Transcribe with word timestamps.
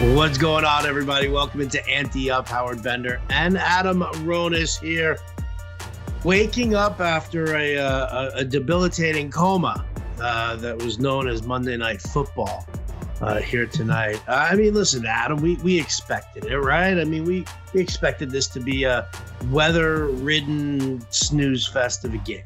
What's 0.00 0.38
going 0.38 0.64
on, 0.64 0.86
everybody? 0.86 1.28
Welcome 1.28 1.60
into 1.60 1.86
Ante 1.86 2.30
Up. 2.30 2.48
Howard 2.48 2.82
Bender 2.82 3.20
and 3.28 3.58
Adam 3.58 4.00
Ronis 4.24 4.80
here. 4.80 5.18
Waking 6.24 6.74
up 6.74 7.00
after 7.00 7.54
a, 7.54 7.76
uh, 7.76 8.30
a 8.34 8.42
debilitating 8.42 9.30
coma 9.30 9.84
uh, 10.18 10.56
that 10.56 10.78
was 10.78 10.98
known 10.98 11.28
as 11.28 11.42
Monday 11.42 11.76
Night 11.76 12.00
Football 12.00 12.66
uh, 13.20 13.40
here 13.40 13.66
tonight. 13.66 14.22
I 14.26 14.54
mean, 14.54 14.72
listen, 14.72 15.04
Adam, 15.04 15.38
we, 15.42 15.56
we 15.56 15.78
expected 15.78 16.46
it, 16.46 16.58
right? 16.58 16.98
I 16.98 17.04
mean, 17.04 17.24
we, 17.24 17.44
we 17.74 17.82
expected 17.82 18.30
this 18.30 18.46
to 18.48 18.60
be 18.60 18.84
a 18.84 19.06
weather 19.50 20.06
ridden 20.06 21.04
snooze 21.10 21.66
fest 21.66 22.06
of 22.06 22.14
a 22.14 22.18
game. 22.18 22.44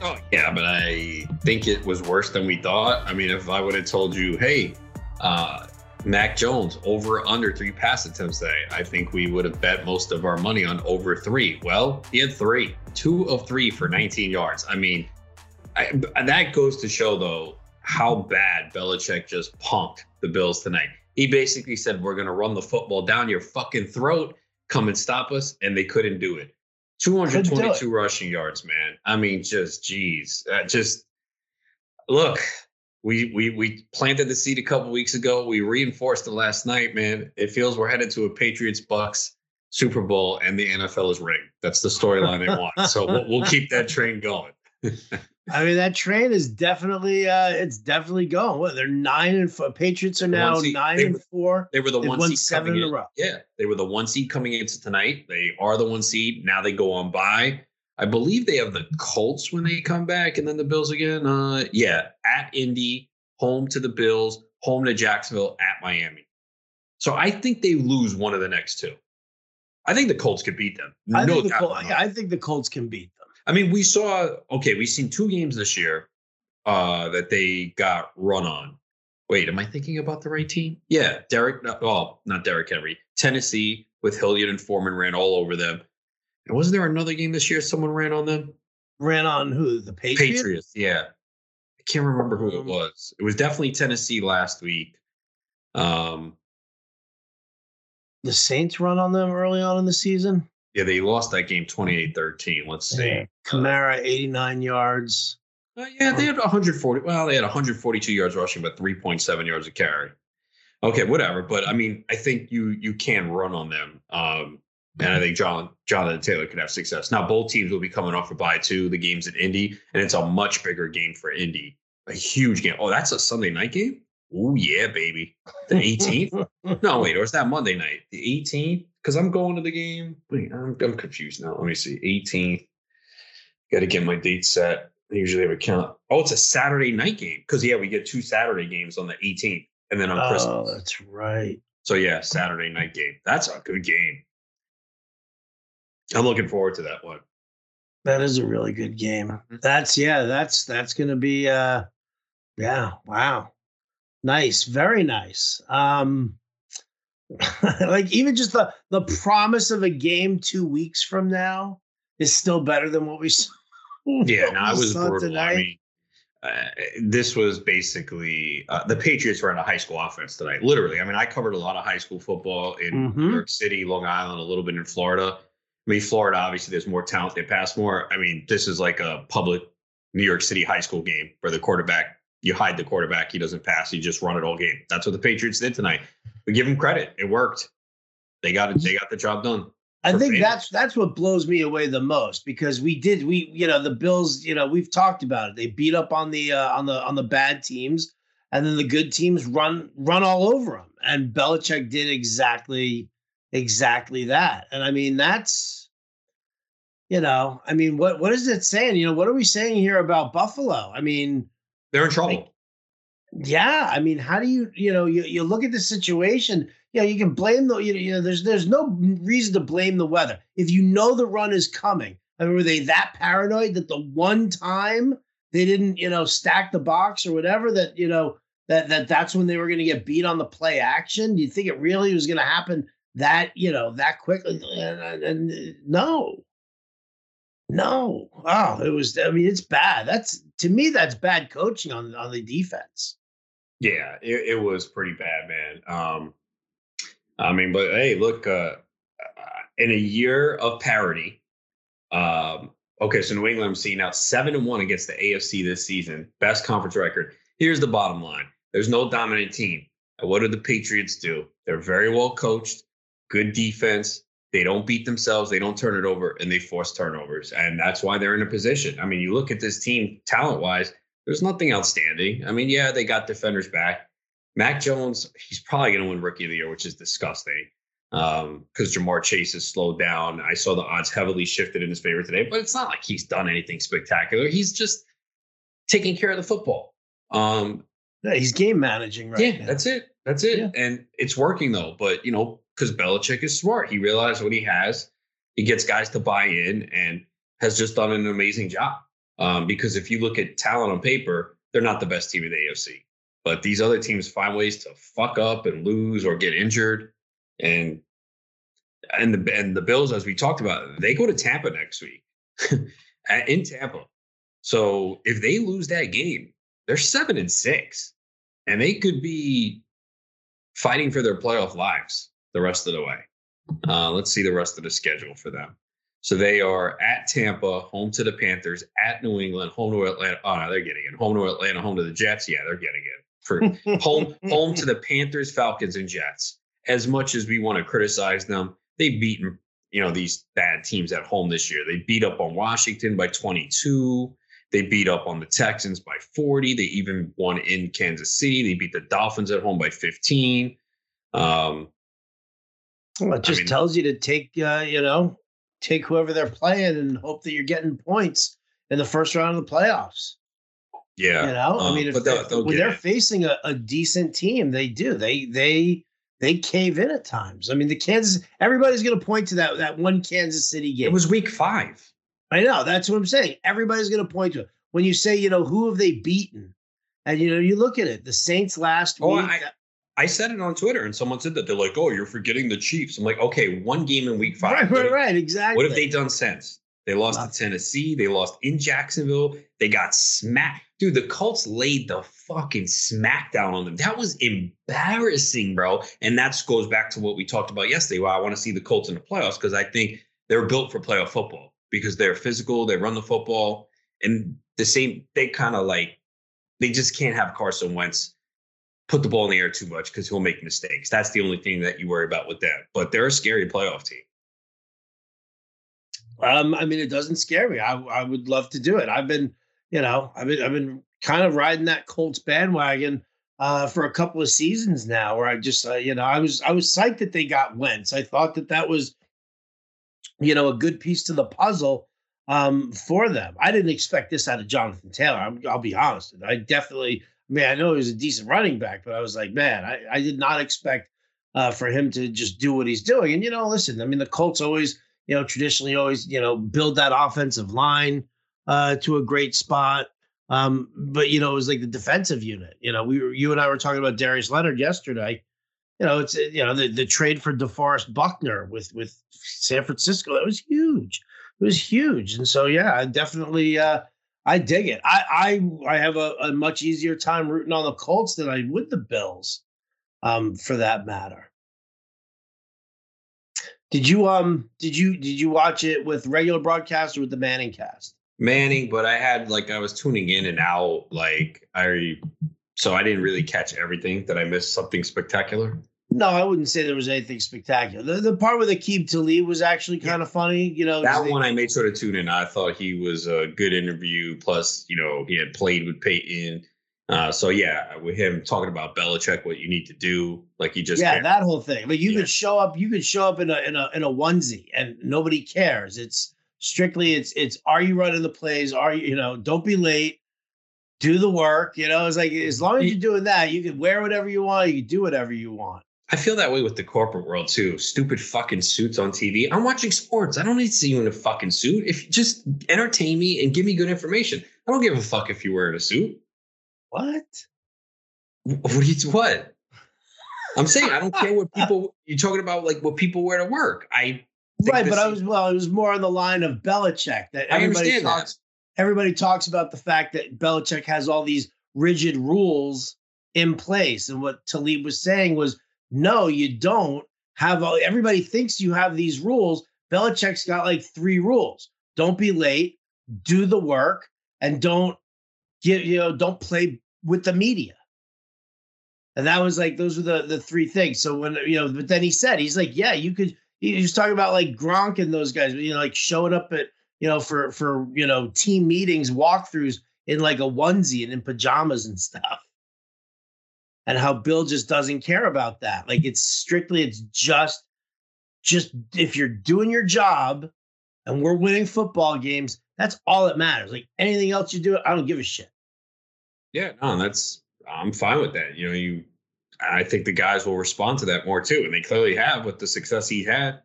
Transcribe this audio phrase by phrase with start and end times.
[0.00, 3.06] Oh, yeah, but I think it was worse than we thought.
[3.06, 4.72] I mean, if I would have told you, hey,
[5.20, 5.66] uh,
[6.04, 8.64] Mac Jones over under three pass attempts today.
[8.70, 11.58] I think we would have bet most of our money on over three.
[11.62, 14.66] Well, he had three, two of three for 19 yards.
[14.68, 15.08] I mean,
[15.76, 15.90] I,
[16.26, 20.88] that goes to show though how bad Belichick just punked the Bills tonight.
[21.14, 24.36] He basically said, "We're going to run the football down your fucking throat.
[24.68, 26.54] Come and stop us," and they couldn't do it.
[26.98, 28.96] 222 rushing yards, man.
[29.04, 31.04] I mean, just geez, uh, just
[32.08, 32.38] look
[33.04, 35.46] we we we planted the seed a couple weeks ago.
[35.46, 37.30] We reinforced it last night, man.
[37.36, 39.36] It feels we're headed to a Patriots Bucks
[39.70, 41.50] Super Bowl, and the NFL is rigged.
[41.62, 42.90] That's the storyline they want.
[42.90, 44.52] So we'll, we'll keep that train going.
[45.52, 48.58] I mean, that train is definitely uh it's definitely going.
[48.58, 49.70] What they're nine and four.
[49.70, 51.68] Patriots are now seed, nine and four.
[51.74, 53.04] They were the one seed seven in a row.
[53.18, 55.26] Yeah, they were the one seed coming into tonight.
[55.28, 56.46] They are the one seed.
[56.46, 57.60] Now they go on by.
[57.98, 61.26] I believe they have the Colts when they come back, and then the Bills again.
[61.26, 66.26] Uh, yeah, at Indy, home to the Bills, home to Jacksonville, at Miami.
[66.98, 68.94] So I think they lose one of the next two.
[69.86, 70.94] I think the Colts could beat them.
[71.14, 73.28] I, no think, the Col- I think the Colts can beat them.
[73.46, 76.08] I mean, we saw okay, we've seen two games this year
[76.66, 78.76] uh, that they got run on.
[79.28, 80.78] Wait, am I thinking about the right team?
[80.88, 81.62] Yeah, Derrick.
[81.82, 82.98] Oh, not Derrick Henry.
[83.16, 85.80] Tennessee with Hilliard and Foreman ran all over them.
[86.46, 88.52] And wasn't there another game this year someone ran on them?
[88.98, 89.80] Ran on who?
[89.80, 90.38] The Patriots?
[90.38, 91.04] Patriots, yeah.
[91.78, 93.14] I can't remember who it um was.
[93.18, 94.96] It was definitely Tennessee last week.
[95.74, 96.36] Um
[98.22, 100.48] the Saints run on them early on in the season?
[100.72, 102.66] Yeah, they lost that game 28-13.
[102.66, 103.26] Let's see.
[103.46, 105.36] Kamara 89 yards.
[105.76, 107.00] Uh, yeah, they had 140.
[107.04, 110.10] Well, they had 142 yards rushing, but 3.7 yards of carry.
[110.82, 111.42] Okay, whatever.
[111.42, 114.00] But I mean, I think you you can run on them.
[114.10, 114.58] Um,
[115.00, 117.10] and I think John Jonathan Taylor could have success.
[117.10, 118.88] Now both teams will be coming off a bye too.
[118.88, 121.78] The game's at Indy, and it's a much bigger game for Indy.
[122.06, 122.74] A huge game.
[122.78, 124.02] Oh, that's a Sunday night game.
[124.34, 125.36] Oh yeah, baby.
[125.68, 126.46] The 18th?
[126.82, 128.00] no, wait, or is that Monday night?
[128.10, 128.86] The 18th?
[129.02, 130.16] Because I'm going to the game.
[130.30, 131.54] Wait, I'm, I'm confused now.
[131.54, 131.98] Let me see.
[132.26, 132.66] 18th.
[133.70, 134.90] Got to get my date set.
[135.12, 135.96] I usually have a count.
[136.10, 137.42] Oh, it's a Saturday night game.
[137.46, 140.68] Because yeah, we get two Saturday games on the 18th, and then on oh, Christmas.
[140.68, 141.60] Oh, that's right.
[141.82, 143.16] So yeah, Saturday night game.
[143.24, 144.22] That's a good game.
[146.14, 147.20] I'm looking forward to that one.
[148.04, 149.28] That is a really good game.
[149.28, 149.56] Mm-hmm.
[149.62, 151.84] That's yeah, that's that's gonna be uh
[152.58, 153.52] yeah, wow.
[154.22, 155.60] Nice, very nice.
[155.68, 156.34] Um
[157.80, 161.80] like even just the the promise of a game two weeks from now
[162.18, 163.52] is still better than what we saw.
[164.06, 165.20] Yeah, no, it was brutal.
[165.20, 165.52] Tonight.
[165.52, 165.78] I mean,
[166.42, 166.68] uh,
[167.00, 170.62] this was basically uh, the Patriots were in a high school offense tonight.
[170.62, 173.18] Literally, I mean, I covered a lot of high school football in mm-hmm.
[173.18, 175.38] New York City, Long Island, a little bit in Florida.
[175.86, 177.34] I mean, Florida, obviously, there's more talent.
[177.34, 178.10] They pass more.
[178.12, 179.62] I mean, this is like a public
[180.14, 183.64] New York City high school game where the quarterback, you hide the quarterback, he doesn't
[183.64, 184.80] pass, you just run it all game.
[184.88, 186.00] That's what the Patriots did tonight.
[186.46, 187.14] We give them credit.
[187.18, 187.68] It worked.
[188.42, 188.82] They got it.
[188.82, 189.70] They got the job done.
[190.04, 190.42] I think fans.
[190.42, 193.90] that's that's what blows me away the most because we did we you know the
[193.90, 197.02] Bills you know we've talked about it they beat up on the uh, on the
[197.02, 198.12] on the bad teams
[198.52, 203.08] and then the good teams run run all over them and Belichick did exactly
[203.54, 204.66] exactly that.
[204.70, 205.88] And I mean, that's,
[207.08, 208.96] you know, I mean, what what is it saying?
[208.96, 210.92] You know, what are we saying here about Buffalo?
[210.94, 211.48] I mean,
[211.92, 212.34] they're in trouble.
[212.34, 212.50] Like,
[213.32, 216.68] yeah, I mean, how do you, you know, you, you look at the situation.
[216.92, 220.06] You know, you can blame the, you know, there's there's no reason to blame the
[220.06, 222.16] weather if you know the run is coming.
[222.38, 225.18] I mean, were they that paranoid that the one time
[225.52, 228.36] they didn't, you know, stack the box or whatever that you know
[228.68, 231.34] that that that's when they were going to get beat on the play action?
[231.34, 235.22] Do you think it really was going to happen that you know that quickly and,
[235.22, 236.44] and, no.
[237.68, 238.28] No.
[238.44, 240.06] Oh it was i mean it's bad.
[240.06, 243.16] That's to me that's bad coaching on on the defense.
[243.80, 245.80] Yeah it, it was pretty bad man.
[245.86, 246.34] Um
[247.38, 248.74] i mean but hey look uh,
[249.78, 251.42] in a year of parity
[252.12, 252.70] um
[253.00, 256.28] okay so new england i'm seeing now seven and one against the afc this season
[256.38, 257.34] best conference record.
[257.58, 258.46] Here's the bottom line.
[258.72, 259.86] There's no dominant team.
[260.20, 261.46] What do the patriots do?
[261.66, 262.83] They're very well coached
[263.34, 264.22] good defense.
[264.52, 265.50] They don't beat themselves.
[265.50, 268.46] They don't turn it over, and they force turnovers, and that's why they're in a
[268.46, 268.98] position.
[269.00, 270.94] I mean, you look at this team talent wise.
[271.26, 272.46] There's nothing outstanding.
[272.46, 274.08] I mean, yeah, they got defenders back.
[274.54, 277.66] Mac Jones, he's probably going to win Rookie of the Year, which is disgusting
[278.12, 280.40] because um, Ja'Marr Chase has slowed down.
[280.40, 283.26] I saw the odds heavily shifted in his favor today, but it's not like he's
[283.26, 284.46] done anything spectacular.
[284.46, 285.04] He's just
[285.88, 286.94] taking care of the football.
[287.32, 287.82] Um,
[288.22, 289.66] yeah, he's game managing right Yeah, now.
[289.66, 290.14] that's it.
[290.24, 290.58] That's it.
[290.60, 290.70] Yeah.
[290.76, 291.96] And it's working though.
[291.98, 295.10] But you know, because Belichick is smart, he realized what he has.
[295.56, 297.24] He gets guys to buy in and
[297.60, 298.98] has just done an amazing job.
[299.38, 302.50] Um, because if you look at talent on paper, they're not the best team in
[302.50, 303.02] the AFC.
[303.44, 307.12] But these other teams find ways to fuck up and lose or get injured.
[307.60, 308.00] And
[309.16, 312.24] and the and the Bills, as we talked about, they go to Tampa next week
[313.46, 314.04] in Tampa.
[314.62, 316.52] So if they lose that game,
[316.86, 318.14] they're seven and six,
[318.66, 319.82] and they could be
[320.74, 323.18] fighting for their playoff lives the rest of the way.
[323.88, 325.76] Uh, let's see the rest of the schedule for them.
[326.20, 330.38] So they are at Tampa, home to the Panthers, at New England, home to Atlanta.
[330.42, 331.18] Oh no, they're getting it.
[331.18, 332.48] Home to Atlanta, home to the Jets.
[332.48, 333.24] Yeah, they're getting it.
[333.42, 336.60] For home, home to the Panthers, Falcons, and Jets.
[336.88, 339.58] As much as we want to criticize them, they've beaten
[339.90, 341.84] you know these bad teams at home this year.
[341.86, 344.34] They beat up on Washington by 22.
[344.72, 346.74] They beat up on the Texans by 40.
[346.74, 348.62] They even won in Kansas City.
[348.62, 350.76] They beat the Dolphins at home by 15.
[351.32, 351.88] Um,
[353.20, 355.38] well, it just I mean, tells you to take, uh, you know,
[355.80, 358.56] take whoever they're playing and hope that you're getting points
[358.90, 360.34] in the first round of the playoffs.
[361.16, 362.98] Yeah, you know, um, I mean, if they'll, they'll when they're it.
[362.98, 365.14] facing a, a decent team, they do.
[365.14, 366.04] They they
[366.40, 367.70] they cave in at times.
[367.70, 368.44] I mean, the Kansas.
[368.60, 371.06] Everybody's going to point to that that one Kansas City game.
[371.06, 372.04] It was Week Five.
[372.50, 372.84] I know.
[372.84, 373.56] That's what I'm saying.
[373.64, 374.68] Everybody's going to point to it.
[374.92, 376.74] When you say, you know, who have they beaten?
[377.26, 379.50] And, you know, you look at it, the Saints last oh, week.
[379.50, 379.60] I,
[380.16, 382.76] I said it on Twitter and someone said that they're like, oh, you're forgetting the
[382.76, 383.18] Chiefs.
[383.18, 384.90] I'm like, okay, one game in week five.
[384.90, 385.36] Right, right, right.
[385.36, 385.76] Exactly.
[385.76, 386.80] What have they done since?
[387.06, 387.52] They lost Nothing.
[387.52, 388.14] to Tennessee.
[388.14, 389.56] They lost in Jacksonville.
[389.78, 390.84] They got smacked.
[390.98, 393.96] Dude, the Colts laid the fucking smackdown on them.
[393.96, 396.02] That was embarrassing, bro.
[396.22, 398.20] And that goes back to what we talked about yesterday.
[398.20, 400.92] Why I want to see the Colts in the playoffs because I think they're built
[400.92, 403.88] for playoff football because they're physical, they run the football,
[404.22, 405.26] and the same.
[405.34, 406.18] They kind of like
[406.80, 408.34] they just can't have Carson Wentz
[409.08, 411.10] put the ball in the air too much because he'll make mistakes.
[411.10, 412.78] That's the only thing that you worry about with them.
[412.92, 414.20] But they're a scary playoff team.
[416.40, 417.78] Um, I mean, it doesn't scare me.
[417.78, 419.08] I I would love to do it.
[419.08, 419.54] I've been,
[419.90, 423.22] you know, I've been I've been kind of riding that Colts bandwagon
[423.58, 425.36] uh, for a couple of seasons now.
[425.36, 428.12] Where I just, uh, you know, I was I was psyched that they got Wentz.
[428.12, 429.14] I thought that that was
[430.40, 432.08] you know, a good piece to the puzzle
[432.48, 433.56] um, for them.
[433.60, 435.38] I didn't expect this out of Jonathan Taylor.
[435.38, 436.34] i will be honest.
[436.46, 439.36] I definitely, I mean, I know he was a decent running back, but I was
[439.36, 441.10] like, man, I, I did not expect
[441.54, 443.34] uh, for him to just do what he's doing.
[443.34, 446.56] And, you know, listen, I mean, the Colts always, you know, traditionally always, you know,
[446.56, 448.24] build that offensive line
[448.66, 450.06] uh, to a great spot.
[450.48, 452.76] Um, but, you know, it was like the defensive unit.
[452.80, 455.42] You know, we were, you and I were talking about Darius Leonard yesterday
[456.00, 460.34] you know, it's you know the, the trade for DeForest Buckner with with San Francisco
[460.34, 461.22] that was huge.
[461.60, 464.00] It was huge, and so yeah, I definitely uh,
[464.46, 465.00] I dig it.
[465.04, 465.22] I
[465.86, 468.90] I I have a, a, much easier time rooting on the Colts than I would
[468.90, 469.62] the Bills,
[470.22, 471.50] um, for that matter.
[473.90, 477.36] Did you um did you did you watch it with regular broadcast or with the
[477.36, 478.14] Manning cast?
[478.38, 481.06] Manning, but I had like I was tuning in and out.
[481.10, 482.16] Like I
[482.76, 484.24] so I didn't really catch everything.
[484.24, 485.78] Did I miss something spectacular?
[486.14, 488.04] No, I wouldn't say there was anything spectacular.
[488.04, 490.68] The, the part with Aqib Talib was actually kind of funny.
[490.68, 492.28] You know, that one they, I made sure to tune in.
[492.28, 494.38] I thought he was a good interview.
[494.38, 496.64] Plus, you know, he had played with Peyton.
[497.08, 500.82] Uh, so yeah, with him talking about Belichick, what you need to do, like he
[500.84, 501.88] just yeah, that whole thing.
[501.88, 502.20] Like you yeah.
[502.20, 504.96] could show up, you could show up in a in a in a onesie, and
[505.02, 505.98] nobody cares.
[505.98, 508.72] It's strictly it's it's are you running the plays?
[508.72, 510.20] Are you you know don't be late
[511.00, 511.76] do the work.
[511.76, 514.42] You know, it's like as long as you're doing that, you can wear whatever you
[514.42, 515.82] want, you can do whatever you want.
[516.10, 517.78] I feel that way with the corporate world too.
[517.78, 519.48] Stupid fucking suits on TV.
[519.50, 520.36] I'm watching sports.
[520.36, 521.84] I don't need to see you in a fucking suit.
[521.86, 525.30] If you just entertain me and give me good information, I don't give a fuck
[525.30, 526.20] if you're wearing a suit.
[526.90, 527.24] What?
[528.44, 529.54] What do you what?
[530.56, 533.50] I'm saying I don't care what people you're talking about, like what people wear to
[533.50, 533.88] work.
[533.90, 534.24] I
[534.62, 538.00] right, but I was well, it was more on the line of Belichick that everybody
[538.02, 538.34] talks.
[538.34, 542.96] That everybody talks about the fact that Belichick has all these rigid rules
[543.34, 544.08] in place.
[544.08, 545.58] And what Talib was saying was,
[545.94, 549.66] no, you don't have all, everybody thinks you have these rules.
[549.92, 551.70] Belichick's got like three rules.
[551.94, 552.78] Don't be late,
[553.22, 554.08] do the work,
[554.40, 554.96] and don't
[555.62, 557.74] get, you know, don't play with the media.
[559.14, 561.00] And that was like those were the the three things.
[561.00, 563.92] So when you know, but then he said, he's like, yeah, you could he was
[563.92, 566.66] talking about like Gronk and those guys, you know, like showing up at
[566.98, 569.76] you know, for for you know team meetings, walkthroughs
[570.08, 572.40] in like a onesie and in pajamas and stuff.
[573.86, 575.88] And how Bill just doesn't care about that.
[575.88, 577.64] Like it's strictly, it's just,
[578.42, 580.50] just if you're doing your job
[581.06, 583.72] and we're winning football games, that's all that matters.
[583.72, 585.50] Like anything else you do, I don't give a shit.
[586.52, 588.56] Yeah, no, that's I'm fine with that.
[588.56, 589.04] You know, you
[589.60, 592.58] I think the guys will respond to that more too, and they clearly have with
[592.58, 593.60] the success he had.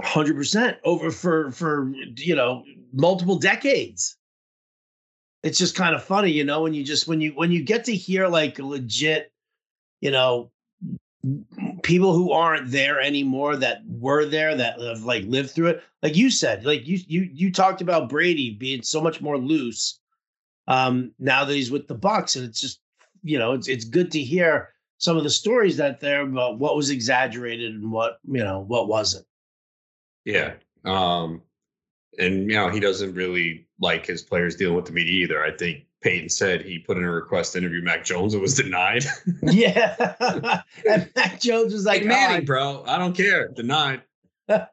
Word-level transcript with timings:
Hundred 0.00 0.36
percent 0.36 0.78
over 0.84 1.10
for 1.10 1.52
for 1.52 1.92
you 2.16 2.34
know 2.34 2.64
multiple 2.92 3.36
decades. 3.38 4.16
It's 5.42 5.58
just 5.58 5.74
kind 5.74 5.94
of 5.94 6.02
funny, 6.02 6.30
you 6.30 6.44
know, 6.44 6.62
when 6.62 6.72
you 6.72 6.84
just 6.84 7.08
when 7.08 7.20
you 7.20 7.32
when 7.32 7.50
you 7.52 7.62
get 7.62 7.84
to 7.84 7.94
hear 7.94 8.28
like 8.28 8.58
legit, 8.58 9.31
you 10.02 10.10
know, 10.10 10.50
people 11.82 12.12
who 12.12 12.32
aren't 12.32 12.70
there 12.70 13.00
anymore 13.00 13.56
that 13.56 13.82
were 13.86 14.26
there 14.26 14.54
that 14.54 14.80
have 14.80 15.04
like 15.04 15.24
lived 15.24 15.52
through 15.52 15.68
it. 15.68 15.82
Like 16.02 16.16
you 16.16 16.28
said, 16.30 16.66
like 16.66 16.86
you 16.86 16.98
you 17.06 17.30
you 17.32 17.52
talked 17.52 17.80
about 17.80 18.10
Brady 18.10 18.50
being 18.50 18.82
so 18.82 19.00
much 19.00 19.22
more 19.22 19.38
loose 19.38 19.98
um 20.68 21.12
now 21.18 21.44
that 21.44 21.54
he's 21.54 21.72
with 21.72 21.88
the 21.88 21.94
bucks 21.94 22.36
and 22.36 22.44
it's 22.44 22.60
just 22.60 22.80
you 23.24 23.36
know 23.36 23.52
it's 23.52 23.66
it's 23.66 23.84
good 23.84 24.12
to 24.12 24.20
hear 24.20 24.68
some 24.98 25.16
of 25.16 25.24
the 25.24 25.30
stories 25.30 25.76
that 25.76 25.98
there 25.98 26.20
about 26.20 26.60
what 26.60 26.76
was 26.76 26.90
exaggerated 26.90 27.74
and 27.74 27.90
what 27.90 28.18
you 28.24 28.42
know 28.42 28.60
what 28.60 28.88
wasn't. 28.88 29.26
Yeah. 30.24 30.54
Um 30.84 31.42
and 32.18 32.50
you 32.50 32.56
know, 32.56 32.68
he 32.68 32.80
doesn't 32.80 33.14
really 33.14 33.68
like 33.80 34.06
his 34.06 34.22
players 34.22 34.56
dealing 34.56 34.76
with 34.76 34.86
the 34.86 34.92
media 34.92 35.24
either. 35.24 35.44
I 35.44 35.52
think 35.52 35.86
Peyton 36.02 36.28
said 36.28 36.62
he 36.62 36.78
put 36.78 36.96
in 36.96 37.04
a 37.04 37.10
request 37.10 37.52
to 37.52 37.58
interview 37.58 37.82
Mac 37.82 38.04
Jones. 38.04 38.34
It 38.34 38.40
was 38.40 38.54
denied. 38.54 39.04
yeah. 39.42 40.62
and 40.88 41.10
Mac 41.16 41.40
Jones 41.40 41.72
was 41.72 41.86
like, 41.86 42.02
hey, 42.02 42.08
Manny, 42.08 42.42
oh, 42.42 42.46
bro, 42.46 42.84
I 42.86 42.98
don't 42.98 43.16
care. 43.16 43.48
Denied. 43.48 44.02
well, 44.48 44.66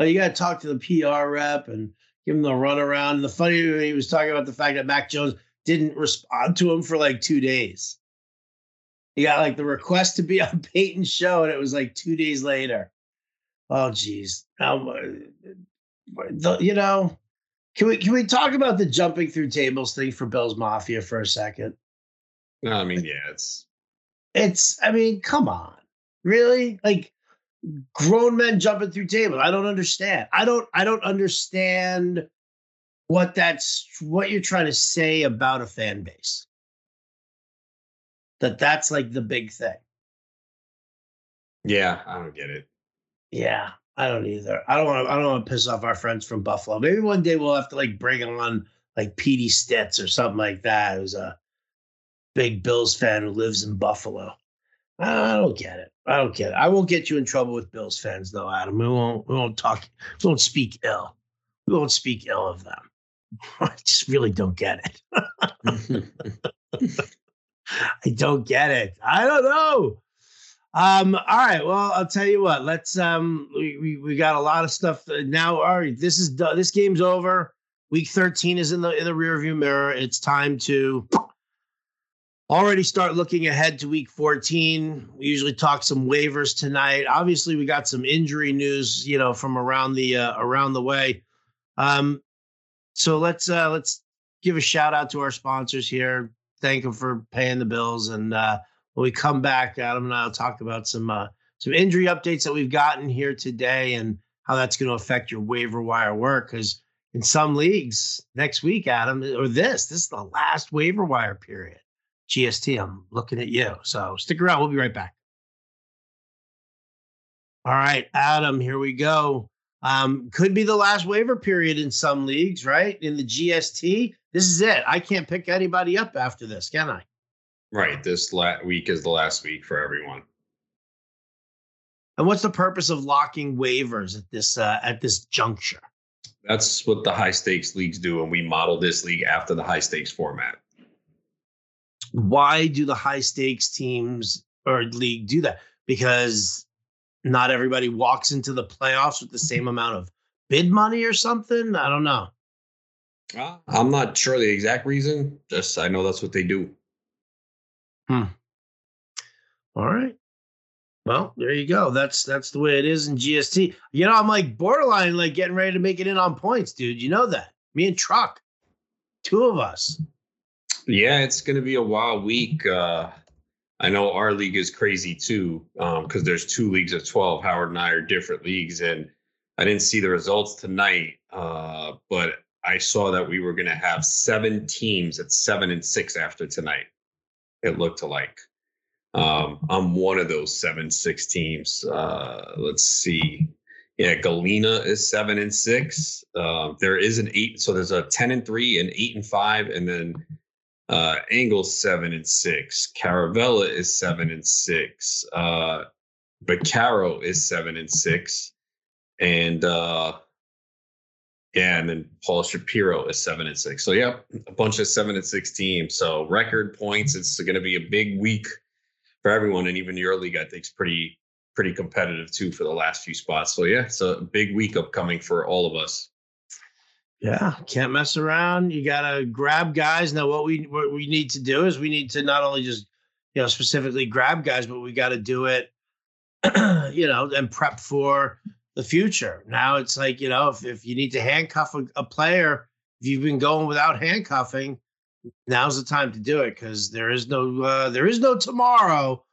you 0.00 0.14
got 0.14 0.28
to 0.28 0.34
talk 0.34 0.60
to 0.60 0.74
the 0.74 0.78
PR 0.78 1.28
rep 1.28 1.68
and 1.68 1.90
give 2.26 2.36
him 2.36 2.42
the 2.42 2.50
runaround. 2.50 3.12
And 3.12 3.24
the 3.24 3.28
funny, 3.28 3.62
thing 3.62 3.80
he 3.80 3.92
was 3.92 4.08
talking 4.08 4.30
about 4.30 4.46
the 4.46 4.52
fact 4.52 4.76
that 4.76 4.86
Mac 4.86 5.08
Jones 5.08 5.34
didn't 5.64 5.96
respond 5.96 6.56
to 6.56 6.72
him 6.72 6.82
for 6.82 6.96
like 6.96 7.20
two 7.20 7.40
days. 7.40 7.98
He 9.14 9.22
got 9.22 9.40
like 9.40 9.56
the 9.56 9.64
request 9.64 10.16
to 10.16 10.22
be 10.22 10.40
on 10.42 10.60
Peyton's 10.60 11.10
show, 11.10 11.44
and 11.44 11.52
it 11.52 11.58
was 11.58 11.72
like 11.72 11.94
two 11.94 12.16
days 12.16 12.42
later. 12.42 12.90
Oh, 13.70 13.90
geez. 13.90 14.44
Um, 14.60 14.86
you 16.60 16.74
know, 16.74 17.18
can 17.76 17.88
we 17.88 17.96
can 17.98 18.12
we 18.12 18.24
talk 18.24 18.52
about 18.52 18.78
the 18.78 18.86
jumping 18.86 19.28
through 19.28 19.50
tables 19.50 19.94
thing 19.94 20.10
for 20.10 20.26
Bill's 20.26 20.56
Mafia 20.56 21.02
for 21.02 21.20
a 21.20 21.26
second? 21.26 21.74
No, 22.62 22.72
I 22.72 22.84
mean, 22.84 23.04
yeah, 23.04 23.30
it's 23.30 23.66
it's. 24.34 24.78
I 24.82 24.92
mean, 24.92 25.20
come 25.20 25.48
on, 25.48 25.76
really? 26.24 26.80
Like 26.82 27.12
grown 27.92 28.36
men 28.36 28.60
jumping 28.60 28.90
through 28.90 29.06
tables. 29.06 29.40
I 29.42 29.50
don't 29.50 29.66
understand. 29.66 30.28
I 30.32 30.46
don't. 30.46 30.66
I 30.72 30.84
don't 30.84 31.02
understand 31.02 32.26
what 33.08 33.34
that's 33.34 33.86
what 34.00 34.30
you're 34.30 34.40
trying 34.40 34.66
to 34.66 34.72
say 34.72 35.22
about 35.22 35.60
a 35.60 35.66
fan 35.66 36.02
base. 36.02 36.46
That 38.40 38.58
that's 38.58 38.90
like 38.90 39.12
the 39.12 39.22
big 39.22 39.52
thing. 39.52 39.74
Yeah, 41.64 42.00
I 42.06 42.18
don't 42.18 42.34
get 42.34 42.48
it. 42.48 42.68
Yeah, 43.30 43.70
I 43.96 44.08
don't 44.08 44.26
either. 44.26 44.62
I 44.68 44.76
don't 44.76 44.86
want 44.86 45.06
to. 45.06 45.12
I 45.12 45.16
don't 45.16 45.26
want 45.26 45.46
to 45.46 45.50
piss 45.50 45.66
off 45.68 45.84
our 45.84 45.94
friends 45.94 46.26
from 46.26 46.42
Buffalo. 46.42 46.78
Maybe 46.78 47.00
one 47.00 47.22
day 47.22 47.36
we'll 47.36 47.54
have 47.54 47.68
to 47.70 47.76
like 47.76 47.98
bring 47.98 48.22
on 48.22 48.66
like 48.96 49.16
Petey 49.16 49.48
Stitz 49.48 49.98
or 49.98 50.06
something 50.06 50.36
like 50.36 50.62
that. 50.62 50.98
Who's 50.98 51.14
a 51.14 51.38
big 52.34 52.62
Bills 52.62 52.94
fan 52.94 53.22
who 53.22 53.30
lives 53.30 53.64
in 53.64 53.76
Buffalo. 53.76 54.32
I 54.98 55.36
don't 55.38 55.58
get 55.58 55.78
it. 55.78 55.92
I 56.06 56.18
don't 56.18 56.34
get 56.34 56.50
it. 56.50 56.54
I 56.54 56.68
won't 56.68 56.88
get 56.88 57.10
you 57.10 57.18
in 57.18 57.24
trouble 57.24 57.54
with 57.54 57.72
Bills 57.72 57.98
fans 57.98 58.30
though, 58.30 58.50
Adam. 58.50 58.78
We 58.78 58.88
won't. 58.88 59.26
We 59.28 59.34
won't 59.34 59.56
talk. 59.56 59.88
We 60.22 60.28
won't 60.28 60.40
speak 60.40 60.78
ill. 60.84 61.16
We 61.66 61.74
won't 61.74 61.90
speak 61.90 62.26
ill 62.26 62.46
of 62.46 62.64
them. 62.64 62.90
I 63.60 63.72
just 63.84 64.08
really 64.08 64.30
don't 64.30 64.56
get 64.56 64.80
it. 64.84 65.02
I 68.04 68.10
don't 68.10 68.46
get 68.46 68.70
it. 68.70 68.96
I 69.02 69.24
don't 69.24 69.44
know. 69.44 69.98
Um, 70.76 71.14
all 71.14 71.38
right. 71.38 71.64
Well, 71.64 71.90
I'll 71.94 72.06
tell 72.06 72.26
you 72.26 72.42
what. 72.42 72.62
Let's. 72.62 72.98
Um, 72.98 73.48
we, 73.56 73.78
we, 73.80 73.96
we 73.96 74.14
got 74.14 74.36
a 74.36 74.40
lot 74.40 74.62
of 74.62 74.70
stuff 74.70 75.04
now. 75.08 75.62
All 75.62 75.78
right. 75.78 75.98
This 75.98 76.18
is 76.18 76.36
this 76.36 76.70
game's 76.70 77.00
over. 77.00 77.54
Week 77.90 78.08
13 78.08 78.58
is 78.58 78.72
in 78.72 78.82
the 78.82 78.90
in 78.90 79.06
the 79.06 79.12
rearview 79.12 79.56
mirror. 79.56 79.92
It's 79.92 80.20
time 80.20 80.58
to 80.58 81.08
already 82.50 82.82
start 82.82 83.14
looking 83.14 83.46
ahead 83.46 83.78
to 83.78 83.88
week 83.88 84.10
14. 84.10 85.08
We 85.16 85.24
usually 85.24 85.54
talk 85.54 85.82
some 85.82 86.06
waivers 86.06 86.54
tonight. 86.54 87.06
Obviously, 87.08 87.56
we 87.56 87.64
got 87.64 87.88
some 87.88 88.04
injury 88.04 88.52
news, 88.52 89.08
you 89.08 89.16
know, 89.16 89.32
from 89.32 89.56
around 89.56 89.94
the 89.94 90.18
uh, 90.18 90.34
around 90.38 90.74
the 90.74 90.82
way. 90.82 91.22
Um, 91.78 92.20
so 92.92 93.16
let's 93.16 93.48
uh, 93.48 93.70
let's 93.70 94.02
give 94.42 94.58
a 94.58 94.60
shout 94.60 94.92
out 94.92 95.08
to 95.10 95.20
our 95.20 95.30
sponsors 95.30 95.88
here. 95.88 96.32
Thank 96.60 96.82
them 96.82 96.92
for 96.92 97.24
paying 97.32 97.58
the 97.58 97.64
bills. 97.64 98.10
And 98.10 98.34
uh, 98.34 98.58
when 98.96 99.02
we 99.02 99.10
come 99.10 99.42
back, 99.42 99.78
Adam 99.78 100.06
and 100.06 100.14
I'll 100.14 100.30
talk 100.30 100.62
about 100.62 100.88
some 100.88 101.10
uh, 101.10 101.26
some 101.58 101.74
injury 101.74 102.06
updates 102.06 102.44
that 102.44 102.54
we've 102.54 102.70
gotten 102.70 103.10
here 103.10 103.34
today 103.34 103.92
and 103.94 104.16
how 104.44 104.56
that's 104.56 104.78
going 104.78 104.88
to 104.88 104.94
affect 104.94 105.30
your 105.30 105.42
waiver 105.42 105.82
wire 105.82 106.14
work. 106.14 106.50
Because 106.50 106.82
in 107.12 107.20
some 107.20 107.54
leagues 107.54 108.22
next 108.34 108.62
week, 108.62 108.86
Adam, 108.86 109.22
or 109.22 109.48
this, 109.48 109.86
this 109.86 109.98
is 109.98 110.08
the 110.08 110.22
last 110.22 110.72
waiver 110.72 111.04
wire 111.04 111.34
period. 111.34 111.78
GST, 112.30 112.82
I'm 112.82 113.04
looking 113.10 113.38
at 113.38 113.48
you. 113.48 113.74
So 113.82 114.16
stick 114.16 114.40
around. 114.40 114.60
We'll 114.60 114.70
be 114.70 114.76
right 114.76 114.94
back. 114.94 115.14
All 117.66 117.74
right, 117.74 118.06
Adam, 118.14 118.60
here 118.60 118.78
we 118.78 118.94
go. 118.94 119.50
Um, 119.82 120.30
could 120.30 120.54
be 120.54 120.62
the 120.62 120.74
last 120.74 121.04
waiver 121.04 121.36
period 121.36 121.78
in 121.78 121.90
some 121.90 122.24
leagues, 122.24 122.64
right? 122.64 122.98
In 123.02 123.18
the 123.18 123.24
GST, 123.24 124.14
this 124.32 124.46
is 124.46 124.62
it. 124.62 124.82
I 124.86 125.00
can't 125.00 125.28
pick 125.28 125.50
anybody 125.50 125.98
up 125.98 126.16
after 126.16 126.46
this, 126.46 126.70
can 126.70 126.88
I? 126.88 127.02
Right. 127.76 128.02
This 128.02 128.32
la- 128.32 128.62
week 128.64 128.88
is 128.88 129.02
the 129.02 129.10
last 129.10 129.44
week 129.44 129.64
for 129.64 129.82
everyone. 129.82 130.22
And 132.18 132.26
what's 132.26 132.42
the 132.42 132.50
purpose 132.50 132.88
of 132.88 133.04
locking 133.04 133.56
waivers 133.56 134.16
at 134.16 134.24
this 134.30 134.56
uh, 134.56 134.80
at 134.82 135.00
this 135.00 135.26
juncture? 135.26 135.82
That's 136.44 136.86
what 136.86 137.04
the 137.04 137.12
high 137.12 137.32
stakes 137.32 137.74
leagues 137.74 137.98
do, 137.98 138.22
and 138.22 138.30
we 138.30 138.40
model 138.40 138.78
this 138.78 139.04
league 139.04 139.22
after 139.22 139.54
the 139.54 139.62
high 139.62 139.80
stakes 139.80 140.10
format. 140.10 140.56
Why 142.12 142.68
do 142.68 142.86
the 142.86 142.94
high 142.94 143.20
stakes 143.20 143.68
teams 143.68 144.44
or 144.64 144.84
league 144.84 145.26
do 145.26 145.42
that? 145.42 145.60
Because 145.86 146.64
not 147.24 147.50
everybody 147.50 147.88
walks 147.88 148.30
into 148.30 148.52
the 148.52 148.64
playoffs 148.64 149.20
with 149.20 149.32
the 149.32 149.38
same 149.38 149.68
amount 149.68 149.96
of 149.96 150.10
bid 150.48 150.70
money 150.70 151.04
or 151.04 151.12
something. 151.12 151.74
I 151.76 151.88
don't 151.88 152.04
know. 152.04 152.28
Uh, 153.36 153.56
I'm 153.68 153.90
not 153.90 154.16
sure 154.16 154.38
the 154.38 154.48
exact 154.48 154.86
reason. 154.86 155.38
Just 155.50 155.76
I 155.76 155.88
know 155.88 156.02
that's 156.02 156.22
what 156.22 156.32
they 156.32 156.44
do. 156.44 156.70
Hmm. 158.08 158.24
All 159.74 159.86
right. 159.86 160.16
Well, 161.04 161.34
there 161.36 161.52
you 161.52 161.66
go. 161.66 161.90
That's 161.90 162.24
that's 162.24 162.50
the 162.50 162.58
way 162.58 162.78
it 162.78 162.84
is 162.84 163.08
in 163.08 163.16
GST. 163.16 163.74
You 163.92 164.06
know, 164.06 164.12
I'm 164.12 164.28
like 164.28 164.58
borderline 164.58 165.16
like 165.16 165.34
getting 165.34 165.54
ready 165.54 165.72
to 165.72 165.78
make 165.78 166.00
it 166.00 166.06
in 166.06 166.18
on 166.18 166.34
points, 166.34 166.72
dude. 166.72 167.00
You 167.00 167.08
know 167.08 167.26
that. 167.26 167.52
Me 167.74 167.86
and 167.86 167.96
Truck, 167.96 168.40
two 169.22 169.44
of 169.44 169.58
us. 169.58 170.00
Yeah, 170.86 171.20
it's 171.20 171.40
gonna 171.40 171.62
be 171.62 171.76
a 171.76 171.82
wild 171.82 172.24
week. 172.24 172.66
Uh 172.66 173.10
I 173.78 173.90
know 173.90 174.12
our 174.12 174.32
league 174.32 174.56
is 174.56 174.70
crazy 174.70 175.14
too, 175.14 175.64
because 175.74 176.22
um, 176.22 176.24
there's 176.24 176.46
two 176.46 176.70
leagues 176.70 176.92
of 176.92 177.06
12. 177.06 177.42
Howard 177.42 177.68
and 177.70 177.78
I 177.78 177.90
are 177.90 178.00
different 178.00 178.44
leagues, 178.44 178.80
and 178.80 179.08
I 179.58 179.64
didn't 179.64 179.82
see 179.82 180.00
the 180.00 180.08
results 180.08 180.54
tonight, 180.54 181.18
uh, 181.30 181.92
but 182.08 182.36
I 182.64 182.78
saw 182.78 183.10
that 183.10 183.28
we 183.28 183.40
were 183.40 183.52
going 183.52 183.68
to 183.68 183.74
have 183.74 184.04
seven 184.04 184.66
teams 184.66 185.20
at 185.20 185.30
seven 185.30 185.70
and 185.70 185.84
six 185.84 186.16
after 186.16 186.46
tonight. 186.46 186.86
It 187.66 187.78
looked 187.78 187.98
to 187.98 188.06
like. 188.06 188.38
Um, 189.14 189.58
I'm 189.70 189.94
one 189.94 190.18
of 190.18 190.28
those 190.28 190.58
seven 190.58 190.90
six 190.90 191.26
teams. 191.26 191.84
Uh, 191.84 192.52
let's 192.56 192.84
see. 192.84 193.48
Yeah, 193.98 194.14
Galena 194.14 194.80
is 194.80 195.08
seven 195.08 195.38
and 195.38 195.54
six. 195.54 196.22
Uh, 196.34 196.74
there 196.80 196.98
is 196.98 197.18
an 197.18 197.30
eight, 197.34 197.60
so 197.60 197.72
there's 197.72 197.92
a 197.92 198.02
ten 198.02 198.30
and 198.30 198.44
three, 198.44 198.78
and 198.78 198.90
eight 198.90 199.16
and 199.16 199.24
five, 199.24 199.68
and 199.68 199.88
then 199.88 200.14
uh, 200.88 201.16
Angle's 201.30 201.80
seven 201.80 202.12
and 202.12 202.26
six. 202.26 202.92
Caravella 202.96 203.68
is 203.68 203.98
seven 203.98 204.30
and 204.30 204.46
six. 204.46 205.24
Uh, 205.32 205.84
Caro 206.70 207.20
is 207.20 207.48
seven 207.48 207.76
and 207.76 207.90
six. 207.90 208.52
And 209.18 209.64
uh, 209.64 210.18
yeah, 211.56 211.78
and 211.78 211.88
then 211.88 212.06
Paul 212.22 212.42
Shapiro 212.42 213.06
is 213.06 213.20
seven 213.20 213.46
and 213.46 213.58
six. 213.58 213.82
So 213.82 213.92
yeah, 213.92 214.16
a 214.46 214.52
bunch 214.52 214.78
of 214.78 214.86
seven 214.86 215.16
and 215.16 215.24
six 215.24 215.52
teams. 215.52 215.94
So 215.94 216.28
record 216.28 216.78
points. 216.78 217.16
It's 217.16 217.40
going 217.40 217.54
to 217.54 217.62
be 217.62 217.76
a 217.76 217.88
big 217.90 218.20
week 218.20 218.46
for 219.22 219.30
everyone, 219.30 219.66
and 219.66 219.78
even 219.78 219.96
your 219.96 220.20
league, 220.20 220.36
I 220.36 220.44
think, 220.44 220.64
is 220.64 220.70
pretty 220.70 221.18
pretty 221.54 221.72
competitive 221.72 222.30
too 222.30 222.52
for 222.52 222.64
the 222.64 222.72
last 222.72 223.04
few 223.04 223.14
spots. 223.14 223.54
So 223.54 223.64
yeah, 223.64 223.80
it's 223.80 224.02
a 224.02 224.20
big 224.20 224.54
week 224.54 224.76
upcoming 224.76 225.18
for 225.18 225.46
all 225.46 225.66
of 225.66 225.82
us. 225.82 226.10
Yeah, 227.20 227.54
can't 227.66 227.90
mess 227.90 228.18
around. 228.18 228.70
You 228.74 228.84
gotta 228.84 229.24
grab 229.24 229.74
guys. 229.74 230.12
Now, 230.12 230.28
what 230.28 230.44
we 230.44 230.66
what 230.66 230.92
we 230.92 231.06
need 231.06 231.30
to 231.30 231.40
do 231.40 231.64
is 231.64 231.78
we 231.78 231.88
need 231.88 232.10
to 232.10 232.22
not 232.22 232.42
only 232.42 232.64
just 232.64 232.86
you 233.34 233.40
know 233.40 233.48
specifically 233.48 234.04
grab 234.04 234.44
guys, 234.44 234.66
but 234.66 234.80
we 234.80 234.92
got 234.92 235.08
to 235.08 235.16
do 235.16 235.46
it, 235.46 235.72
you 236.92 237.06
know, 237.06 237.30
and 237.34 237.50
prep 237.50 237.80
for 237.80 238.40
the 238.76 238.84
future. 238.84 239.42
Now 239.48 239.76
it's 239.76 239.96
like 239.96 240.20
you 240.20 240.28
know 240.28 240.48
if 240.48 240.64
if 240.64 240.86
you 240.86 240.94
need 240.94 241.10
to 241.12 241.20
handcuff 241.20 241.74
a, 241.74 241.86
a 241.96 242.04
player, 242.04 242.68
if 243.00 243.08
you've 243.08 243.22
been 243.22 243.38
going 243.38 243.66
without 243.66 244.00
handcuffing, 244.00 244.78
now's 245.48 245.82
the 245.82 245.88
time 245.88 246.12
to 246.12 246.20
do 246.20 246.42
it 246.42 246.50
because 246.50 246.90
there 246.90 247.10
is 247.10 247.26
no 247.26 247.62
uh, 247.62 247.90
there 247.90 248.06
is 248.06 248.20
no 248.20 248.36
tomorrow 248.36 249.24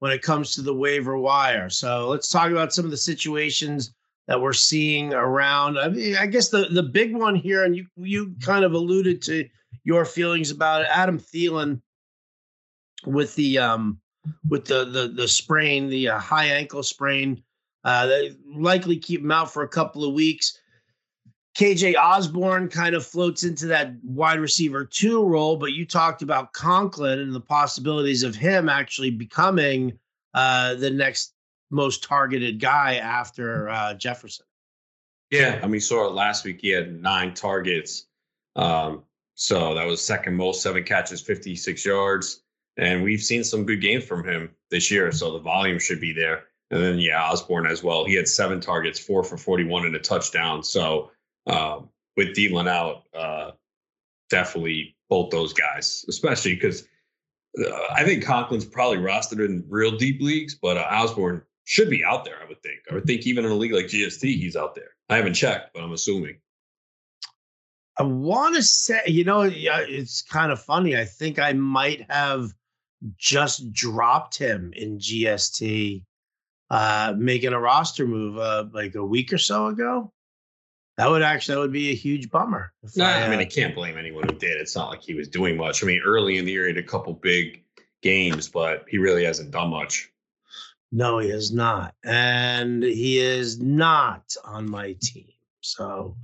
when 0.00 0.12
it 0.12 0.22
comes 0.22 0.54
to 0.54 0.62
the 0.62 0.74
waiver 0.74 1.16
wire. 1.16 1.70
So 1.70 2.08
let's 2.08 2.28
talk 2.28 2.50
about 2.50 2.74
some 2.74 2.84
of 2.84 2.90
the 2.90 2.96
situations 2.96 3.94
that 4.26 4.40
we're 4.40 4.52
seeing 4.52 5.14
around. 5.14 5.78
I 5.78 5.88
mean, 5.88 6.16
I 6.16 6.26
guess 6.26 6.48
the 6.50 6.66
the 6.66 6.82
big 6.82 7.14
one 7.14 7.36
here, 7.36 7.64
and 7.64 7.76
you 7.76 7.86
you 7.96 8.34
kind 8.42 8.64
of 8.64 8.72
alluded 8.72 9.22
to 9.22 9.48
your 9.84 10.04
feelings 10.04 10.50
about 10.50 10.82
it, 10.82 10.88
Adam 10.90 11.18
Thielen 11.18 11.80
with 13.06 13.34
the 13.36 13.58
um 13.58 14.00
with 14.48 14.64
the 14.64 14.84
the 14.84 15.08
the 15.08 15.28
sprain, 15.28 15.88
the 15.88 16.08
uh, 16.08 16.18
high 16.18 16.46
ankle 16.46 16.82
sprain. 16.82 17.42
Uh, 17.88 18.20
likely 18.54 18.98
keep 18.98 19.22
him 19.22 19.32
out 19.32 19.50
for 19.50 19.62
a 19.62 19.68
couple 19.68 20.04
of 20.04 20.12
weeks. 20.12 20.60
KJ 21.56 21.94
Osborn 21.96 22.68
kind 22.68 22.94
of 22.94 23.04
floats 23.04 23.44
into 23.44 23.64
that 23.68 23.94
wide 24.04 24.40
receiver 24.40 24.84
two 24.84 25.24
role, 25.24 25.56
but 25.56 25.72
you 25.72 25.86
talked 25.86 26.20
about 26.20 26.52
Conklin 26.52 27.18
and 27.18 27.34
the 27.34 27.40
possibilities 27.40 28.24
of 28.24 28.34
him 28.34 28.68
actually 28.68 29.10
becoming 29.10 29.98
uh, 30.34 30.74
the 30.74 30.90
next 30.90 31.32
most 31.70 32.04
targeted 32.04 32.60
guy 32.60 32.96
after 32.96 33.70
uh, 33.70 33.94
Jefferson. 33.94 34.44
Yeah, 35.30 35.58
I 35.62 35.66
mean, 35.66 35.80
saw 35.80 36.08
it 36.08 36.12
last 36.12 36.44
week. 36.44 36.60
He 36.60 36.68
had 36.68 37.00
nine 37.00 37.32
targets. 37.32 38.06
Um, 38.54 39.02
so 39.34 39.74
that 39.76 39.86
was 39.86 40.04
second 40.04 40.34
most, 40.34 40.62
seven 40.62 40.84
catches, 40.84 41.22
56 41.22 41.86
yards. 41.86 42.42
And 42.76 43.02
we've 43.02 43.22
seen 43.22 43.42
some 43.42 43.64
good 43.64 43.80
games 43.80 44.04
from 44.04 44.28
him 44.28 44.50
this 44.70 44.90
year. 44.90 45.10
So 45.10 45.32
the 45.32 45.38
volume 45.38 45.78
should 45.78 46.02
be 46.02 46.12
there. 46.12 46.44
And 46.70 46.82
then, 46.82 46.98
yeah, 46.98 47.22
Osborn 47.22 47.66
as 47.66 47.82
well. 47.82 48.04
He 48.04 48.14
had 48.14 48.28
seven 48.28 48.60
targets, 48.60 48.98
four 48.98 49.24
for 49.24 49.36
41 49.36 49.86
and 49.86 49.96
a 49.96 49.98
touchdown. 49.98 50.62
So 50.62 51.10
uh, 51.46 51.80
with 52.16 52.36
Thielen 52.36 52.68
out, 52.68 53.04
uh, 53.14 53.52
definitely 54.28 54.96
both 55.08 55.30
those 55.30 55.52
guys, 55.54 56.04
especially 56.08 56.54
because 56.54 56.86
uh, 57.58 57.70
I 57.94 58.04
think 58.04 58.22
Conklin's 58.22 58.66
probably 58.66 58.98
rostered 58.98 59.44
in 59.44 59.64
real 59.68 59.96
deep 59.96 60.20
leagues, 60.20 60.54
but 60.54 60.76
uh, 60.76 60.86
Osborn 60.90 61.42
should 61.64 61.88
be 61.88 62.04
out 62.04 62.24
there. 62.24 62.36
I 62.42 62.46
would 62.46 62.62
think. 62.62 62.80
I 62.90 62.94
would 62.94 63.04
think 63.04 63.26
even 63.26 63.44
in 63.44 63.50
a 63.50 63.54
league 63.54 63.72
like 63.72 63.86
GST, 63.86 64.22
he's 64.22 64.56
out 64.56 64.74
there. 64.74 64.90
I 65.08 65.16
haven't 65.16 65.34
checked, 65.34 65.72
but 65.74 65.82
I'm 65.82 65.92
assuming. 65.92 66.38
I 67.98 68.04
want 68.04 68.54
to 68.54 68.62
say, 68.62 69.00
you 69.06 69.24
know, 69.24 69.42
it's 69.42 70.22
kind 70.22 70.52
of 70.52 70.62
funny. 70.62 70.96
I 70.96 71.04
think 71.04 71.38
I 71.38 71.52
might 71.52 72.08
have 72.10 72.52
just 73.16 73.72
dropped 73.72 74.38
him 74.38 74.72
in 74.76 74.98
GST, 74.98 76.04
uh, 76.70 77.14
making 77.16 77.52
a 77.52 77.60
roster 77.60 78.06
move 78.06 78.38
uh, 78.38 78.66
like 78.72 78.94
a 78.94 79.04
week 79.04 79.32
or 79.32 79.38
so 79.38 79.66
ago. 79.66 80.12
That 80.96 81.08
would 81.10 81.22
actually 81.22 81.54
that 81.54 81.60
would 81.60 81.72
be 81.72 81.90
a 81.90 81.94
huge 81.94 82.28
bummer. 82.28 82.72
No, 82.96 83.04
I, 83.04 83.24
I, 83.24 83.28
mean 83.28 83.38
I 83.38 83.44
uh, 83.44 83.48
can't 83.48 83.74
blame 83.74 83.96
anyone 83.96 84.24
who 84.24 84.34
did. 84.34 84.60
It's 84.60 84.74
not 84.74 84.90
like 84.90 85.00
he 85.00 85.14
was 85.14 85.28
doing 85.28 85.56
much. 85.56 85.82
I 85.82 85.86
mean, 85.86 86.02
early 86.04 86.38
in 86.38 86.44
the 86.44 86.52
year 86.52 86.64
he 86.66 86.74
had 86.74 86.84
a 86.84 86.86
couple 86.86 87.12
big 87.12 87.62
games, 88.02 88.48
but 88.48 88.84
he 88.88 88.98
really 88.98 89.24
hasn't 89.24 89.52
done 89.52 89.70
much. 89.70 90.10
No, 90.90 91.18
he 91.18 91.28
has 91.30 91.52
not, 91.52 91.94
and 92.04 92.82
he 92.82 93.18
is 93.18 93.60
not 93.60 94.34
on 94.44 94.68
my 94.68 94.96
team. 95.00 95.28
So, 95.60 96.16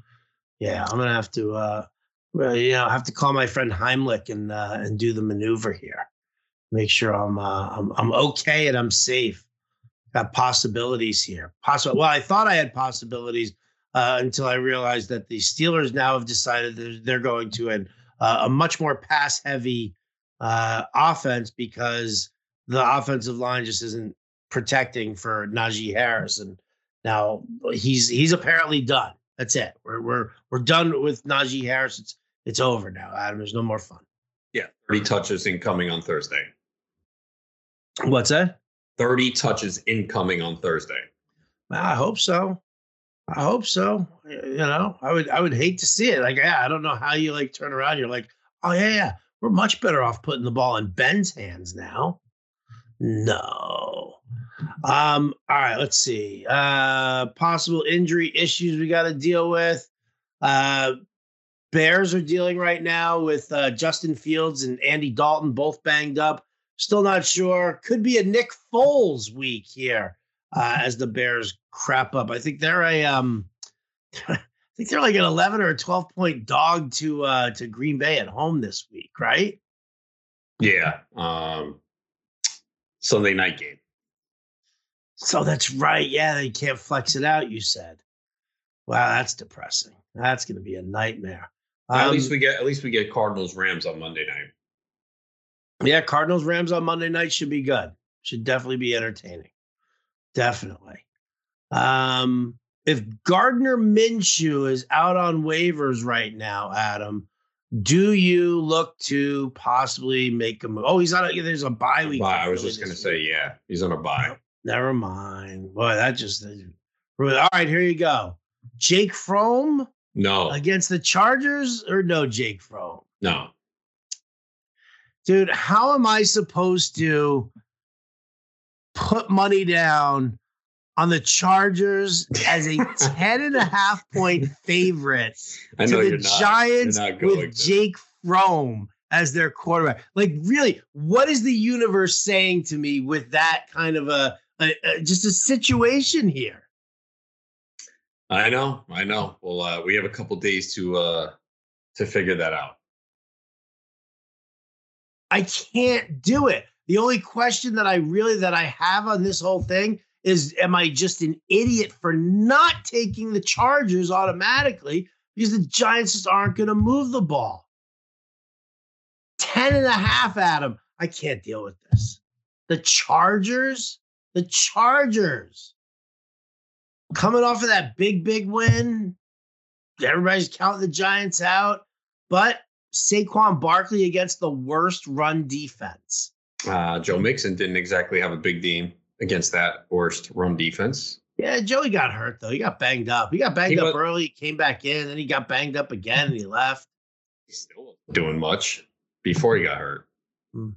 yeah, 0.58 0.84
I'm 0.84 0.98
gonna 0.98 1.12
have 1.12 1.30
to, 1.32 1.54
uh, 1.54 1.86
you 2.34 2.72
know, 2.72 2.88
have 2.88 3.04
to 3.04 3.12
call 3.12 3.32
my 3.32 3.46
friend 3.46 3.70
Heimlich 3.70 4.30
and 4.30 4.50
uh, 4.50 4.78
and 4.80 4.98
do 4.98 5.12
the 5.12 5.22
maneuver 5.22 5.72
here. 5.72 6.08
Make 6.72 6.90
sure 6.90 7.12
I'm 7.12 7.38
uh, 7.38 7.68
I'm 7.68 7.92
I'm 7.96 8.12
okay 8.12 8.66
and 8.68 8.76
I'm 8.76 8.90
safe. 8.90 9.44
Got 10.14 10.32
possibilities 10.32 11.22
here. 11.22 11.52
Possible. 11.62 11.98
Well, 11.98 12.08
I 12.08 12.20
thought 12.20 12.46
I 12.46 12.54
had 12.54 12.72
possibilities 12.72 13.52
uh, 13.94 14.18
until 14.20 14.46
I 14.46 14.54
realized 14.54 15.08
that 15.08 15.28
the 15.28 15.38
Steelers 15.38 15.92
now 15.92 16.16
have 16.16 16.26
decided 16.26 16.76
that 16.76 17.00
they're 17.04 17.18
going 17.18 17.50
to 17.50 17.70
an, 17.70 17.88
uh, 18.20 18.42
a 18.42 18.48
much 18.48 18.80
more 18.80 18.94
pass 18.94 19.42
heavy 19.44 19.94
uh, 20.40 20.84
offense 20.94 21.50
because 21.50 22.30
the 22.68 22.96
offensive 22.96 23.36
line 23.36 23.64
just 23.64 23.82
isn't 23.82 24.14
protecting 24.50 25.16
for 25.16 25.48
Najee 25.48 25.94
Harris. 25.94 26.38
And 26.38 26.60
now 27.04 27.42
he's 27.72 28.08
he's 28.08 28.32
apparently 28.32 28.80
done. 28.80 29.12
That's 29.36 29.56
it. 29.56 29.74
We're 29.84 30.00
we're 30.00 30.30
we're 30.50 30.60
done 30.60 31.02
with 31.02 31.24
Najee 31.24 31.64
Harris. 31.64 31.98
It's 31.98 32.16
it's 32.46 32.60
over 32.60 32.90
now, 32.90 33.12
Adam. 33.16 33.38
There's 33.38 33.54
no 33.54 33.62
more 33.62 33.78
fun. 33.78 33.98
Yeah, 34.52 34.66
30 34.88 35.00
touches 35.00 35.46
incoming 35.46 35.90
on 35.90 36.02
Thursday. 36.02 36.44
What's 38.04 38.30
that? 38.30 38.60
30 38.98 39.30
touches 39.32 39.82
incoming 39.86 40.42
on 40.42 40.56
Thursday. 40.58 41.00
I 41.70 41.94
hope 41.94 42.18
so. 42.18 42.60
I 43.28 43.42
hope 43.42 43.64
so. 43.64 44.06
You 44.28 44.56
know, 44.56 44.96
I 45.00 45.12
would 45.12 45.28
I 45.30 45.40
would 45.40 45.54
hate 45.54 45.78
to 45.78 45.86
see 45.86 46.10
it. 46.10 46.20
Like, 46.20 46.36
yeah, 46.36 46.62
I 46.62 46.68
don't 46.68 46.82
know 46.82 46.94
how 46.94 47.14
you 47.14 47.32
like 47.32 47.52
turn 47.52 47.72
around. 47.72 47.98
You're 47.98 48.08
like, 48.08 48.28
oh 48.62 48.72
yeah, 48.72 48.88
yeah, 48.90 49.12
we're 49.40 49.50
much 49.50 49.80
better 49.80 50.02
off 50.02 50.22
putting 50.22 50.44
the 50.44 50.50
ball 50.50 50.76
in 50.76 50.88
Ben's 50.88 51.34
hands 51.34 51.74
now. 51.74 52.20
No. 53.00 54.16
Um, 54.84 55.34
all 55.48 55.56
right, 55.56 55.78
let's 55.78 55.96
see. 55.96 56.46
Uh 56.48 57.26
possible 57.28 57.84
injury 57.88 58.30
issues 58.34 58.78
we 58.78 58.88
got 58.88 59.04
to 59.04 59.14
deal 59.14 59.48
with. 59.50 59.88
Uh 60.42 60.92
Bears 61.72 62.14
are 62.14 62.22
dealing 62.22 62.56
right 62.56 62.80
now 62.80 63.18
with 63.18 63.50
uh, 63.50 63.68
Justin 63.72 64.14
Fields 64.14 64.62
and 64.62 64.80
Andy 64.80 65.10
Dalton 65.10 65.50
both 65.50 65.82
banged 65.82 66.20
up. 66.20 66.46
Still 66.76 67.02
not 67.02 67.24
sure. 67.24 67.80
Could 67.84 68.02
be 68.02 68.18
a 68.18 68.24
Nick 68.24 68.50
Foles 68.72 69.32
week 69.32 69.64
here 69.66 70.16
uh, 70.54 70.78
as 70.80 70.96
the 70.96 71.06
Bears 71.06 71.58
crap 71.70 72.14
up. 72.14 72.30
I 72.30 72.38
think 72.38 72.60
they're 72.60 72.82
a 72.82 73.04
um, 73.04 73.46
I 74.28 74.38
think 74.76 74.88
they're 74.88 75.00
like 75.00 75.14
an 75.14 75.24
eleven 75.24 75.60
or 75.60 75.68
a 75.68 75.76
twelve 75.76 76.08
point 76.14 76.46
dog 76.46 76.90
to 76.94 77.24
uh, 77.24 77.50
to 77.50 77.66
Green 77.66 77.98
Bay 77.98 78.18
at 78.18 78.28
home 78.28 78.60
this 78.60 78.86
week, 78.92 79.10
right? 79.20 79.60
Yeah, 80.60 80.98
um, 81.16 81.80
Sunday 83.00 83.34
night 83.34 83.58
game. 83.58 83.78
So 85.16 85.44
that's 85.44 85.72
right. 85.72 86.08
Yeah, 86.08 86.34
they 86.34 86.50
can't 86.50 86.78
flex 86.78 87.16
it 87.16 87.24
out. 87.24 87.50
You 87.50 87.60
said. 87.60 87.98
Wow, 88.86 89.08
that's 89.08 89.34
depressing. 89.34 89.94
That's 90.14 90.44
going 90.44 90.56
to 90.56 90.62
be 90.62 90.74
a 90.74 90.82
nightmare. 90.82 91.50
Um, 91.88 92.00
at 92.00 92.10
least 92.10 92.26
um 92.26 92.32
we 92.32 92.38
get 92.38 92.56
at 92.56 92.66
least 92.66 92.82
we 92.82 92.90
get 92.90 93.12
Cardinals 93.12 93.56
Rams 93.56 93.86
on 93.86 93.98
Monday 93.98 94.26
night. 94.26 94.50
Yeah, 95.82 96.00
Cardinals 96.00 96.44
Rams 96.44 96.72
on 96.72 96.84
Monday 96.84 97.08
night 97.08 97.32
should 97.32 97.50
be 97.50 97.62
good. 97.62 97.92
Should 98.22 98.44
definitely 98.44 98.76
be 98.76 98.94
entertaining. 98.94 99.50
Definitely. 100.34 101.04
Um, 101.70 102.58
if 102.86 103.02
Gardner 103.24 103.76
Minshew 103.76 104.70
is 104.70 104.86
out 104.90 105.16
on 105.16 105.42
waivers 105.42 106.04
right 106.04 106.34
now, 106.34 106.72
Adam, 106.72 107.26
do 107.82 108.12
you 108.12 108.60
look 108.60 108.96
to 108.98 109.50
possibly 109.50 110.30
make 110.30 110.62
a 110.64 110.68
move? 110.68 110.84
Oh, 110.86 110.98
he's 110.98 111.12
on. 111.12 111.24
A, 111.24 111.40
there's 111.40 111.62
a 111.62 111.70
bye 111.70 112.06
week. 112.06 112.20
Bye. 112.20 112.38
I 112.38 112.48
was 112.48 112.62
just 112.62 112.80
gonna 112.80 112.94
say, 112.94 113.18
yeah, 113.18 113.54
he's 113.68 113.82
on 113.82 113.92
a 113.92 113.96
bye. 113.96 114.36
never 114.64 114.94
mind. 114.94 115.74
Boy, 115.74 115.94
that 115.94 116.12
just. 116.12 116.44
All 116.44 117.48
right, 117.52 117.68
here 117.68 117.80
you 117.80 117.96
go. 117.96 118.36
Jake 118.76 119.14
Fromm. 119.14 119.88
No. 120.14 120.50
Against 120.50 120.88
the 120.88 120.98
Chargers 120.98 121.82
or 121.88 122.02
no 122.02 122.26
Jake 122.26 122.62
Fromm. 122.62 123.00
No. 123.20 123.48
Dude, 125.24 125.50
how 125.50 125.94
am 125.94 126.06
I 126.06 126.22
supposed 126.22 126.96
to 126.96 127.50
put 128.94 129.30
money 129.30 129.64
down 129.64 130.38
on 130.96 131.08
the 131.08 131.20
Chargers 131.20 132.26
as 132.46 132.66
a 132.66 132.76
10 132.98 133.42
and 133.42 133.56
a 133.56 133.64
half 133.64 134.08
point 134.12 134.48
favorite 134.64 135.36
to 135.78 135.86
the 135.86 136.18
Giants 136.38 136.98
with 137.20 137.56
Jake 137.56 137.96
Fromm 138.24 138.88
as 139.10 139.32
their 139.32 139.50
quarterback. 139.50 140.04
Like, 140.14 140.34
really, 140.42 140.80
what 140.92 141.28
is 141.28 141.42
the 141.42 141.52
universe 141.52 142.18
saying 142.18 142.64
to 142.64 142.78
me 142.78 143.00
with 143.00 143.30
that 143.30 143.66
kind 143.72 143.96
of 143.96 144.08
a, 144.08 144.38
a, 144.60 144.74
a 144.84 145.00
just 145.02 145.24
a 145.24 145.30
situation 145.30 146.28
here? 146.28 146.62
I 148.30 148.50
know, 148.50 148.84
I 148.90 149.04
know. 149.04 149.36
Well, 149.42 149.60
uh, 149.60 149.82
we 149.82 149.94
have 149.94 150.04
a 150.04 150.08
couple 150.08 150.36
days 150.36 150.74
to 150.74 150.96
uh, 150.96 151.30
to 151.96 152.06
figure 152.06 152.34
that 152.34 152.52
out. 152.52 152.78
I 155.34 155.42
can't 155.42 156.22
do 156.22 156.46
it. 156.46 156.66
The 156.86 156.96
only 156.96 157.18
question 157.18 157.74
that 157.74 157.88
I 157.88 157.96
really 157.96 158.36
that 158.36 158.54
I 158.54 158.72
have 158.78 159.08
on 159.08 159.24
this 159.24 159.40
whole 159.40 159.64
thing 159.64 159.98
is 160.22 160.54
am 160.62 160.76
I 160.76 160.88
just 160.88 161.22
an 161.22 161.34
idiot 161.48 161.92
for 161.92 162.12
not 162.12 162.84
taking 162.84 163.32
the 163.32 163.40
Chargers 163.40 164.12
automatically 164.12 165.08
because 165.34 165.50
the 165.50 165.66
Giants 165.66 166.12
just 166.12 166.28
aren't 166.28 166.54
going 166.54 166.68
to 166.68 166.74
move 166.76 167.10
the 167.10 167.20
ball? 167.20 167.68
10 169.40 169.74
and 169.74 169.86
a 169.86 169.90
half, 169.90 170.36
Adam. 170.36 170.78
I 171.00 171.08
can't 171.08 171.42
deal 171.42 171.64
with 171.64 171.74
this. 171.90 172.20
The 172.68 172.78
Chargers, 172.78 173.98
the 174.34 174.42
Chargers 174.42 175.74
coming 177.16 177.42
off 177.42 177.60
of 177.60 177.70
that 177.70 177.96
big, 177.96 178.22
big 178.22 178.48
win. 178.48 179.16
everybody's 180.00 180.48
counting 180.48 180.80
the 180.80 180.86
Giants 180.86 181.42
out, 181.42 181.86
but 182.30 182.60
Saquon 182.94 183.60
Barkley 183.60 184.04
against 184.04 184.40
the 184.40 184.50
worst 184.50 185.06
run 185.06 185.46
defense. 185.48 186.32
Uh, 186.66 186.98
Joe 187.00 187.18
Mixon 187.18 187.56
didn't 187.56 187.76
exactly 187.76 188.20
have 188.20 188.32
a 188.32 188.36
big 188.36 188.62
game 188.62 188.92
against 189.20 189.52
that 189.52 189.86
worst 189.90 190.30
run 190.34 190.56
defense. 190.56 191.20
Yeah, 191.36 191.60
Joey 191.60 191.90
got 191.90 192.12
hurt 192.12 192.38
though. 192.40 192.50
He 192.50 192.58
got 192.58 192.78
banged 192.78 193.08
up. 193.08 193.32
He 193.32 193.38
got 193.38 193.54
banged 193.54 193.72
he 193.72 193.78
up 193.78 193.86
was, 193.86 193.94
early, 193.94 194.28
came 194.28 194.56
back 194.56 194.84
in, 194.84 195.08
then 195.08 195.18
he 195.18 195.24
got 195.24 195.48
banged 195.48 195.76
up 195.76 195.90
again 195.90 196.28
and 196.28 196.36
he 196.36 196.46
left. 196.46 196.86
He's 197.48 197.58
still 197.58 197.96
doing 198.12 198.38
much 198.38 198.86
before 199.24 199.56
he 199.56 199.64
got 199.64 199.78
hurt. 199.78 200.06
Hmm. 200.52 200.70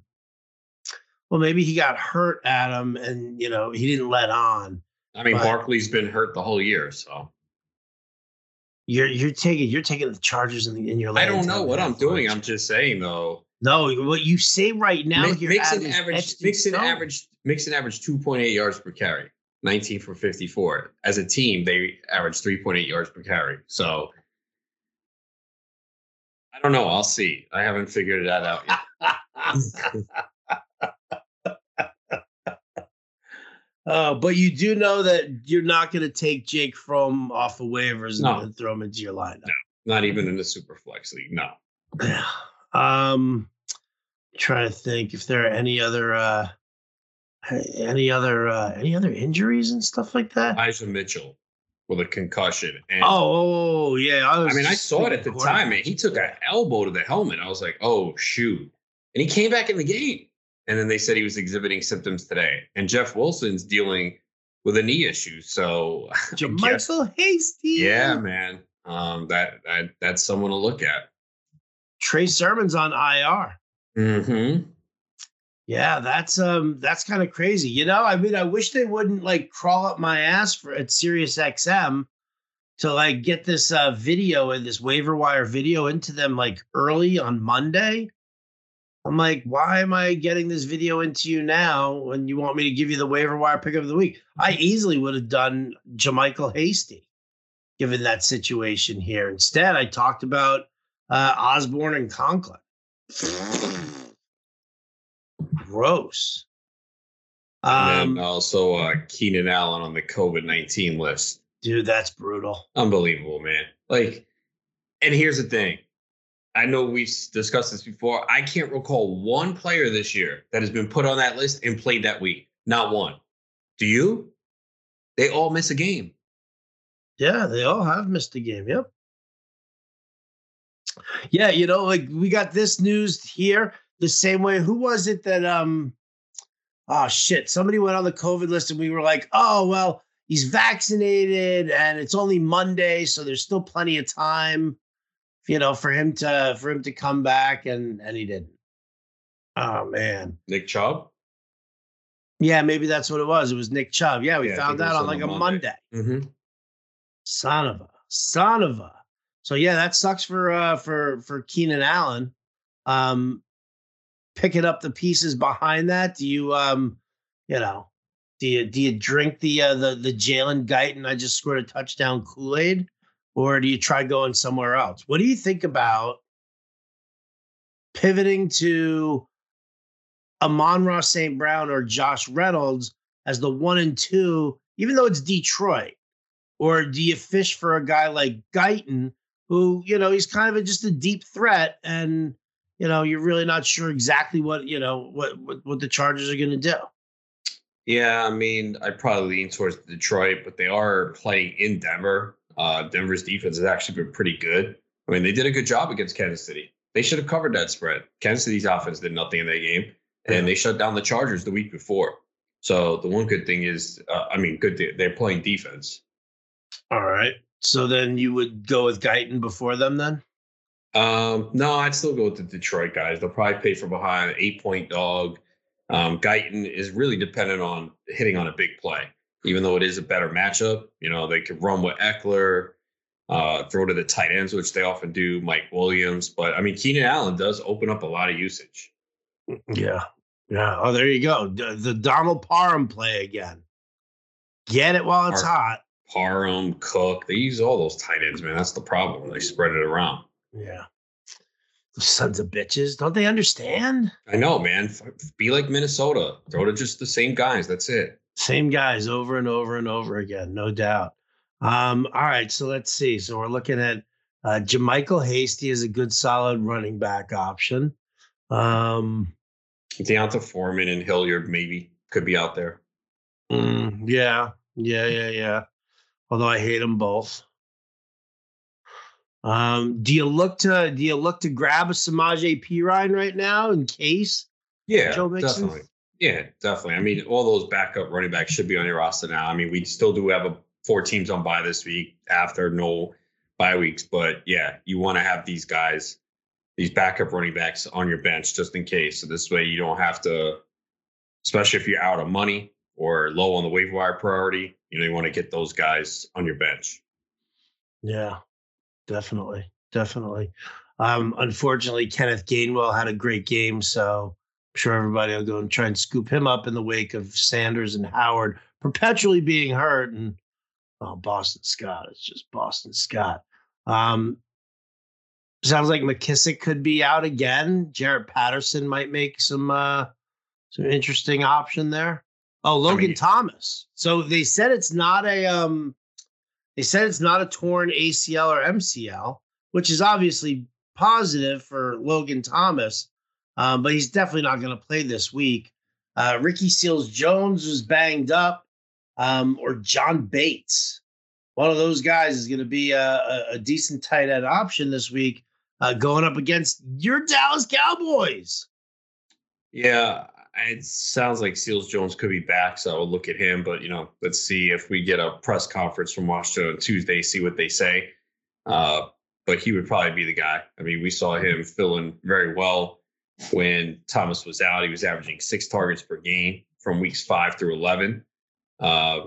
Well, 1.29 1.39
maybe 1.39 1.63
he 1.63 1.75
got 1.75 1.97
hurt, 1.97 2.41
Adam, 2.45 2.95
and 2.95 3.39
you 3.39 3.49
know, 3.49 3.71
he 3.71 3.85
didn't 3.85 4.09
let 4.09 4.29
on. 4.29 4.81
I 5.13 5.23
mean, 5.23 5.35
but, 5.35 5.43
Barkley's 5.43 5.89
been 5.89 6.07
hurt 6.07 6.33
the 6.33 6.41
whole 6.41 6.61
year, 6.61 6.91
so 6.91 7.31
you're 8.87 9.07
you're 9.07 9.31
taking 9.31 9.69
you're 9.69 9.81
taking 9.81 10.11
the 10.11 10.17
Chargers 10.19 10.65
in, 10.67 10.73
the, 10.73 10.89
in 10.89 10.99
your. 10.99 11.17
I 11.17 11.25
don't 11.25 11.45
know 11.45 11.61
what 11.61 11.79
I'm 11.79 11.93
doing. 11.93 12.29
I'm 12.29 12.41
just 12.41 12.65
saying 12.65 12.99
though. 12.99 13.43
No, 13.61 13.93
what 14.05 14.21
you 14.21 14.37
say 14.37 14.71
right 14.71 15.05
now, 15.05 15.23
Mi- 15.23 15.47
Mixon 15.47 15.87
average, 15.87 16.35
Mixon 16.41 16.75
average, 16.75 17.27
Mixon 17.43 17.73
average 17.73 18.01
2.8 18.01 18.53
yards 18.53 18.79
per 18.79 18.91
carry, 18.91 19.31
19 19.63 19.99
for 19.99 20.13
54. 20.13 20.93
As 21.03 21.17
a 21.17 21.25
team, 21.25 21.65
they 21.65 21.97
average 22.11 22.35
3.8 22.35 22.87
yards 22.87 23.09
per 23.09 23.23
carry. 23.23 23.57
So 23.65 24.09
I 26.53 26.59
don't 26.59 26.71
know. 26.71 26.87
I'll 26.87 27.03
see. 27.03 27.47
I 27.51 27.63
haven't 27.63 27.87
figured 27.87 28.27
that 28.27 28.43
out 28.43 28.63
yet. 28.67 29.15
Uh, 33.87 34.13
but 34.13 34.35
you 34.35 34.53
do 34.53 34.75
know 34.75 35.01
that 35.01 35.29
you're 35.45 35.61
not 35.61 35.91
going 35.91 36.03
to 36.03 36.09
take 36.09 36.45
Jake 36.45 36.75
Fromm 36.75 37.31
off 37.31 37.57
the 37.57 37.63
waivers 37.63 38.19
no. 38.19 38.39
and 38.39 38.55
throw 38.55 38.73
him 38.73 38.81
into 38.81 38.99
your 38.99 39.13
lineup. 39.13 39.47
No, 39.85 39.95
not 39.95 40.03
even 40.03 40.27
in 40.27 40.35
the 40.35 40.43
super 40.43 40.75
flex 40.75 41.13
league. 41.13 41.31
No. 41.31 41.51
Yeah. 42.01 42.23
Um, 42.73 43.49
trying 44.37 44.67
to 44.67 44.73
think 44.73 45.13
if 45.13 45.25
there 45.25 45.45
are 45.45 45.49
any 45.49 45.79
other 45.79 46.13
uh, 46.13 46.49
any 47.75 48.11
other 48.11 48.49
uh, 48.49 48.73
any 48.73 48.95
other 48.95 49.11
injuries 49.11 49.71
and 49.71 49.83
stuff 49.83 50.13
like 50.13 50.33
that. 50.33 50.57
Elijah 50.57 50.85
Mitchell 50.85 51.37
with 51.87 52.01
a 52.01 52.05
concussion. 52.05 52.77
And 52.89 53.03
oh, 53.03 53.07
oh, 53.07 53.91
oh 53.91 53.95
yeah. 53.95 54.29
I, 54.29 54.43
I 54.43 54.53
mean, 54.53 54.65
I 54.65 54.73
saw 54.73 55.07
it 55.07 55.13
at 55.13 55.23
the 55.23 55.31
time, 55.31 55.71
and 55.71 55.83
he 55.83 55.95
took 55.95 56.17
an 56.17 56.29
elbow 56.47 56.85
to 56.85 56.91
the 56.91 56.99
helmet. 56.99 57.39
I 57.41 57.47
was 57.47 57.61
like, 57.61 57.77
oh 57.81 58.15
shoot, 58.17 58.69
and 59.15 59.21
he 59.21 59.25
came 59.25 59.49
back 59.49 59.69
in 59.69 59.77
the 59.77 59.83
game 59.83 60.26
and 60.67 60.77
then 60.77 60.87
they 60.87 60.97
said 60.97 61.17
he 61.17 61.23
was 61.23 61.37
exhibiting 61.37 61.81
symptoms 61.81 62.25
today. 62.25 62.63
And 62.75 62.89
Jeff 62.89 63.15
Wilson's 63.15 63.63
dealing 63.63 64.17
with 64.65 64.77
a 64.77 64.83
knee 64.83 65.05
issue. 65.05 65.41
So 65.41 66.09
Michael 66.41 67.11
Hasty. 67.15 67.69
Yeah, 67.69 68.17
man. 68.17 68.59
Um, 68.85 69.27
that, 69.27 69.59
that 69.65 69.89
that's 70.01 70.23
someone 70.23 70.51
to 70.51 70.57
look 70.57 70.81
at. 70.81 71.09
Trey 72.01 72.27
Sermon's 72.27 72.75
on 72.75 72.91
IR. 72.91 73.59
Mm-hmm. 73.97 74.69
Yeah, 75.67 75.99
that's 75.99 76.39
um 76.39 76.79
that's 76.79 77.03
kind 77.03 77.21
of 77.21 77.31
crazy. 77.31 77.69
You 77.69 77.85
know, 77.85 78.03
I 78.03 78.15
mean, 78.15 78.35
I 78.35 78.43
wish 78.43 78.71
they 78.71 78.85
wouldn't 78.85 79.23
like 79.23 79.49
crawl 79.49 79.85
up 79.85 79.99
my 79.99 80.21
ass 80.21 80.55
for 80.55 80.73
at 80.73 80.91
Sirius 80.91 81.37
XM 81.37 82.05
to 82.79 82.93
like 82.93 83.23
get 83.23 83.43
this 83.43 83.71
uh 83.71 83.91
video 83.91 84.51
and 84.51 84.65
this 84.65 84.79
waiver 84.79 85.15
wire 85.15 85.45
video 85.45 85.87
into 85.87 86.13
them 86.13 86.37
like 86.37 86.61
early 86.73 87.19
on 87.19 87.41
Monday 87.41 88.09
I'm 89.07 89.15
like, 89.15 89.43
why 89.45 89.79
am 89.79 89.93
I 89.93 90.15
getting 90.15 90.49
this 90.49 90.65
video 90.65 90.99
into 90.99 91.31
you 91.31 91.41
now 91.41 91.93
when 91.93 92.27
you 92.27 92.35
want 92.35 92.57
me 92.57 92.63
to 92.63 92.71
give 92.71 92.91
you 92.91 92.97
the 92.97 93.05
waiver 93.05 93.37
wire 93.37 93.57
pickup 93.57 93.83
of 93.83 93.87
the 93.87 93.95
week? 93.95 94.21
I 94.37 94.51
easily 94.59 94.97
would 94.97 95.15
have 95.15 95.29
done 95.29 95.75
JaMycal 95.95 96.53
Hasty, 96.53 97.05
given 97.79 98.03
that 98.03 98.25
situation 98.25 98.99
here. 98.99 99.29
Instead, 99.29 99.77
I 99.77 99.85
talked 99.85 100.23
about 100.23 100.67
uh, 101.09 101.33
Osborn 101.37 101.95
and 101.95 102.11
Conklin. 102.11 102.59
Gross. 105.55 106.45
And 107.63 108.19
um, 108.19 108.19
also 108.19 108.75
uh, 108.75 108.95
Keenan 109.07 109.47
Allen 109.47 109.83
on 109.83 109.93
the 109.93 110.01
COVID 110.01 110.43
19 110.43 110.99
list. 110.99 111.41
Dude, 111.61 111.85
that's 111.85 112.09
brutal. 112.09 112.67
Unbelievable, 112.75 113.39
man. 113.39 113.63
Like, 113.87 114.27
and 115.01 115.13
here's 115.13 115.41
the 115.41 115.49
thing 115.49 115.77
I 116.57 116.65
know 116.65 116.83
we've 116.83 117.15
discussed 117.31 117.71
this 117.71 117.83
before. 117.83 118.29
I 118.31 118.41
can't 118.41 118.71
recall 118.71 119.21
one 119.21 119.53
player 119.53 119.91
this 119.91 120.15
year 120.15 120.45
that 120.51 120.63
has 120.63 120.71
been 120.71 120.87
put 120.87 121.05
on 121.05 121.17
that 121.17 121.37
list 121.37 121.63
and 121.63 121.79
played 121.79 122.03
that 122.03 122.19
week. 122.19 122.49
Not 122.65 122.91
one. 122.91 123.15
Do 123.77 123.85
you? 123.85 124.31
They 125.17 125.29
all 125.29 125.51
miss 125.51 125.69
a 125.69 125.75
game. 125.75 126.13
Yeah, 127.19 127.45
they 127.45 127.63
all 127.63 127.83
have 127.83 128.07
missed 128.07 128.33
a 128.33 128.39
game. 128.39 128.67
Yep. 128.67 128.91
Yeah, 131.29 131.49
you 131.49 131.67
know, 131.67 131.83
like 131.83 132.07
we 132.11 132.27
got 132.27 132.51
this 132.51 132.81
news 132.81 133.23
here 133.23 133.75
the 133.99 134.09
same 134.09 134.41
way. 134.41 134.59
Who 134.59 134.73
was 134.73 135.05
it 135.05 135.23
that 135.23 135.45
um 135.45 135.93
oh 136.87 137.07
shit, 137.07 137.51
somebody 137.51 137.77
went 137.77 137.97
on 137.97 138.03
the 138.03 138.11
COVID 138.11 138.49
list 138.49 138.71
and 138.71 138.79
we 138.79 138.89
were 138.89 139.03
like, 139.03 139.29
"Oh, 139.31 139.67
well, 139.67 140.01
he's 140.27 140.45
vaccinated 140.45 141.69
and 141.69 141.99
it's 141.99 142.15
only 142.15 142.39
Monday, 142.39 143.05
so 143.05 143.23
there's 143.23 143.43
still 143.43 143.61
plenty 143.61 143.99
of 143.99 144.11
time." 144.11 144.75
You 145.47 145.59
know, 145.59 145.73
for 145.73 145.91
him 145.91 146.13
to 146.13 146.57
for 146.59 146.69
him 146.69 146.83
to 146.83 146.91
come 146.91 147.23
back 147.23 147.65
and 147.65 148.01
and 148.01 148.15
he 148.15 148.25
didn't. 148.25 148.51
Oh 149.55 149.85
man. 149.85 150.37
Nick 150.47 150.67
Chubb? 150.67 151.09
Yeah, 152.39 152.61
maybe 152.61 152.85
that's 152.85 153.09
what 153.09 153.19
it 153.19 153.27
was. 153.27 153.51
It 153.51 153.55
was 153.55 153.71
Nick 153.71 153.91
Chubb. 153.91 154.23
Yeah, 154.23 154.39
we 154.39 154.49
yeah, 154.49 154.57
found 154.57 154.79
that 154.79 154.95
on 154.95 155.07
like 155.07 155.21
a 155.21 155.27
Monday. 155.27 155.73
Monday. 155.91 156.09
Mm-hmm. 156.11 156.27
Son 157.23 157.67
of 157.67 157.81
a 157.81 157.89
son 158.09 158.63
of 158.63 158.79
a. 158.79 158.93
So 159.43 159.55
yeah, 159.55 159.75
that 159.75 159.95
sucks 159.95 160.23
for 160.23 160.51
uh 160.51 160.77
for 160.77 161.21
for 161.21 161.41
Keenan 161.43 161.81
Allen. 161.81 162.33
Um 162.85 163.41
picking 164.37 164.65
up 164.65 164.79
the 164.79 164.91
pieces 164.91 165.35
behind 165.35 165.89
that. 165.89 166.15
Do 166.15 166.25
you 166.25 166.53
um, 166.53 166.97
you 167.47 167.59
know, 167.59 167.89
do 168.39 168.47
you 168.47 168.65
do 168.65 168.81
you 168.81 168.97
drink 168.97 169.39
the 169.39 169.61
uh 169.61 169.73
the 169.75 169.95
the 169.95 170.13
Jalen 170.13 170.65
Guyton 170.65 171.05
I 171.05 171.15
just 171.15 171.37
scored 171.37 171.59
a 171.59 171.63
touchdown 171.63 172.23
Kool-Aid? 172.23 172.87
Or 173.37 173.59
do 173.59 173.67
you 173.67 173.77
try 173.77 174.03
going 174.03 174.33
somewhere 174.33 174.75
else? 174.75 175.03
What 175.05 175.19
do 175.19 175.23
you 175.23 175.35
think 175.35 175.63
about 175.63 176.23
pivoting 177.93 178.49
to 178.49 179.27
Amon-Ra 180.41 181.01
St. 181.01 181.37
Brown 181.37 181.69
or 181.69 181.83
Josh 181.83 182.27
Reynolds 182.27 182.95
as 183.27 183.39
the 183.39 183.51
one 183.51 183.77
and 183.77 183.95
two, 183.95 184.57
even 184.77 184.95
though 184.95 185.05
it's 185.05 185.21
Detroit? 185.21 185.93
Or 186.57 186.83
do 186.83 186.99
you 186.99 187.15
fish 187.15 187.53
for 187.53 187.75
a 187.75 187.85
guy 187.85 188.07
like 188.07 188.39
Guyton, 188.55 189.13
who, 189.49 189.83
you 189.85 189.99
know, 189.99 190.09
he's 190.09 190.25
kind 190.25 190.49
of 190.49 190.55
a, 190.55 190.63
just 190.63 190.83
a 190.83 190.89
deep 190.89 191.23
threat 191.23 191.77
and, 191.83 192.33
you 192.79 192.87
know, 192.87 193.03
you're 193.03 193.19
really 193.19 193.45
not 193.45 193.67
sure 193.67 193.91
exactly 193.91 194.41
what, 194.41 194.67
you 194.67 194.79
know, 194.79 195.11
what, 195.13 195.37
what, 195.37 195.63
what 195.63 195.79
the 195.79 195.87
Chargers 195.87 196.27
are 196.31 196.35
going 196.35 196.49
to 196.49 196.57
do? 196.57 196.73
Yeah, 197.85 198.25
I 198.25 198.31
mean, 198.31 198.77
I 198.81 198.89
probably 198.89 199.37
lean 199.37 199.49
towards 199.49 199.75
Detroit, 199.75 200.39
but 200.43 200.57
they 200.57 200.65
are 200.65 201.09
playing 201.09 201.53
in 201.59 201.77
Denver. 201.77 202.35
Uh, 202.57 202.83
Denver's 202.83 203.23
defense 203.23 203.57
has 203.57 203.65
actually 203.65 203.95
been 204.03 204.11
pretty 204.11 204.37
good. 204.37 204.75
I 205.07 205.11
mean, 205.11 205.23
they 205.23 205.31
did 205.31 205.45
a 205.45 205.51
good 205.51 205.65
job 205.65 205.91
against 205.91 206.15
Kansas 206.15 206.45
City. 206.45 206.73
They 206.93 207.01
should 207.01 207.19
have 207.19 207.27
covered 207.27 207.53
that 207.53 207.69
spread. 207.69 208.03
Kansas 208.19 208.45
City's 208.45 208.65
offense 208.65 208.99
did 208.99 209.11
nothing 209.11 209.39
in 209.39 209.45
that 209.45 209.59
game, 209.59 209.91
and 210.25 210.47
they 210.47 210.55
shut 210.55 210.77
down 210.77 210.95
the 210.95 211.01
Chargers 211.01 211.43
the 211.43 211.51
week 211.51 211.71
before. 211.71 212.15
So 212.61 212.97
the 212.97 213.07
one 213.07 213.27
good 213.27 213.45
thing 213.45 213.63
is, 213.63 214.01
uh, 214.09 214.25
I 214.31 214.37
mean, 214.37 214.57
good 214.57 214.81
they're 214.97 215.11
playing 215.11 215.43
defense. 215.43 216.01
All 216.89 217.03
right. 217.03 217.35
So 217.61 217.87
then 217.87 218.17
you 218.17 218.33
would 218.33 218.67
go 218.67 218.85
with 218.85 218.99
Guyton 218.99 219.39
before 219.39 219.75
them 219.75 219.97
then? 219.97 220.23
Um, 220.95 221.49
no, 221.53 221.73
I'd 221.73 221.93
still 221.93 222.15
go 222.15 222.25
with 222.25 222.37
the 222.37 222.43
Detroit 222.43 222.93
guys. 222.95 223.19
They'll 223.19 223.29
probably 223.29 223.61
pay 223.61 223.73
for 223.75 223.87
behind 223.87 224.31
an 224.31 224.37
eight 224.39 224.63
point 224.63 224.89
dog. 224.89 225.39
Um, 225.89 226.19
Guyton 226.19 226.69
is 226.69 226.91
really 226.91 227.15
dependent 227.15 227.61
on 227.61 227.91
hitting 228.07 228.37
on 228.37 228.47
a 228.47 228.53
big 228.57 228.71
play 228.81 229.03
even 229.45 229.63
though 229.63 229.75
it 229.75 229.83
is 229.83 229.97
a 229.97 230.01
better 230.01 230.29
matchup. 230.29 230.85
You 230.99 231.09
know, 231.09 231.27
they 231.27 231.41
could 231.41 231.61
run 231.61 231.81
with 231.81 231.97
Ekeler, 231.97 232.69
uh, 233.29 233.63
throw 233.65 233.85
to 233.85 233.93
the 233.93 234.03
tight 234.03 234.31
ends, 234.31 234.53
which 234.53 234.73
they 234.73 234.81
often 234.83 235.11
do, 235.11 235.41
Mike 235.41 235.65
Williams. 235.71 236.29
But 236.29 236.53
I 236.55 236.61
mean, 236.61 236.75
Keenan 236.75 237.03
Allen 237.03 237.35
does 237.35 237.61
open 237.65 237.89
up 237.89 238.03
a 238.03 238.07
lot 238.07 238.29
of 238.29 238.39
usage. 238.39 238.93
Yeah. 239.73 240.03
Yeah. 240.49 240.77
Oh, 240.79 240.91
there 240.93 241.07
you 241.07 241.21
go. 241.21 241.47
The 241.47 241.93
Donald 241.93 242.41
Parham 242.41 242.87
play 242.87 243.23
again. 243.23 243.63
Get 244.67 244.95
it 244.95 245.05
while 245.05 245.31
it's 245.31 245.41
Par- 245.41 245.51
hot. 245.51 245.79
Parham, 246.09 246.73
Cook, 246.79 247.27
they 247.27 247.35
use 247.35 247.59
all 247.59 247.77
those 247.77 247.97
tight 247.97 248.23
ends, 248.25 248.41
man. 248.41 248.55
That's 248.55 248.71
the 248.71 248.81
problem. 248.81 249.29
They 249.29 249.39
spread 249.39 249.71
it 249.71 249.83
around. 249.83 250.23
Yeah. 250.53 250.85
The 251.95 252.01
sons 252.01 252.39
of 252.39 252.47
bitches. 252.47 252.97
Don't 252.97 253.13
they 253.13 253.25
understand? 253.25 254.11
I 254.31 254.37
know, 254.37 254.59
man. 254.59 254.89
Be 255.37 255.51
like 255.51 255.69
Minnesota. 255.69 256.37
Throw 256.49 256.63
to 256.65 256.73
just 256.73 256.99
the 256.99 257.05
same 257.05 257.35
guys. 257.35 257.67
That's 257.67 257.89
it. 257.89 258.21
Same 258.37 258.69
guys 258.69 259.07
over 259.07 259.37
and 259.37 259.47
over 259.47 259.77
and 259.77 259.87
over 259.87 260.17
again, 260.17 260.53
no 260.53 260.69
doubt. 260.69 261.15
Um, 261.59 262.07
all 262.13 262.21
right, 262.21 262.51
so 262.51 262.67
let's 262.67 262.91
see. 262.91 263.17
So 263.17 263.39
we're 263.39 263.47
looking 263.47 263.79
at 263.79 264.03
uh, 264.43 264.59
JaMycal 264.63 265.25
Hasty 265.25 265.71
is 265.71 265.81
a 265.81 265.87
good, 265.87 266.13
solid 266.13 266.61
running 266.61 266.99
back 266.99 267.33
option. 267.33 267.95
Um, 268.51 269.33
D'Onta 269.97 270.39
Foreman 270.39 270.87
and 270.87 271.01
Hilliard 271.01 271.49
maybe 271.49 271.89
could 272.11 272.25
be 272.25 272.37
out 272.37 272.53
there. 272.53 272.81
Mm, 273.51 274.03
yeah, 274.05 274.51
yeah, 274.75 275.07
yeah, 275.07 275.29
yeah. 275.29 275.63
Although 276.29 276.47
I 276.47 276.59
hate 276.59 276.77
them 276.77 276.99
both. 276.99 277.41
Um, 279.43 280.03
do 280.03 280.13
you 280.13 280.25
look 280.25 280.59
to 280.59 280.91
do 280.91 281.03
you 281.03 281.15
look 281.15 281.39
to 281.39 281.49
grab 281.49 281.89
a 281.89 281.93
Samaje 281.93 282.63
Perine 282.63 283.15
right 283.15 283.35
now 283.35 283.71
in 283.71 283.87
case? 283.87 284.45
Yeah, 284.85 285.15
definitely. 285.15 285.81
Yeah, 286.19 286.47
definitely. 286.61 286.95
I 286.95 287.01
mean, 287.01 287.25
all 287.25 287.43
those 287.43 287.69
backup 287.69 288.09
running 288.09 288.31
backs 288.31 288.53
should 288.53 288.67
be 288.67 288.77
on 288.77 288.85
your 288.85 288.97
roster 288.97 289.27
now. 289.27 289.47
I 289.47 289.55
mean, 289.55 289.71
we 289.71 289.85
still 289.85 290.13
do 290.13 290.29
have 290.29 290.45
a 290.45 290.57
four 290.85 291.01
teams 291.01 291.29
on 291.29 291.43
bye 291.43 291.61
this 291.61 291.85
week 291.85 292.17
after 292.29 292.69
no 292.69 293.13
bye 293.57 293.77
weeks, 293.77 294.03
but 294.03 294.41
yeah, 294.45 294.77
you 294.85 294.97
want 294.97 295.17
to 295.17 295.23
have 295.23 295.45
these 295.45 295.65
guys, 295.65 296.17
these 296.77 296.89
backup 296.89 297.31
running 297.33 297.53
backs 297.53 297.87
on 297.87 298.07
your 298.07 298.19
bench 298.19 298.55
just 298.55 298.75
in 298.75 298.83
case. 298.83 299.21
So 299.21 299.27
this 299.27 299.51
way 299.51 299.63
you 299.63 299.77
don't 299.77 299.97
have 299.97 300.21
to, 300.21 300.59
especially 301.45 301.79
if 301.79 301.87
you're 301.87 302.01
out 302.01 302.19
of 302.19 302.27
money 302.27 302.71
or 302.95 303.31
low 303.31 303.55
on 303.55 303.63
the 303.63 303.69
waiver 303.69 303.93
wire 303.93 304.13
priority, 304.13 304.77
you 304.89 304.99
know, 304.99 305.05
you 305.05 305.13
want 305.13 305.25
to 305.25 305.31
get 305.31 305.51
those 305.51 305.73
guys 305.73 306.27
on 306.35 306.45
your 306.45 306.55
bench. 306.55 307.03
Yeah, 308.01 308.37
definitely. 309.07 309.69
Definitely. 309.91 310.51
Um, 310.99 311.35
unfortunately, 311.37 312.07
Kenneth 312.07 312.45
Gainwell 312.45 312.95
had 312.95 313.07
a 313.07 313.13
great 313.13 313.45
game, 313.45 313.81
so 313.81 314.35
sure 314.77 314.93
everybody 314.93 315.33
will 315.35 315.43
go 315.43 315.59
and 315.59 315.71
try 315.71 315.87
and 315.87 315.97
scoop 315.97 316.29
him 316.29 316.47
up 316.47 316.67
in 316.67 316.73
the 316.73 316.83
wake 316.83 317.13
of 317.13 317.35
Sanders 317.35 317.95
and 317.95 318.05
Howard 318.05 318.59
perpetually 318.81 319.41
being 319.41 319.73
hurt. 319.73 320.13
And 320.13 320.35
oh, 321.01 321.15
Boston 321.15 321.63
Scott, 321.63 322.07
it's 322.11 322.23
just 322.23 322.49
Boston 322.51 322.93
Scott. 322.93 323.41
Um, 323.85 324.37
sounds 325.63 325.89
like 325.89 326.01
McKissic 326.01 326.59
could 326.59 326.83
be 326.83 327.03
out 327.03 327.23
again. 327.23 327.87
Jaret 327.91 328.27
Patterson 328.27 328.87
might 328.87 329.11
make 329.11 329.39
some 329.41 329.71
uh, 329.71 330.05
some 330.69 330.85
interesting 330.85 331.43
option 331.43 331.89
there. 331.89 332.23
Oh, 332.63 332.77
Logan 332.77 333.05
I 333.05 333.07
mean, 333.07 333.15
Thomas. 333.15 333.87
So 333.95 334.21
they 334.21 334.43
said 334.43 334.71
it's 334.71 334.91
not 334.91 335.25
a 335.25 335.45
um 335.45 335.95
they 336.75 336.83
said 336.83 337.07
it's 337.07 337.21
not 337.21 337.41
a 337.41 337.45
torn 337.45 337.89
ACL 337.89 338.49
or 338.49 338.63
MCL, 338.73 339.37
which 339.71 339.89
is 339.89 340.01
obviously 340.01 340.65
positive 340.95 341.63
for 341.63 341.97
Logan 341.97 342.41
Thomas, 342.41 343.09
um, 343.57 343.81
but 343.81 343.91
he's 343.91 344.11
definitely 344.11 344.43
not 344.43 344.61
going 344.61 344.77
to 344.77 344.85
play 344.85 345.03
this 345.03 345.33
week. 345.33 345.73
Uh, 346.15 346.37
Ricky 346.41 346.69
Seals 346.69 347.09
Jones 347.09 347.67
was 347.67 347.81
banged 347.81 348.31
up, 348.31 348.65
um, 349.17 349.59
or 349.61 349.75
John 349.75 350.21
Bates. 350.21 351.01
One 351.55 351.71
of 351.71 351.77
those 351.77 352.01
guys 352.01 352.37
is 352.37 352.47
going 352.47 352.59
to 352.59 352.65
be 352.65 352.91
a, 352.91 353.45
a, 353.51 353.57
decent 353.57 354.03
tight 354.03 354.29
end 354.29 354.45
option 354.45 354.91
this 354.91 355.09
week, 355.09 355.43
uh, 355.81 355.93
going 355.93 356.23
up 356.23 356.37
against 356.37 356.83
your 356.97 357.25
Dallas 357.25 357.65
Cowboys. 357.65 358.67
Yeah, 359.71 360.27
it 360.55 360.85
sounds 360.85 361.41
like 361.41 361.57
Seals 361.57 361.87
Jones 361.87 362.13
could 362.13 362.29
be 362.29 362.39
back, 362.39 362.77
so 362.77 362.95
I'll 362.95 363.09
look 363.09 363.27
at 363.27 363.37
him. 363.37 363.63
But 363.63 363.81
you 363.81 363.89
know, 363.89 364.09
let's 364.21 364.39
see 364.39 364.69
if 364.69 364.89
we 364.89 365.03
get 365.03 365.19
a 365.19 365.37
press 365.41 365.65
conference 365.65 366.13
from 366.13 366.27
Washington 366.27 366.73
on 366.73 366.79
Tuesday, 366.79 367.23
see 367.23 367.41
what 367.41 367.57
they 367.57 367.69
say. 367.69 368.09
Uh, 368.67 369.07
but 369.47 369.59
he 369.59 369.71
would 369.71 369.87
probably 369.87 370.11
be 370.11 370.25
the 370.25 370.33
guy. 370.33 370.61
I 370.79 370.83
mean, 370.83 371.01
we 371.01 371.09
saw 371.09 371.37
him 371.37 371.63
filling 371.63 372.17
very 372.23 372.53
well 372.53 372.96
when 373.51 373.99
Thomas 374.07 374.45
was 374.45 374.61
out. 374.61 374.83
He 374.83 374.89
was 374.89 375.03
averaging 375.03 375.39
six 375.39 375.67
targets 375.67 376.01
per 376.01 376.17
game 376.17 376.63
from 376.79 376.99
weeks 376.99 377.23
five 377.23 377.55
through 377.55 377.73
eleven, 377.73 378.23
uh, 378.79 379.21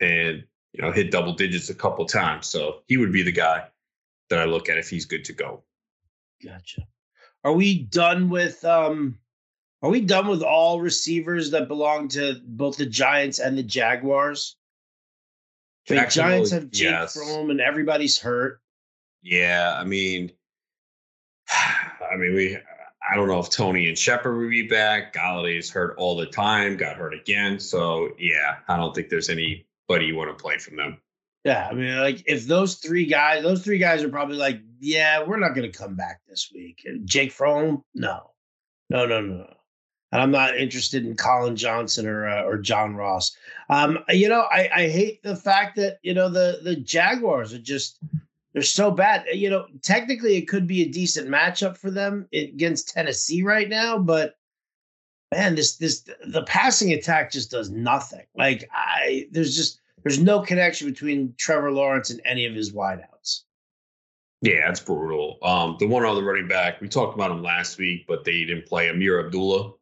and 0.00 0.44
you 0.72 0.82
know, 0.82 0.92
hit 0.92 1.10
double 1.10 1.34
digits 1.34 1.70
a 1.70 1.74
couple 1.74 2.04
times. 2.06 2.46
So 2.46 2.82
he 2.86 2.96
would 2.96 3.12
be 3.12 3.22
the 3.22 3.32
guy 3.32 3.66
that 4.30 4.38
I 4.38 4.44
look 4.44 4.68
at 4.68 4.78
if 4.78 4.88
he's 4.88 5.04
good 5.04 5.24
to 5.26 5.32
go. 5.32 5.62
Gotcha. 6.42 6.82
Are 7.44 7.52
we 7.52 7.82
done 7.82 8.30
with 8.30 8.64
um 8.64 9.18
are 9.82 9.90
we 9.90 10.00
done 10.00 10.28
with 10.28 10.42
all 10.42 10.80
receivers 10.80 11.50
that 11.50 11.68
belong 11.68 12.08
to 12.08 12.40
both 12.44 12.76
the 12.76 12.86
Giants 12.86 13.40
and 13.40 13.58
the 13.58 13.64
Jaguars? 13.64 14.56
The 15.88 16.06
Giants 16.08 16.52
have 16.52 16.70
Jake 16.70 16.90
yes. 16.90 17.14
Fromm 17.14 17.50
and 17.50 17.60
everybody's 17.60 18.16
hurt. 18.16 18.60
Yeah, 19.22 19.76
I 19.76 19.84
mean, 19.84 20.30
I 21.50 22.16
mean, 22.16 22.34
we. 22.34 22.58
I 23.12 23.16
don't 23.16 23.28
know 23.28 23.40
if 23.40 23.50
Toney 23.50 23.88
and 23.88 23.98
Shepard 23.98 24.38
will 24.38 24.48
be 24.48 24.66
back. 24.66 25.12
Golladay's 25.12 25.70
hurt 25.70 25.94
all 25.98 26.16
the 26.16 26.26
time. 26.26 26.76
Got 26.76 26.96
hurt 26.96 27.12
again. 27.12 27.60
So 27.60 28.10
yeah, 28.18 28.56
I 28.68 28.76
don't 28.76 28.94
think 28.94 29.10
there's 29.10 29.28
anybody 29.28 30.06
you 30.06 30.16
want 30.16 30.36
to 30.36 30.42
play 30.42 30.56
from 30.58 30.76
them. 30.76 30.98
Yeah, 31.44 31.68
I 31.70 31.74
mean, 31.74 31.98
like 31.98 32.22
if 32.26 32.46
those 32.46 32.76
three 32.76 33.04
guys, 33.04 33.42
those 33.42 33.62
three 33.62 33.78
guys 33.78 34.02
are 34.02 34.08
probably 34.08 34.36
like, 34.36 34.60
yeah, 34.80 35.22
we're 35.22 35.40
not 35.40 35.54
going 35.54 35.70
to 35.70 35.76
come 35.76 35.94
back 35.94 36.20
this 36.28 36.50
week. 36.54 36.86
Jake 37.04 37.32
Fromm, 37.32 37.82
no, 37.94 38.30
no, 38.88 39.06
no, 39.06 39.20
no 39.20 39.46
and 40.12 40.20
I'm 40.20 40.30
not 40.30 40.56
interested 40.56 41.06
in 41.06 41.16
Collin 41.16 41.56
Johnson 41.56 42.06
or 42.06 42.28
uh, 42.28 42.42
or 42.44 42.58
John 42.58 42.94
Ross. 42.94 43.34
Um, 43.70 43.98
you 44.10 44.28
know, 44.28 44.42
I, 44.42 44.68
I 44.74 44.88
hate 44.88 45.22
the 45.22 45.34
fact 45.34 45.76
that 45.76 45.98
you 46.02 46.14
know 46.14 46.28
the 46.28 46.60
the 46.62 46.76
Jaguars 46.76 47.52
are 47.54 47.58
just 47.58 47.98
they're 48.52 48.62
so 48.62 48.90
bad. 48.90 49.24
You 49.32 49.50
know, 49.50 49.66
technically 49.82 50.36
it 50.36 50.48
could 50.48 50.66
be 50.66 50.82
a 50.82 50.88
decent 50.88 51.28
matchup 51.28 51.76
for 51.76 51.90
them 51.90 52.28
against 52.32 52.88
Tennessee 52.88 53.42
right 53.42 53.68
now, 53.68 53.98
but 53.98 54.36
man, 55.32 55.54
this 55.54 55.76
this 55.76 56.04
the 56.26 56.42
passing 56.44 56.92
attack 56.92 57.32
just 57.32 57.50
does 57.50 57.70
nothing. 57.70 58.24
Like 58.36 58.68
I 58.72 59.28
there's 59.30 59.56
just 59.56 59.80
there's 60.02 60.20
no 60.20 60.40
connection 60.40 60.88
between 60.88 61.34
Trevor 61.38 61.72
Lawrence 61.72 62.10
and 62.10 62.20
any 62.24 62.44
of 62.44 62.54
his 62.54 62.72
wideouts. 62.72 63.42
Yeah, 64.42 64.68
it's 64.68 64.80
brutal. 64.80 65.38
Um, 65.42 65.76
the 65.78 65.86
one 65.86 66.04
other 66.04 66.24
running 66.24 66.48
back, 66.48 66.80
we 66.80 66.88
talked 66.88 67.14
about 67.14 67.30
him 67.30 67.42
last 67.42 67.78
week, 67.78 68.06
but 68.08 68.24
they 68.24 68.44
didn't 68.44 68.66
play 68.66 68.88
Ameer 68.88 69.24
Abdullah. 69.24 69.72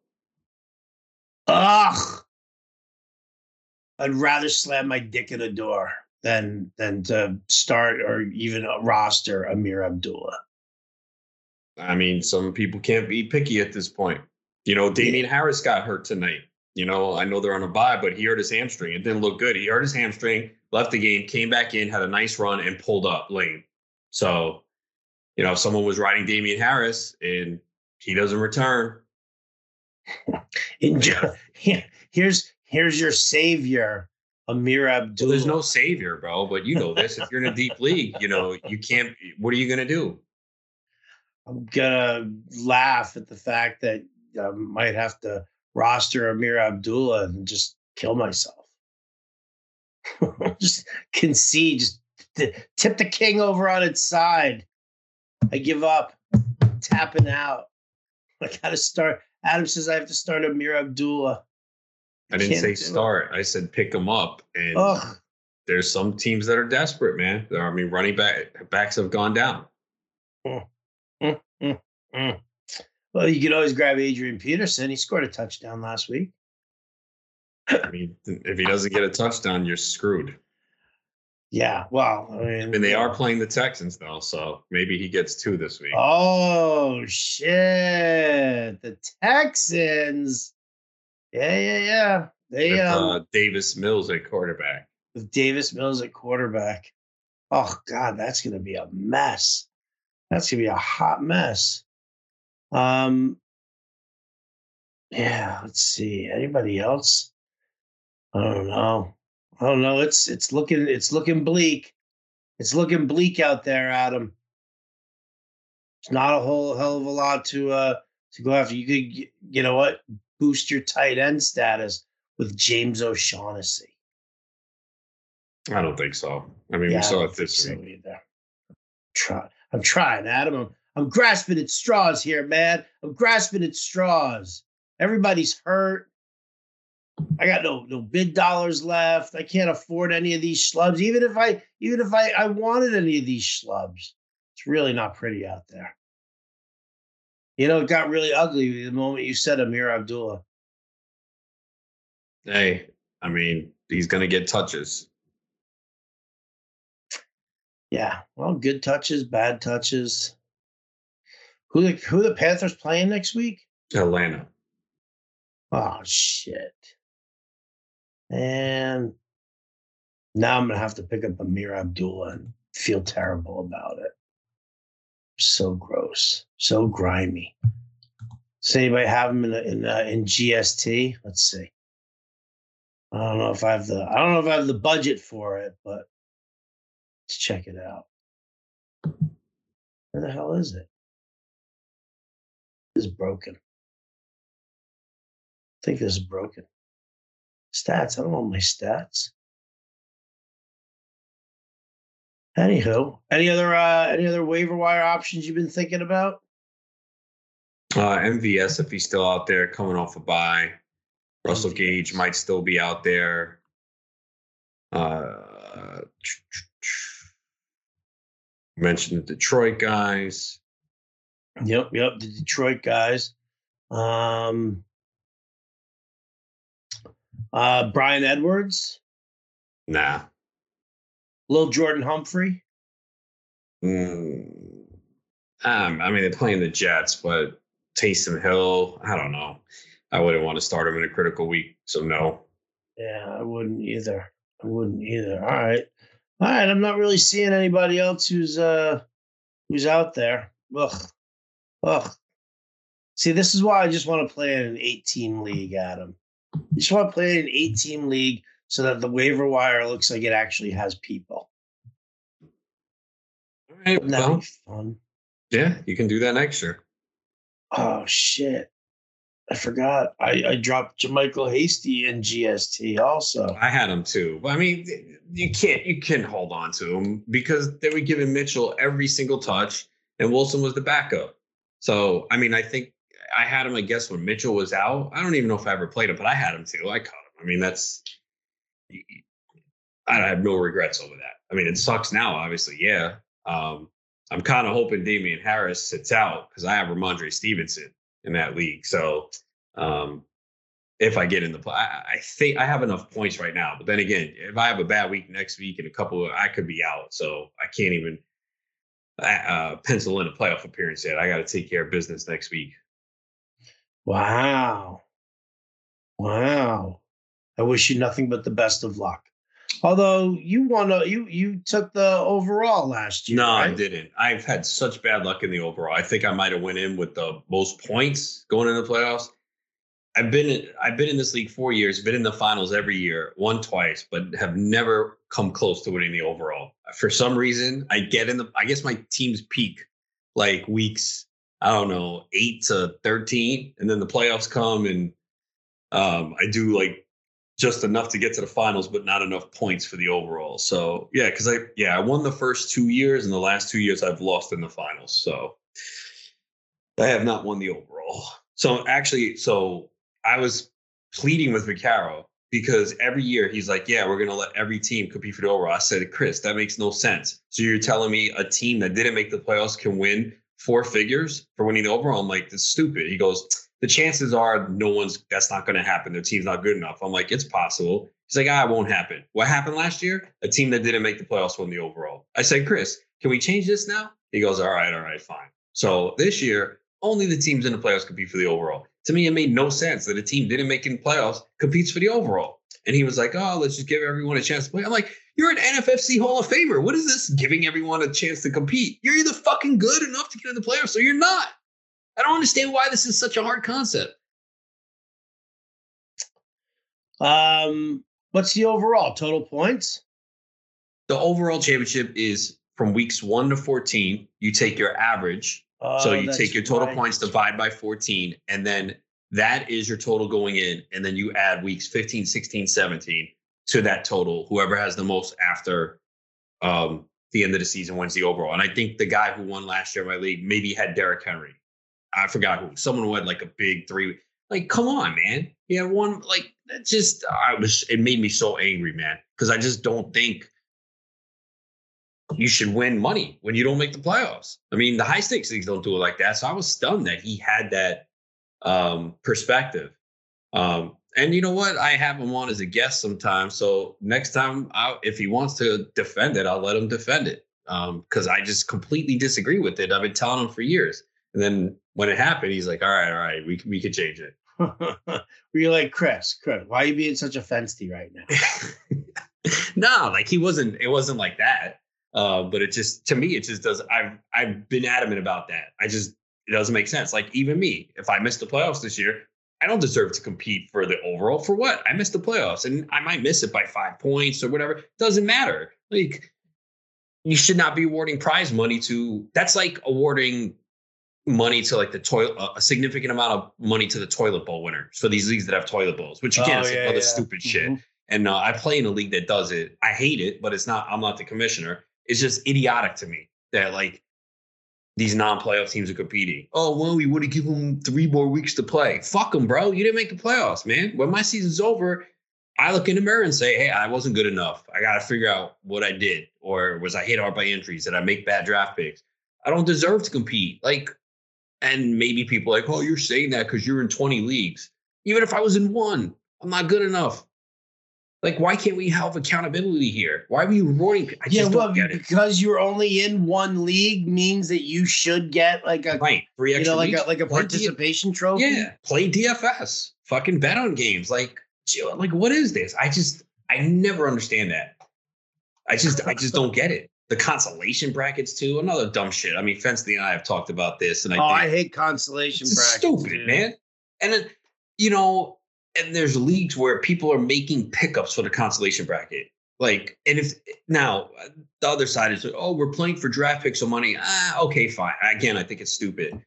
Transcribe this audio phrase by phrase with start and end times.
[1.47, 2.23] Ugh.
[3.97, 5.91] I'd rather slam my dick in a door
[6.23, 10.39] than than to start or even roster Ameer Abdullah.
[11.77, 14.21] I mean, some people can't be picky at this point.
[14.65, 15.31] You know, Damien yeah.
[15.31, 16.41] Harris got hurt tonight.
[16.75, 18.93] You know, I know they're on a bye, but he hurt his hamstring.
[18.93, 19.55] It didn't look good.
[19.55, 22.79] He hurt his hamstring, left the game, came back in, had a nice run, and
[22.79, 23.63] pulled up lane.
[24.11, 24.63] So,
[25.35, 27.59] you know, if someone was riding Damien Harris and
[27.99, 29.01] he doesn't return,
[30.81, 31.35] Enjoy.
[32.11, 34.09] Here's here's your savior,
[34.49, 35.27] Ameer Abdul.
[35.27, 36.45] Well, there's no savior, bro.
[36.45, 37.17] But you know this.
[37.17, 39.15] if you're in a deep league, you know you can't.
[39.37, 40.19] What are you gonna do?
[41.47, 42.31] I'm gonna
[42.63, 44.03] laugh at the fact that
[44.39, 48.65] I might have to roster Ameer Abdullah and just kill myself.
[50.59, 51.79] just concede.
[51.79, 51.99] Just
[52.77, 54.65] tip the king over on its side.
[55.51, 56.13] I give up.
[56.81, 57.65] Tapping out.
[58.41, 59.21] I gotta start.
[59.43, 61.43] Adam says I have to start Ameer Abdullah.
[62.31, 63.31] I, I didn't say start.
[63.31, 63.37] It.
[63.37, 64.41] I said pick them up.
[64.55, 65.17] And Ugh.
[65.67, 67.47] there's some teams that are desperate, man.
[67.57, 69.65] I mean, running back backs have gone down.
[70.45, 70.65] Mm,
[71.21, 71.79] mm, mm,
[72.15, 72.39] mm.
[73.13, 74.89] well, you can always grab Adrian Peterson.
[74.89, 76.31] He scored a touchdown last week.
[77.69, 80.35] I mean, if he doesn't get a touchdown, you're screwed.
[81.51, 85.09] Yeah, well, I mean, I mean, they are playing the Texans though, so maybe he
[85.09, 85.91] gets two this week.
[85.97, 90.53] Oh shit, the Texans!
[91.31, 92.27] Yeah, yeah, yeah.
[92.49, 94.87] They with, um, uh, Davis Mills at quarterback.
[95.15, 96.85] With Davis Mills at quarterback.
[97.49, 99.67] Oh god, that's gonna be a mess.
[100.29, 101.83] That's gonna be a hot mess.
[102.71, 103.37] Um.
[105.09, 106.29] Yeah, let's see.
[106.33, 107.31] Anybody else?
[108.33, 109.13] I don't know.
[109.59, 109.99] I don't know.
[109.99, 111.93] It's it's looking it's looking bleak.
[112.59, 114.33] It's looking bleak out there, Adam.
[116.01, 117.95] It's not a whole hell of a lot to uh
[118.33, 118.75] to go after.
[118.75, 119.99] You could you know what
[120.41, 122.03] boost your tight end status
[122.39, 123.95] with James O'Shaughnessy.
[125.71, 126.43] I don't think so.
[126.73, 127.77] I mean, yeah, we saw it this week.
[127.79, 128.21] So either.
[129.13, 129.47] Try.
[129.71, 130.55] I'm trying, Adam.
[130.55, 132.83] I'm, I'm grasping at straws here, man.
[133.03, 134.63] I'm grasping at straws.
[134.99, 136.07] Everybody's hurt.
[137.39, 139.35] I got no no bid dollars left.
[139.35, 140.99] I can't afford any of these schlubs.
[140.99, 144.13] Even if I even if I, I wanted any of these schlubs,
[144.55, 145.95] it's really not pretty out there.
[147.61, 150.41] You know, it got really ugly the moment you said Ameer Abdullah.
[152.43, 152.87] Hey,
[153.21, 155.11] I mean, he's gonna get touches.
[157.91, 160.35] Yeah, well, good touches, bad touches.
[161.67, 163.59] Who the who the Panthers playing next week?
[163.93, 164.47] Atlanta.
[165.71, 166.73] Oh shit.
[168.31, 169.13] And
[170.33, 174.17] now I'm gonna have to pick up Ameer Abdullah and feel terrible about it.
[175.41, 177.55] So gross, so grimy.
[178.61, 181.17] Does anybody have them in in, uh, in GST?
[181.25, 181.71] Let's see.
[183.11, 185.19] I don't know if I have the I don't know if I have the budget
[185.19, 186.07] for it, but
[187.23, 188.05] let's check it out.
[190.11, 190.87] Where the hell is it?
[192.93, 193.55] This is broken.
[193.55, 193.59] I
[195.83, 196.65] think this is broken.
[197.73, 198.19] Stats.
[198.19, 199.31] I don't know my stats.
[202.57, 206.41] Anywho, any other uh any other waiver wire options you've been thinking about?
[207.95, 210.71] Uh, MVS, if he's still out there coming off a bye.
[211.45, 213.59] Russell Gage might still be out there.
[214.91, 216.01] Uh,
[218.77, 220.59] mentioned the Detroit guys.
[221.63, 223.33] Yep, yep, the Detroit guys.
[223.89, 224.83] Um,
[227.51, 228.99] uh, Bryan Edwards.
[229.87, 230.21] Nah.
[231.51, 232.63] Little Jordan Humphrey.
[233.83, 234.85] Mm,
[235.65, 237.59] um, I mean, they're playing the Jets, but
[237.99, 239.57] Taysom Hill, I don't know.
[240.13, 242.43] I wouldn't want to start him in a critical week, so no.
[242.97, 244.31] Yeah, I wouldn't either.
[244.63, 245.43] I wouldn't either.
[245.43, 245.83] All right,
[246.39, 246.69] all right.
[246.69, 249.01] I'm not really seeing anybody else who's uh
[249.67, 250.53] who's out there.
[250.73, 251.05] Ugh,
[251.83, 252.11] ugh.
[253.15, 256.15] See, this is why I just want to play in an 18 league, Adam.
[256.55, 260.09] You just want to play in an 18 league so that the waiver wire looks
[260.09, 261.49] like it actually has people.
[263.69, 264.95] All right, well, be fun?
[265.49, 266.79] yeah, you can do that next year.
[267.75, 268.71] Oh shit.
[269.51, 270.13] I forgot.
[270.21, 273.53] I, I dropped JaMycal Hasty in GST also.
[273.59, 274.39] I had him too.
[274.41, 278.31] But I mean, you can't you can hold on to him because they were giving
[278.31, 279.87] Mitchell every single touch,
[280.19, 281.35] and Wilson was the backup.
[281.81, 282.93] So I mean, I think
[283.37, 283.75] I had him.
[283.75, 286.15] I guess when Mitchell was out, I don't even know if I ever played him,
[286.15, 286.89] but I had him too.
[286.89, 287.41] I caught him.
[287.41, 288.01] I mean, that's
[290.07, 291.35] I have no regrets over that.
[291.51, 292.77] I mean, it sucks now, obviously.
[292.79, 293.15] Yeah.
[293.45, 293.89] Um,
[294.31, 297.91] I'm kind of hoping Damien Harris sits out because I have Rhamondre Stevenson
[298.23, 298.85] in that league.
[298.85, 299.29] So
[299.75, 300.23] um,
[300.99, 303.73] if I get in the play, I, think I have enough points right now.
[303.77, 306.47] But then again, if I have a bad week next week and a couple, I
[306.47, 307.13] could be out.
[307.13, 308.19] So I can't even
[309.21, 311.19] uh, uh pencil in a playoff appearance yet.
[311.19, 312.71] I got to take care of business next week.
[314.05, 315.01] Wow.
[316.17, 317.00] Wow.
[317.57, 319.23] I wish you nothing but the best of luck.
[319.83, 323.37] Although you won, a, you you took the overall last year.
[323.37, 324.11] No, I didn't.
[324.17, 325.95] I've had such bad luck in the overall.
[325.95, 329.29] I think I might have went in with the most points going in the playoffs.
[330.15, 332.97] I've been in, I've been in this league four years, been in the finals every
[332.97, 336.73] year, won twice, but have never come close to winning the overall.
[336.97, 339.85] For some reason, I get in the I guess my team's peak
[340.35, 341.25] like weeks,
[341.61, 345.13] I don't know, eight to thirteen, and then the playoffs come and
[345.93, 347.00] um, I do like
[347.61, 350.57] just enough to get to the finals, but not enough points for the overall.
[350.57, 353.79] So yeah, because I yeah I won the first two years, and the last two
[353.79, 355.15] years I've lost in the finals.
[355.15, 355.57] So
[356.99, 358.23] I have not won the overall.
[358.55, 359.91] So actually, so
[360.25, 360.71] I was
[361.13, 365.35] pleading with Vicaro because every year he's like, "Yeah, we're gonna let every team compete
[365.35, 368.43] for the overall." I said, "Chris, that makes no sense." So you're telling me a
[368.43, 372.21] team that didn't make the playoffs can win four figures for winning the overall?
[372.21, 373.47] I'm like, "That's stupid." He goes,
[373.81, 375.23] "The chances are no one's.
[375.29, 376.13] That's not going to happen.
[376.13, 379.23] Their team's not good enough." I'm like, "It's possible." He's like, "Ah, it won't happen."
[379.33, 380.29] What happened last year?
[380.41, 382.27] A team that didn't make the playoffs won the overall.
[382.35, 385.49] I said, "Chris, can we change this now?" He goes, "All right, all right, fine."
[385.73, 388.87] So this year, only the teams in the playoffs compete for the overall.
[389.05, 391.99] To me, it made no sense that a team didn't make in playoffs competes for
[391.99, 392.59] the overall.
[392.85, 395.11] And he was like, "Oh, let's just give everyone a chance to play." I'm like,
[395.35, 396.81] "You're an NFFC Hall of Famer.
[396.81, 398.99] What is this giving everyone a chance to compete?
[399.01, 401.47] You're either fucking good enough to get in the playoffs, or you're not."
[402.21, 404.13] I don't understand why this is such a hard concept.
[407.19, 410.03] Um, what's the overall total points?
[411.07, 414.27] The overall championship is from weeks one to 14.
[414.39, 415.65] You take your average.
[415.81, 416.95] so Oh, you take your total right.
[416.95, 418.95] points, divide by 14, and then
[419.31, 420.83] that is your total going in.
[420.93, 423.27] And then you add weeks 15, 16, 17
[423.67, 425.99] to that total, whoever has the most after
[426.61, 428.53] um, the end of the season wins the overall.
[428.53, 431.23] And I think the guy who won last year in my league maybe had Derrick
[431.25, 431.55] Henry.
[432.13, 432.75] I forgot who.
[432.75, 434.17] Someone who had like a big three.
[434.49, 435.49] Like, come on, man.
[435.67, 436.21] He had one.
[436.21, 437.83] Like, that just I was.
[437.89, 440.49] It made me so angry, man, because I just don't think
[442.37, 444.57] you should win money when you don't make the playoffs.
[444.71, 446.37] I mean, the high stakes leagues don't do it like that.
[446.37, 448.07] So I was stunned that he had that
[448.61, 449.91] um, perspective.
[450.53, 451.77] Um, and you know what?
[451.77, 453.55] I have him on as a guest sometimes.
[453.55, 457.45] So next time, I, if he wants to defend it, I'll let him defend it.
[457.65, 459.91] Because um, I just completely disagree with it.
[459.91, 461.03] I've been telling him for years.
[461.33, 464.19] And then when it happened, he's like, "All right, all right, we we could change
[464.19, 465.23] it." Were
[465.53, 466.35] you like Chris?
[466.41, 468.99] Chris, why are you being such a fencey right now?
[469.75, 470.79] no, like he wasn't.
[470.79, 471.79] It wasn't like that.
[472.13, 473.81] Uh, but it just to me, it just does.
[473.91, 475.69] I've I've been adamant about that.
[475.79, 476.11] I just
[476.47, 477.13] it doesn't make sense.
[477.13, 479.23] Like even me, if I miss the playoffs this year,
[479.61, 481.39] I don't deserve to compete for the overall.
[481.39, 481.83] For what?
[481.87, 484.81] I missed the playoffs, and I might miss it by five points or whatever.
[484.99, 485.73] Doesn't matter.
[485.89, 486.31] Like
[487.23, 489.27] you should not be awarding prize money to.
[489.33, 490.55] That's like awarding
[491.27, 494.89] money to like the toilet, a significant amount of money to the toilet bowl winner
[494.93, 497.03] for these leagues that have toilet bowls, which again oh, is yeah, another yeah.
[497.03, 497.49] stupid mm-hmm.
[497.49, 497.79] shit.
[498.09, 499.77] And uh, I play in a league that does it.
[499.81, 500.85] I hate it, but it's not.
[500.89, 501.85] I'm not the commissioner.
[502.05, 504.01] It's just idiotic to me that like
[504.97, 506.47] these non-playoff teams are competing.
[506.53, 508.99] Oh well, we would have given them three more weeks to play.
[509.01, 509.71] Fuck them, bro.
[509.71, 510.91] You didn't make the playoffs, man.
[510.97, 512.05] When my season's over,
[512.59, 514.67] I look in the mirror and say, "Hey, I wasn't good enough.
[514.75, 517.85] I got to figure out what I did, or was I hit hard by injuries?
[517.85, 519.03] Did I make bad draft picks?
[519.45, 520.89] I don't deserve to compete." Like,
[521.61, 524.71] and maybe people like, "Oh, you're saying that because you're in 20 leagues.
[525.05, 527.25] Even if I was in one, I'm not good enough."
[528.23, 530.25] Like, why can't we have accountability here?
[530.27, 531.09] Why are you rewarding?
[531.09, 535.87] I yeah, well, because you're only in one league means that you should get like
[535.87, 538.43] a right three extra you know, like a like a participation trophy.
[538.43, 541.09] Yeah, play DFS, fucking bet on games.
[541.09, 541.39] Like,
[541.95, 542.75] like what is this?
[542.75, 544.75] I just I never understand that.
[545.67, 546.90] I just I just don't get it.
[547.11, 549.35] The consolation brackets too, another dumb shit.
[549.35, 552.45] I mean, Fensley and I have talked about this, and I oh, I hate consolation
[552.45, 552.77] brackets.
[552.77, 553.27] Stupid, dude.
[553.27, 553.53] man.
[553.99, 554.29] And then
[554.77, 555.39] you know,
[555.77, 559.27] and there's leagues where people are making pickups for the consolation bracket.
[559.59, 560.35] Like, and if
[560.69, 561.09] now
[561.59, 563.97] the other side is, oh, we're playing for draft picks or money.
[563.99, 564.93] Ah, okay, fine.
[565.13, 566.17] Again, I think it's stupid.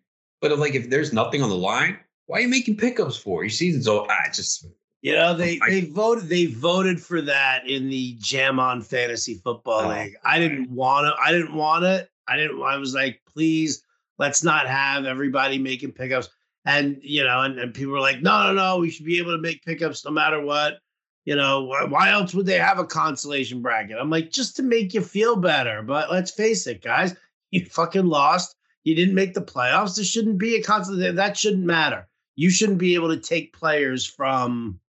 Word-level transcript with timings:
But 0.42 0.52
if, 0.52 0.58
like, 0.58 0.74
if 0.74 0.90
there's 0.90 1.14
nothing 1.14 1.42
on 1.42 1.48
the 1.48 1.56
line, 1.56 1.98
why 2.26 2.40
are 2.40 2.40
you 2.42 2.48
making 2.48 2.76
pickups 2.76 3.16
for? 3.16 3.42
Your 3.42 3.48
season's 3.48 3.88
over. 3.88 4.06
Ah, 4.10 4.30
just 4.34 4.66
you 5.04 5.12
know 5.12 5.34
they 5.34 5.60
I, 5.62 5.70
they 5.70 5.80
voted 5.82 6.28
they 6.28 6.46
voted 6.46 7.00
for 7.00 7.20
that 7.20 7.68
in 7.68 7.88
the 7.88 8.16
Jam 8.18 8.58
on 8.58 8.82
Fantasy 8.82 9.34
Football 9.34 9.84
oh, 9.84 9.88
League. 9.88 10.16
I 10.24 10.38
didn't 10.38 10.70
want 10.70 11.06
to. 11.06 11.22
I 11.22 11.30
didn't 11.30 11.54
want 11.54 11.84
it. 11.84 12.08
I 12.26 12.36
didn't. 12.36 12.62
I 12.62 12.78
was 12.78 12.94
like, 12.94 13.20
please, 13.30 13.84
let's 14.18 14.42
not 14.42 14.66
have 14.66 15.04
everybody 15.04 15.58
making 15.58 15.92
pickups. 15.92 16.28
And, 16.64 16.98
you 17.02 17.24
know, 17.24 17.42
and, 17.42 17.58
and 17.58 17.74
people 17.74 17.92
were 17.92 18.00
like, 18.00 18.22
no, 18.22 18.44
no, 18.44 18.52
no, 18.54 18.78
we 18.78 18.90
should 18.90 19.04
be 19.04 19.18
able 19.18 19.32
to 19.32 19.42
make 19.42 19.64
pickups 19.64 20.04
no 20.04 20.10
matter 20.10 20.40
what. 20.40 20.78
You 21.24 21.36
know, 21.36 21.64
why, 21.64 21.84
why 21.84 22.10
else 22.10 22.34
would 22.34 22.46
they 22.46 22.58
have 22.58 22.78
a 22.78 22.86
consolation 22.86 23.62
bracket? 23.62 23.96
I'm 23.98 24.10
like, 24.10 24.30
just 24.30 24.56
to 24.56 24.62
make 24.62 24.94
you 24.94 25.00
feel 25.00 25.36
better. 25.36 25.82
But 25.82 26.10
let's 26.10 26.30
face 26.30 26.66
it, 26.66 26.82
guys, 26.82 27.14
you 27.50 27.64
fucking 27.66 28.06
lost. 28.06 28.56
You 28.84 28.94
didn't 28.94 29.14
make 29.14 29.34
the 29.34 29.42
playoffs. 29.42 29.96
There 29.96 30.04
shouldn't 30.04 30.38
be 30.38 30.56
a 30.56 30.62
consolation. 30.62 31.16
That 31.16 31.36
shouldn't 31.36 31.64
matter. 31.64 32.06
You 32.36 32.50
shouldn't 32.50 32.78
be 32.78 32.94
able 32.94 33.08
to 33.08 33.20
take 33.20 33.56
players 33.56 34.06
from 34.06 34.80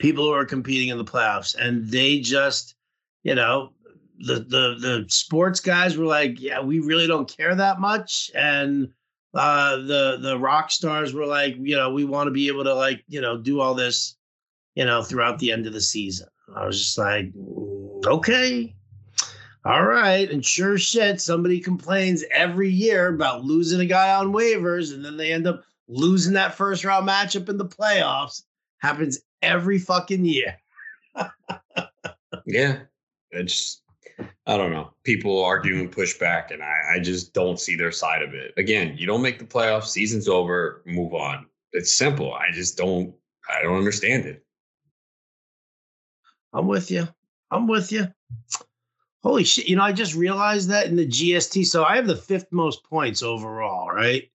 people 0.00 0.24
who 0.24 0.32
are 0.32 0.46
competing 0.46 0.88
in 0.88 0.98
the 0.98 1.04
playoffs. 1.04 1.54
And 1.54 1.88
they 1.88 2.18
just, 2.18 2.74
you 3.22 3.36
know, 3.36 3.72
the 4.18 4.34
the 4.34 4.76
the 4.80 5.04
sports 5.08 5.60
guys 5.60 5.96
were 5.96 6.06
like, 6.06 6.40
yeah, 6.40 6.60
we 6.60 6.80
really 6.80 7.06
don't 7.06 7.34
care 7.34 7.54
that 7.54 7.78
much. 7.78 8.30
And 8.34 8.88
uh, 9.34 9.76
the 9.76 10.18
the 10.20 10.38
rock 10.38 10.72
stars 10.72 11.14
were 11.14 11.26
like, 11.26 11.54
you 11.60 11.76
know, 11.76 11.92
we 11.92 12.04
want 12.04 12.26
to 12.26 12.32
be 12.32 12.48
able 12.48 12.64
to 12.64 12.74
like, 12.74 13.04
you 13.06 13.20
know, 13.20 13.38
do 13.38 13.60
all 13.60 13.74
this, 13.74 14.16
you 14.74 14.84
know, 14.84 15.02
throughout 15.02 15.38
the 15.38 15.52
end 15.52 15.66
of 15.66 15.72
the 15.72 15.80
season. 15.80 16.26
I 16.56 16.66
was 16.66 16.78
just 16.82 16.98
like, 16.98 17.32
mm, 17.32 18.06
okay, 18.06 18.74
all 19.64 19.84
right. 19.84 20.28
And 20.30 20.44
sure 20.44 20.78
shit, 20.78 21.20
somebody 21.20 21.60
complains 21.60 22.24
every 22.32 22.70
year 22.70 23.08
about 23.08 23.44
losing 23.44 23.80
a 23.80 23.86
guy 23.86 24.14
on 24.14 24.32
waivers, 24.32 24.92
and 24.92 25.04
then 25.04 25.16
they 25.16 25.32
end 25.32 25.46
up 25.46 25.62
losing 25.88 26.34
that 26.34 26.54
first 26.54 26.84
round 26.84 27.08
matchup 27.08 27.48
in 27.48 27.58
the 27.58 27.66
playoffs. 27.66 28.42
Happens 28.78 29.20
every 29.42 29.78
fucking 29.78 30.24
year. 30.24 30.56
yeah. 32.46 32.80
It's 33.30 33.82
I 34.46 34.56
don't 34.56 34.72
know. 34.72 34.92
People 35.04 35.42
are 35.44 35.60
doing 35.60 35.88
pushback, 35.88 36.50
and 36.50 36.62
I, 36.62 36.96
I 36.96 36.98
just 36.98 37.32
don't 37.32 37.60
see 37.60 37.76
their 37.76 37.92
side 37.92 38.22
of 38.22 38.34
it. 38.34 38.52
Again, 38.56 38.96
you 38.96 39.06
don't 39.06 39.22
make 39.22 39.38
the 39.38 39.44
playoffs, 39.44 39.88
season's 39.88 40.28
over, 40.28 40.82
move 40.86 41.14
on. 41.14 41.46
It's 41.72 41.94
simple. 41.94 42.34
I 42.34 42.50
just 42.52 42.76
don't. 42.76 43.14
I 43.48 43.62
don't 43.62 43.76
understand 43.76 44.26
it. 44.26 44.44
I'm 46.52 46.66
with 46.66 46.90
you. 46.90 47.08
I'm 47.50 47.66
with 47.66 47.92
you. 47.92 48.08
Holy 49.22 49.44
shit! 49.44 49.68
You 49.68 49.76
know, 49.76 49.82
I 49.82 49.92
just 49.92 50.14
realized 50.14 50.68
that 50.70 50.86
in 50.86 50.96
the 50.96 51.06
GST. 51.06 51.66
So 51.66 51.84
I 51.84 51.96
have 51.96 52.06
the 52.06 52.16
fifth 52.16 52.50
most 52.50 52.82
points 52.84 53.22
overall. 53.22 53.88
Right. 53.88 54.30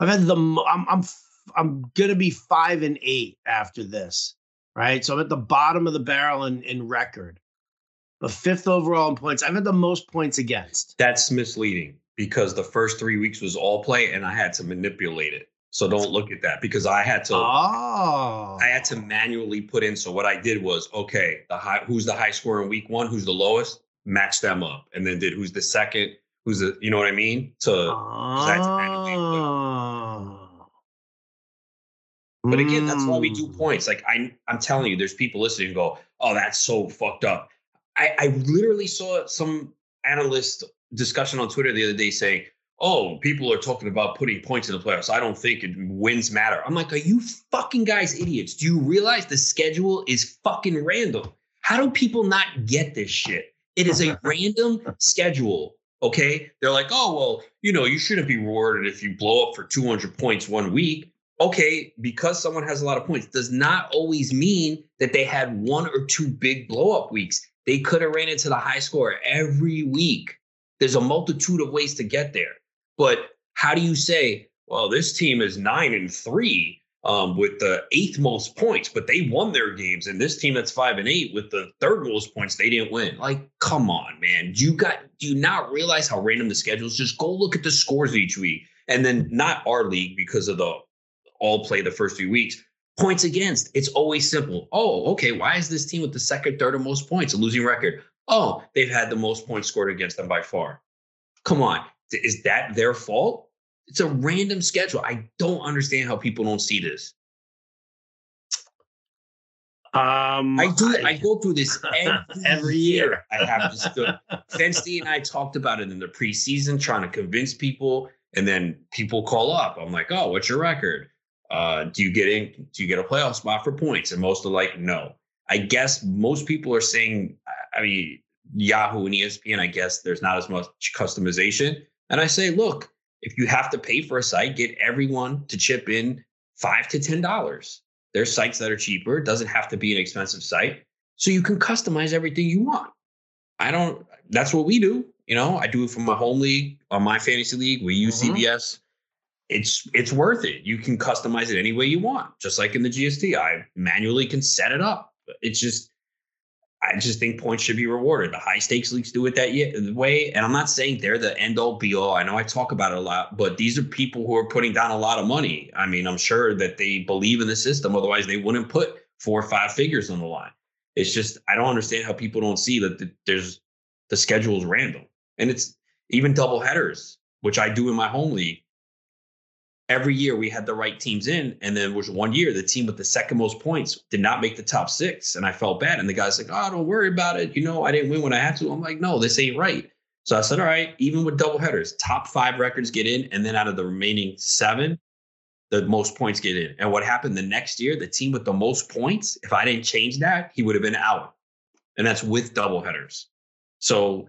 I've 0.00 0.08
had 0.08 0.22
the. 0.22 0.36
I'm. 0.36 0.88
I'm. 0.88 1.02
I'm 1.56 1.90
gonna 1.94 2.14
be 2.14 2.30
five 2.30 2.82
and 2.82 2.98
eight 3.02 3.38
after 3.46 3.84
this. 3.84 4.34
Right. 4.74 5.04
So 5.04 5.14
I'm 5.14 5.20
at 5.20 5.28
the 5.28 5.36
bottom 5.36 5.86
of 5.86 5.92
the 5.92 6.00
barrel 6.00 6.44
in 6.44 6.62
in 6.62 6.88
record 6.88 7.38
but 8.22 8.30
fifth 8.30 8.68
overall 8.68 9.10
in 9.10 9.16
points. 9.16 9.42
I've 9.42 9.54
had 9.54 9.64
the 9.64 9.72
most 9.72 10.10
points 10.10 10.38
against. 10.38 10.96
That's 10.96 11.30
misleading 11.32 11.96
because 12.16 12.54
the 12.54 12.62
first 12.62 12.98
three 12.98 13.18
weeks 13.18 13.42
was 13.42 13.56
all 13.56 13.82
play 13.82 14.12
and 14.12 14.24
I 14.24 14.32
had 14.32 14.52
to 14.54 14.64
manipulate 14.64 15.34
it. 15.34 15.48
So 15.70 15.88
don't 15.88 16.10
look 16.10 16.30
at 16.30 16.40
that 16.42 16.60
because 16.60 16.86
I 16.86 17.02
had 17.02 17.24
to. 17.26 17.34
Oh. 17.34 18.58
I 18.60 18.66
had 18.66 18.84
to 18.86 18.96
oh. 18.96 19.00
manually 19.00 19.60
put 19.60 19.82
in. 19.82 19.96
So 19.96 20.12
what 20.12 20.24
I 20.24 20.40
did 20.40 20.62
was 20.62 20.88
okay, 20.94 21.40
the 21.48 21.56
high 21.56 21.82
who's 21.84 22.06
the 22.06 22.14
high 22.14 22.30
score 22.30 22.62
in 22.62 22.68
week 22.68 22.88
one, 22.88 23.08
who's 23.08 23.24
the 23.24 23.32
lowest, 23.32 23.80
match 24.04 24.40
them 24.40 24.62
up, 24.62 24.86
and 24.94 25.04
then 25.04 25.18
did 25.18 25.32
who's 25.32 25.50
the 25.50 25.62
second, 25.62 26.12
who's 26.44 26.60
the 26.60 26.78
you 26.80 26.90
know 26.90 26.98
what 26.98 27.08
I 27.08 27.12
mean? 27.12 27.54
To, 27.60 27.72
oh. 27.72 28.44
But 32.44 32.58
again, 32.58 32.86
that's 32.86 33.06
why 33.06 33.18
we 33.18 33.30
do 33.30 33.46
mm. 33.46 33.56
points. 33.56 33.86
Like 33.86 34.02
I, 34.06 34.34
I'm 34.48 34.58
telling 34.58 34.90
you, 34.90 34.96
there's 34.96 35.14
people 35.14 35.40
listening 35.40 35.68
who 35.68 35.74
go, 35.74 35.98
"Oh, 36.20 36.34
that's 36.34 36.58
so 36.58 36.88
fucked 36.88 37.24
up." 37.24 37.50
I, 37.96 38.14
I 38.18 38.26
literally 38.46 38.86
saw 38.86 39.26
some 39.26 39.72
analyst 40.04 40.64
discussion 40.94 41.38
on 41.38 41.48
Twitter 41.48 41.72
the 41.72 41.84
other 41.84 41.92
day 41.92 42.10
saying, 42.10 42.44
oh, 42.82 43.16
people 43.18 43.50
are 43.52 43.58
talking 43.58 43.88
about 43.88 44.18
putting 44.18 44.42
points 44.42 44.68
in 44.68 44.76
the 44.76 44.82
playoffs. 44.82 45.08
I 45.08 45.20
don't 45.20 45.38
think 45.38 45.62
it, 45.62 45.70
wins 45.78 46.32
matter. 46.32 46.60
I'm 46.66 46.74
like, 46.74 46.92
are 46.92 46.96
you 46.96 47.20
fucking 47.50 47.84
guys 47.84 48.18
idiots? 48.18 48.54
Do 48.54 48.66
you 48.66 48.80
realize 48.80 49.24
the 49.24 49.36
schedule 49.36 50.04
is 50.08 50.36
fucking 50.42 50.84
random? 50.84 51.32
How 51.60 51.80
do 51.80 51.90
people 51.90 52.24
not 52.24 52.66
get 52.66 52.94
this 52.94 53.08
shit? 53.08 53.54
It 53.76 53.86
is 53.86 54.02
a 54.02 54.18
random 54.24 54.82
schedule. 54.98 55.76
Okay. 56.02 56.50
They're 56.60 56.72
like, 56.72 56.88
oh, 56.90 57.14
well, 57.14 57.42
you 57.62 57.72
know, 57.72 57.84
you 57.84 58.00
shouldn't 58.00 58.26
be 58.26 58.36
rewarded 58.36 58.92
if 58.92 59.00
you 59.00 59.16
blow 59.16 59.48
up 59.48 59.54
for 59.54 59.62
200 59.62 60.18
points 60.18 60.48
one 60.48 60.72
week. 60.72 61.11
Okay. 61.42 61.92
Because 62.00 62.40
someone 62.40 62.62
has 62.62 62.82
a 62.82 62.84
lot 62.84 62.98
of 62.98 63.06
points 63.06 63.26
does 63.26 63.50
not 63.50 63.92
always 63.92 64.32
mean 64.32 64.84
that 65.00 65.12
they 65.12 65.24
had 65.24 65.60
one 65.60 65.88
or 65.88 66.06
two 66.06 66.28
big 66.28 66.68
blow 66.68 66.98
up 66.98 67.10
weeks 67.10 67.44
They 67.66 67.80
could 67.80 68.02
have 68.02 68.14
ran 68.14 68.28
into 68.28 68.48
the 68.48 68.56
high 68.56 68.78
score 68.78 69.16
every 69.24 69.82
week. 69.82 70.36
There's 70.78 70.94
a 70.94 71.00
multitude 71.00 71.60
of 71.60 71.70
ways 71.70 71.94
to 71.96 72.04
get 72.04 72.32
there. 72.32 72.54
But 72.96 73.18
how 73.54 73.74
do 73.74 73.80
you 73.80 73.94
say, 73.94 74.48
well, 74.66 74.88
this 74.88 75.16
team 75.16 75.40
is 75.40 75.58
nine 75.58 75.94
and 75.94 76.12
three 76.12 76.80
um, 77.04 77.36
with 77.36 77.58
the 77.58 77.84
eighth 77.90 78.18
most 78.18 78.56
points, 78.56 78.88
but 78.88 79.06
they 79.06 79.28
won 79.30 79.52
their 79.52 79.74
games, 79.74 80.06
and 80.06 80.20
this 80.20 80.38
team 80.38 80.54
that's 80.54 80.70
five 80.70 80.98
and 80.98 81.08
eight 81.08 81.34
with 81.34 81.50
the 81.50 81.70
third 81.80 82.04
most 82.04 82.32
points, 82.34 82.56
they 82.56 82.70
didn't 82.70 82.92
win. 82.92 83.18
Like, 83.18 83.48
come 83.58 83.90
on, 83.90 84.20
man! 84.20 84.52
You 84.54 84.74
got 84.74 84.98
do 85.18 85.26
you 85.26 85.34
not 85.34 85.72
realize 85.72 86.06
how 86.06 86.20
random 86.20 86.48
the 86.48 86.54
schedule 86.54 86.86
is? 86.86 86.96
Just 86.96 87.18
go 87.18 87.32
look 87.32 87.56
at 87.56 87.64
the 87.64 87.72
scores 87.72 88.14
each 88.14 88.38
week, 88.38 88.62
and 88.86 89.04
then 89.04 89.28
not 89.32 89.66
our 89.66 89.84
league 89.84 90.16
because 90.16 90.46
of 90.46 90.58
the 90.58 90.78
all 91.42 91.64
play 91.64 91.82
the 91.82 91.90
first 91.90 92.16
three 92.16 92.26
weeks. 92.26 92.62
Points 92.98 93.24
against, 93.24 93.70
it's 93.74 93.88
always 93.88 94.30
simple. 94.30 94.68
Oh, 94.72 95.12
okay. 95.12 95.32
Why 95.32 95.56
is 95.56 95.68
this 95.68 95.84
team 95.84 96.02
with 96.02 96.12
the 96.12 96.20
second, 96.20 96.58
third, 96.58 96.74
or 96.74 96.78
most 96.78 97.08
points 97.08 97.34
a 97.34 97.36
losing 97.36 97.64
record? 97.64 98.02
Oh, 98.28 98.62
they've 98.74 98.90
had 98.90 99.10
the 99.10 99.16
most 99.16 99.46
points 99.46 99.68
scored 99.68 99.90
against 99.90 100.16
them 100.16 100.28
by 100.28 100.40
far. 100.40 100.80
Come 101.44 101.60
on, 101.60 101.84
is 102.12 102.42
that 102.44 102.74
their 102.76 102.94
fault? 102.94 103.48
It's 103.88 104.00
a 104.00 104.06
random 104.06 104.62
schedule. 104.62 105.00
I 105.00 105.28
don't 105.38 105.60
understand 105.60 106.08
how 106.08 106.16
people 106.16 106.44
don't 106.44 106.60
see 106.60 106.78
this. 106.78 107.14
Um, 109.94 110.58
I 110.58 110.72
do. 110.74 110.96
I, 111.04 111.10
I 111.10 111.16
go 111.16 111.38
through 111.38 111.54
this 111.54 111.78
every, 111.96 112.44
every 112.46 112.76
year. 112.76 113.24
I 113.32 113.44
have 113.44 113.72
this. 113.72 113.86
Fensty 114.50 115.00
and 115.00 115.08
I 115.08 115.18
talked 115.18 115.56
about 115.56 115.80
it 115.80 115.90
in 115.90 115.98
the 115.98 116.06
preseason, 116.06 116.80
trying 116.80 117.02
to 117.02 117.08
convince 117.08 117.52
people, 117.52 118.08
and 118.34 118.46
then 118.46 118.78
people 118.92 119.24
call 119.24 119.52
up. 119.52 119.76
I'm 119.80 119.92
like, 119.92 120.10
"Oh, 120.10 120.30
what's 120.30 120.48
your 120.48 120.58
record? 120.58 121.08
Uh, 121.52 121.84
do 121.84 122.02
you 122.02 122.10
get 122.10 122.28
in? 122.28 122.66
Do 122.72 122.82
you 122.82 122.88
get 122.88 122.98
a 122.98 123.04
playoff 123.04 123.36
spot 123.36 123.62
for 123.62 123.72
points?" 123.72 124.10
And 124.12 124.20
most 124.20 124.44
are 124.44 124.50
like, 124.50 124.78
"No." 124.78 125.14
I 125.48 125.58
guess 125.58 126.02
most 126.02 126.46
people 126.46 126.74
are 126.74 126.80
saying. 126.80 127.36
I 127.74 127.82
mean, 127.82 128.18
Yahoo 128.54 129.06
and 129.06 129.14
ESPN. 129.14 129.58
I 129.58 129.66
guess 129.66 130.02
there's 130.02 130.22
not 130.22 130.38
as 130.38 130.48
much 130.48 130.66
customization, 130.96 131.82
and 132.10 132.20
I 132.20 132.26
say, 132.26 132.50
look, 132.50 132.90
if 133.22 133.38
you 133.38 133.46
have 133.46 133.70
to 133.70 133.78
pay 133.78 134.02
for 134.02 134.18
a 134.18 134.22
site, 134.22 134.56
get 134.56 134.76
everyone 134.78 135.46
to 135.46 135.56
chip 135.56 135.88
in 135.88 136.24
five 136.56 136.88
to 136.88 136.98
ten 136.98 137.20
dollars. 137.20 137.82
There's 138.14 138.32
sites 138.32 138.58
that 138.58 138.70
are 138.70 138.76
cheaper. 138.76 139.18
It 139.18 139.24
doesn't 139.24 139.46
have 139.46 139.68
to 139.68 139.76
be 139.76 139.92
an 139.92 140.00
expensive 140.00 140.42
site. 140.42 140.82
So 141.16 141.30
you 141.30 141.42
can 141.42 141.58
customize 141.58 142.12
everything 142.12 142.46
you 142.46 142.62
want. 142.62 142.90
I 143.58 143.70
don't, 143.70 144.04
that's 144.30 144.52
what 144.52 144.66
we 144.66 144.78
do. 144.78 145.06
You 145.26 145.36
know, 145.36 145.56
I 145.56 145.66
do 145.66 145.84
it 145.84 145.90
for 145.90 146.00
my 146.00 146.14
home 146.14 146.40
league, 146.40 146.78
on 146.90 147.02
my 147.02 147.18
fantasy 147.18 147.56
league. 147.56 147.82
We 147.82 147.94
use 147.94 148.20
mm-hmm. 148.20 148.34
CBS. 148.34 148.80
It's 149.48 149.86
it's 149.92 150.12
worth 150.12 150.44
it. 150.44 150.62
You 150.64 150.78
can 150.78 150.96
customize 150.96 151.50
it 151.50 151.58
any 151.58 151.72
way 151.72 151.86
you 151.86 151.98
want, 151.98 152.30
just 152.40 152.58
like 152.58 152.74
in 152.74 152.82
the 152.82 152.88
GST. 152.88 153.36
I 153.36 153.66
manually 153.76 154.26
can 154.26 154.40
set 154.40 154.72
it 154.72 154.80
up. 154.80 155.12
It's 155.42 155.60
just 155.60 155.92
I 156.82 156.98
just 156.98 157.20
think 157.20 157.40
points 157.40 157.62
should 157.62 157.76
be 157.76 157.86
rewarded. 157.86 158.32
The 158.32 158.38
high 158.38 158.58
stakes 158.58 158.92
leagues 158.92 159.12
do 159.12 159.24
it 159.26 159.36
that 159.36 159.50
way. 159.94 160.32
And 160.32 160.44
I'm 160.44 160.52
not 160.52 160.68
saying 160.68 160.98
they're 161.00 161.18
the 161.18 161.38
end 161.38 161.58
all 161.58 161.78
be 161.78 161.94
all. 161.94 162.14
I 162.14 162.24
know 162.24 162.36
I 162.36 162.42
talk 162.42 162.72
about 162.72 162.90
it 162.90 162.98
a 162.98 163.00
lot, 163.00 163.36
but 163.36 163.56
these 163.56 163.78
are 163.78 163.84
people 163.84 164.26
who 164.26 164.36
are 164.36 164.48
putting 164.48 164.72
down 164.72 164.90
a 164.90 164.98
lot 164.98 165.20
of 165.20 165.26
money. 165.26 165.70
I 165.76 165.86
mean, 165.86 166.08
I'm 166.08 166.16
sure 166.16 166.56
that 166.56 166.78
they 166.78 167.00
believe 167.00 167.40
in 167.40 167.46
the 167.46 167.54
system. 167.54 167.94
Otherwise, 167.94 168.26
they 168.26 168.36
wouldn't 168.38 168.68
put 168.68 168.96
four 169.20 169.38
or 169.38 169.48
five 169.48 169.72
figures 169.72 170.10
on 170.10 170.18
the 170.18 170.26
line. 170.26 170.50
It's 170.96 171.14
just, 171.14 171.38
I 171.48 171.54
don't 171.54 171.68
understand 171.68 172.04
how 172.04 172.12
people 172.12 172.40
don't 172.40 172.58
see 172.58 172.80
that 172.80 173.10
there's 173.26 173.60
the 174.10 174.16
schedule 174.16 174.58
is 174.58 174.64
random. 174.64 175.06
And 175.38 175.50
it's 175.50 175.76
even 176.10 176.34
double 176.34 176.58
headers, 176.58 177.18
which 177.42 177.60
I 177.60 177.68
do 177.68 177.88
in 177.88 177.94
my 177.94 178.08
home 178.08 178.32
league 178.32 178.61
every 179.88 180.14
year 180.14 180.36
we 180.36 180.48
had 180.48 180.66
the 180.66 180.74
right 180.74 180.98
teams 180.98 181.26
in. 181.26 181.56
And 181.60 181.76
then 181.76 181.94
was 181.94 182.10
one 182.10 182.32
year 182.32 182.52
the 182.52 182.62
team 182.62 182.86
with 182.86 182.96
the 182.96 183.04
second 183.04 183.38
most 183.38 183.60
points 183.60 184.04
did 184.10 184.20
not 184.20 184.40
make 184.40 184.56
the 184.56 184.62
top 184.62 184.88
six. 184.90 185.36
And 185.36 185.44
I 185.44 185.52
felt 185.52 185.80
bad. 185.80 185.98
And 185.98 186.08
the 186.08 186.14
guy's 186.14 186.38
like, 186.38 186.50
oh, 186.50 186.70
don't 186.70 186.86
worry 186.86 187.08
about 187.08 187.38
it. 187.38 187.56
You 187.56 187.64
know, 187.64 187.84
I 187.84 187.92
didn't 187.92 188.10
win 188.10 188.22
when 188.22 188.32
I 188.32 188.38
had 188.38 188.56
to. 188.56 188.72
I'm 188.72 188.80
like, 188.80 189.00
no, 189.00 189.18
this 189.18 189.38
ain't 189.38 189.56
right. 189.56 189.90
So 190.24 190.38
I 190.38 190.40
said, 190.40 190.60
all 190.60 190.66
right, 190.66 190.94
even 190.98 191.24
with 191.24 191.36
double 191.36 191.58
headers, 191.58 191.94
top 191.96 192.28
five 192.28 192.60
records 192.60 192.90
get 192.90 193.06
in. 193.06 193.28
And 193.32 193.44
then 193.44 193.56
out 193.56 193.66
of 193.66 193.76
the 193.76 193.84
remaining 193.84 194.34
seven, 194.38 194.98
the 195.70 195.86
most 195.86 196.16
points 196.16 196.38
get 196.38 196.56
in. 196.56 196.76
And 196.78 196.92
what 196.92 197.02
happened 197.04 197.36
the 197.36 197.42
next 197.42 197.80
year, 197.80 197.98
the 197.98 198.06
team 198.06 198.30
with 198.30 198.44
the 198.44 198.52
most 198.52 198.88
points, 198.88 199.36
if 199.42 199.52
I 199.52 199.64
didn't 199.64 199.84
change 199.84 200.18
that, 200.18 200.52
he 200.54 200.62
would 200.62 200.74
have 200.76 200.82
been 200.82 200.94
out. 200.94 201.34
And 201.98 202.06
that's 202.06 202.22
with 202.22 202.54
double 202.54 202.82
headers. 202.82 203.28
So 203.80 204.28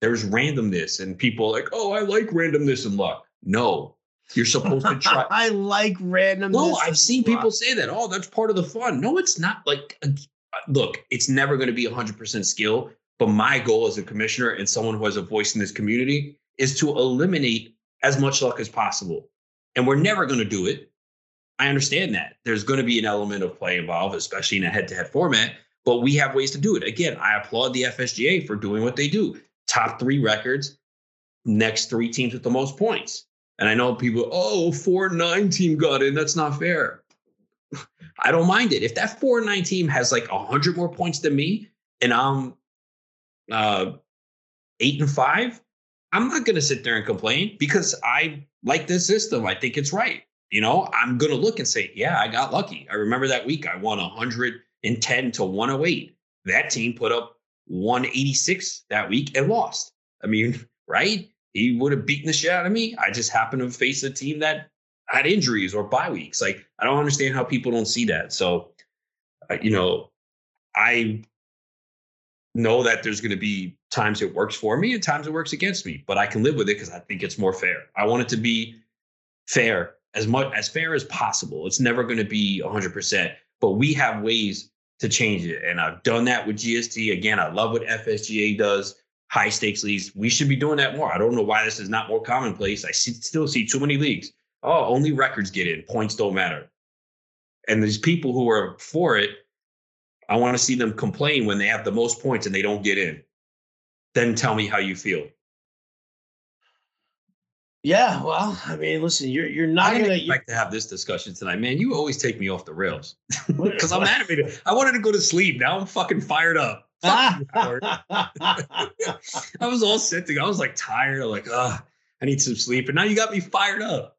there's 0.00 0.24
randomness 0.24 1.00
and 1.00 1.18
people 1.18 1.50
like, 1.52 1.68
oh, 1.72 1.92
I 1.92 2.00
like 2.00 2.28
randomness 2.28 2.86
and 2.86 2.96
luck. 2.96 3.24
No, 3.42 3.96
you're 4.34 4.46
supposed 4.46 4.86
to 4.86 4.98
try. 4.98 5.26
I 5.30 5.48
like 5.48 5.96
random. 6.00 6.52
No, 6.52 6.74
I've 6.74 6.98
seen 6.98 7.24
people 7.24 7.50
say 7.50 7.74
that. 7.74 7.88
Oh, 7.88 8.08
that's 8.08 8.28
part 8.28 8.50
of 8.50 8.56
the 8.56 8.62
fun. 8.62 9.00
No, 9.00 9.18
it's 9.18 9.38
not. 9.38 9.62
Like, 9.66 10.02
look, 10.68 11.04
it's 11.10 11.28
never 11.28 11.56
going 11.56 11.68
to 11.68 11.72
be 11.72 11.86
100% 11.86 12.44
skill. 12.44 12.90
But 13.18 13.28
my 13.28 13.58
goal 13.58 13.86
as 13.86 13.98
a 13.98 14.02
commissioner 14.02 14.50
and 14.50 14.68
someone 14.68 14.96
who 14.96 15.04
has 15.04 15.16
a 15.16 15.22
voice 15.22 15.54
in 15.54 15.60
this 15.60 15.72
community 15.72 16.38
is 16.56 16.78
to 16.78 16.88
eliminate 16.88 17.76
as 18.02 18.18
much 18.18 18.40
luck 18.40 18.60
as 18.60 18.68
possible. 18.68 19.28
And 19.76 19.86
we're 19.86 19.96
never 19.96 20.26
going 20.26 20.38
to 20.38 20.44
do 20.44 20.66
it. 20.66 20.90
I 21.58 21.68
understand 21.68 22.14
that. 22.14 22.36
There's 22.44 22.64
going 22.64 22.80
to 22.80 22.86
be 22.86 22.98
an 22.98 23.04
element 23.04 23.42
of 23.42 23.58
play 23.58 23.76
involved, 23.76 24.14
especially 24.14 24.58
in 24.58 24.64
a 24.64 24.70
head 24.70 24.88
to 24.88 24.94
head 24.94 25.08
format. 25.08 25.52
But 25.84 25.98
we 25.98 26.14
have 26.16 26.34
ways 26.34 26.50
to 26.52 26.58
do 26.58 26.76
it. 26.76 26.82
Again, 26.82 27.16
I 27.18 27.36
applaud 27.36 27.74
the 27.74 27.82
FSGA 27.82 28.46
for 28.46 28.56
doing 28.56 28.82
what 28.82 28.96
they 28.96 29.08
do. 29.08 29.38
Top 29.66 30.00
three 30.00 30.18
records, 30.18 30.78
next 31.44 31.90
three 31.90 32.10
teams 32.10 32.32
with 32.32 32.42
the 32.42 32.50
most 32.50 32.78
points 32.78 33.26
and 33.60 33.68
I 33.68 33.74
know 33.74 33.94
people, 33.94 34.28
oh, 34.32 34.72
four 34.72 35.10
nine 35.10 35.50
team 35.50 35.76
got 35.76 36.02
in. 36.02 36.14
That's 36.14 36.34
not 36.34 36.58
fair. 36.58 37.02
I 38.22 38.32
don't 38.32 38.46
mind 38.46 38.72
it. 38.72 38.82
If 38.82 38.94
that 38.96 39.20
four 39.20 39.40
nine 39.42 39.62
team 39.62 39.86
has 39.88 40.10
like 40.10 40.26
hundred 40.28 40.76
more 40.76 40.88
points 40.88 41.20
than 41.20 41.36
me, 41.36 41.68
and 42.00 42.12
I'm 42.12 42.54
uh, 43.52 43.92
eight 44.80 45.00
and 45.00 45.10
five, 45.10 45.60
I'm 46.12 46.28
not 46.28 46.44
going 46.44 46.56
to 46.56 46.62
sit 46.62 46.82
there 46.82 46.96
and 46.96 47.06
complain 47.06 47.56
because 47.58 47.94
I 48.02 48.46
like 48.64 48.86
this 48.86 49.06
system. 49.06 49.46
I 49.46 49.54
think 49.54 49.76
it's 49.76 49.92
right. 49.92 50.22
You 50.50 50.60
know, 50.60 50.88
I'm 50.92 51.16
going 51.18 51.30
to 51.30 51.38
look 51.38 51.58
and 51.58 51.68
say, 51.68 51.92
yeah, 51.94 52.18
I 52.18 52.26
got 52.26 52.52
lucky. 52.52 52.88
I 52.90 52.94
remember 52.94 53.28
that 53.28 53.46
week 53.46 53.68
I 53.68 53.76
won 53.76 53.98
110 53.98 55.32
to 55.32 55.44
108. 55.44 56.16
That 56.46 56.70
team 56.70 56.94
put 56.94 57.12
up 57.12 57.36
186 57.66 58.84
that 58.90 59.08
week 59.08 59.36
and 59.36 59.48
lost. 59.48 59.92
I 60.24 60.26
mean, 60.26 60.66
right? 60.88 61.28
He 61.52 61.76
would 61.76 61.92
have 61.92 62.06
beaten 62.06 62.26
the 62.26 62.32
shit 62.32 62.50
out 62.50 62.66
of 62.66 62.72
me. 62.72 62.96
I 62.96 63.10
just 63.10 63.30
happened 63.30 63.62
to 63.62 63.70
face 63.70 64.02
a 64.02 64.10
team 64.10 64.38
that 64.40 64.70
had 65.08 65.26
injuries 65.26 65.74
or 65.74 65.84
bye 65.84 66.10
weeks. 66.10 66.40
Like 66.40 66.64
I 66.78 66.84
don't 66.84 66.98
understand 66.98 67.34
how 67.34 67.44
people 67.44 67.72
don't 67.72 67.86
see 67.86 68.04
that. 68.06 68.32
So, 68.32 68.70
uh, 69.50 69.56
you 69.60 69.70
know, 69.70 70.10
I 70.76 71.22
know 72.54 72.82
that 72.82 73.02
there's 73.02 73.20
going 73.20 73.30
to 73.30 73.36
be 73.36 73.76
times 73.90 74.22
it 74.22 74.34
works 74.34 74.54
for 74.54 74.76
me 74.76 74.94
and 74.94 75.02
times 75.02 75.26
it 75.26 75.32
works 75.32 75.52
against 75.52 75.86
me, 75.86 76.04
but 76.06 76.18
I 76.18 76.26
can 76.26 76.42
live 76.42 76.56
with 76.56 76.68
it 76.68 76.74
because 76.74 76.90
I 76.90 77.00
think 77.00 77.22
it's 77.22 77.38
more 77.38 77.52
fair. 77.52 77.84
I 77.96 78.06
want 78.06 78.22
it 78.22 78.28
to 78.30 78.36
be 78.36 78.76
fair 79.48 79.94
as 80.14 80.26
much 80.26 80.52
as 80.54 80.68
fair 80.68 80.94
as 80.94 81.04
possible. 81.04 81.66
It's 81.66 81.80
never 81.80 82.02
going 82.04 82.18
to 82.18 82.24
be 82.24 82.62
100%, 82.64 83.34
but 83.60 83.72
we 83.72 83.92
have 83.94 84.22
ways 84.22 84.70
to 85.00 85.08
change 85.08 85.44
it. 85.44 85.64
And 85.64 85.80
I've 85.80 86.02
done 86.02 86.24
that 86.26 86.46
with 86.46 86.56
GST. 86.56 87.12
Again, 87.12 87.38
I 87.38 87.50
love 87.50 87.72
what 87.72 87.82
FSGA 87.82 88.58
does 88.58 88.96
high 89.30 89.48
stakes 89.48 89.84
leagues. 89.84 90.14
We 90.14 90.28
should 90.28 90.48
be 90.48 90.56
doing 90.56 90.76
that 90.78 90.96
more. 90.96 91.12
I 91.12 91.16
don't 91.16 91.34
know 91.34 91.42
why 91.42 91.64
this 91.64 91.78
is 91.78 91.88
not 91.88 92.08
more 92.08 92.20
commonplace. 92.20 92.84
I 92.84 92.90
see, 92.90 93.12
still 93.12 93.46
see 93.46 93.64
too 93.64 93.80
many 93.80 93.96
leagues. 93.96 94.32
Oh, 94.62 94.86
only 94.86 95.12
records 95.12 95.50
get 95.50 95.68
in, 95.68 95.82
points 95.82 96.16
don't 96.16 96.34
matter. 96.34 96.70
And 97.68 97.82
these 97.82 97.96
people 97.96 98.32
who 98.32 98.50
are 98.50 98.76
for 98.78 99.16
it, 99.16 99.30
I 100.28 100.36
want 100.36 100.56
to 100.56 100.62
see 100.62 100.74
them 100.74 100.92
complain 100.92 101.46
when 101.46 101.58
they 101.58 101.66
have 101.68 101.84
the 101.84 101.92
most 101.92 102.20
points 102.20 102.46
and 102.46 102.54
they 102.54 102.60
don't 102.60 102.82
get 102.82 102.98
in. 102.98 103.22
Then 104.14 104.34
tell 104.34 104.54
me 104.54 104.66
how 104.66 104.78
you 104.78 104.96
feel. 104.96 105.26
Yeah, 107.82 108.22
well, 108.22 108.60
I 108.66 108.76
mean, 108.76 109.00
listen, 109.00 109.30
you're 109.30 109.46
you're 109.46 109.66
not 109.66 109.94
I 109.94 110.00
gonna 110.02 110.14
expect 110.14 110.48
to 110.48 110.54
have 110.54 110.70
this 110.70 110.86
discussion 110.86 111.32
tonight, 111.32 111.60
man. 111.60 111.78
You 111.78 111.94
always 111.94 112.18
take 112.18 112.38
me 112.38 112.50
off 112.50 112.66
the 112.66 112.74
rails 112.74 113.14
because 113.46 113.90
I'm 113.92 114.04
animated. 114.04 114.60
I 114.66 114.74
wanted 114.74 114.92
to 114.92 114.98
go 114.98 115.12
to 115.12 115.20
sleep. 115.20 115.60
Now 115.60 115.78
I'm 115.78 115.86
fucking 115.86 116.20
fired 116.20 116.58
up. 116.58 116.89
I 117.02 118.28
was 119.62 119.82
all 119.82 119.98
set 119.98 120.26
to 120.26 120.34
go. 120.34 120.44
I 120.44 120.48
was 120.48 120.58
like 120.58 120.76
tired. 120.76 121.24
like, 121.24 121.46
ah, 121.50 121.82
I 122.20 122.26
need 122.26 122.42
some 122.42 122.56
sleep. 122.56 122.88
And 122.88 122.96
now 122.96 123.04
you 123.04 123.16
got 123.16 123.32
me 123.32 123.40
fired 123.40 123.82
up. 123.82 124.16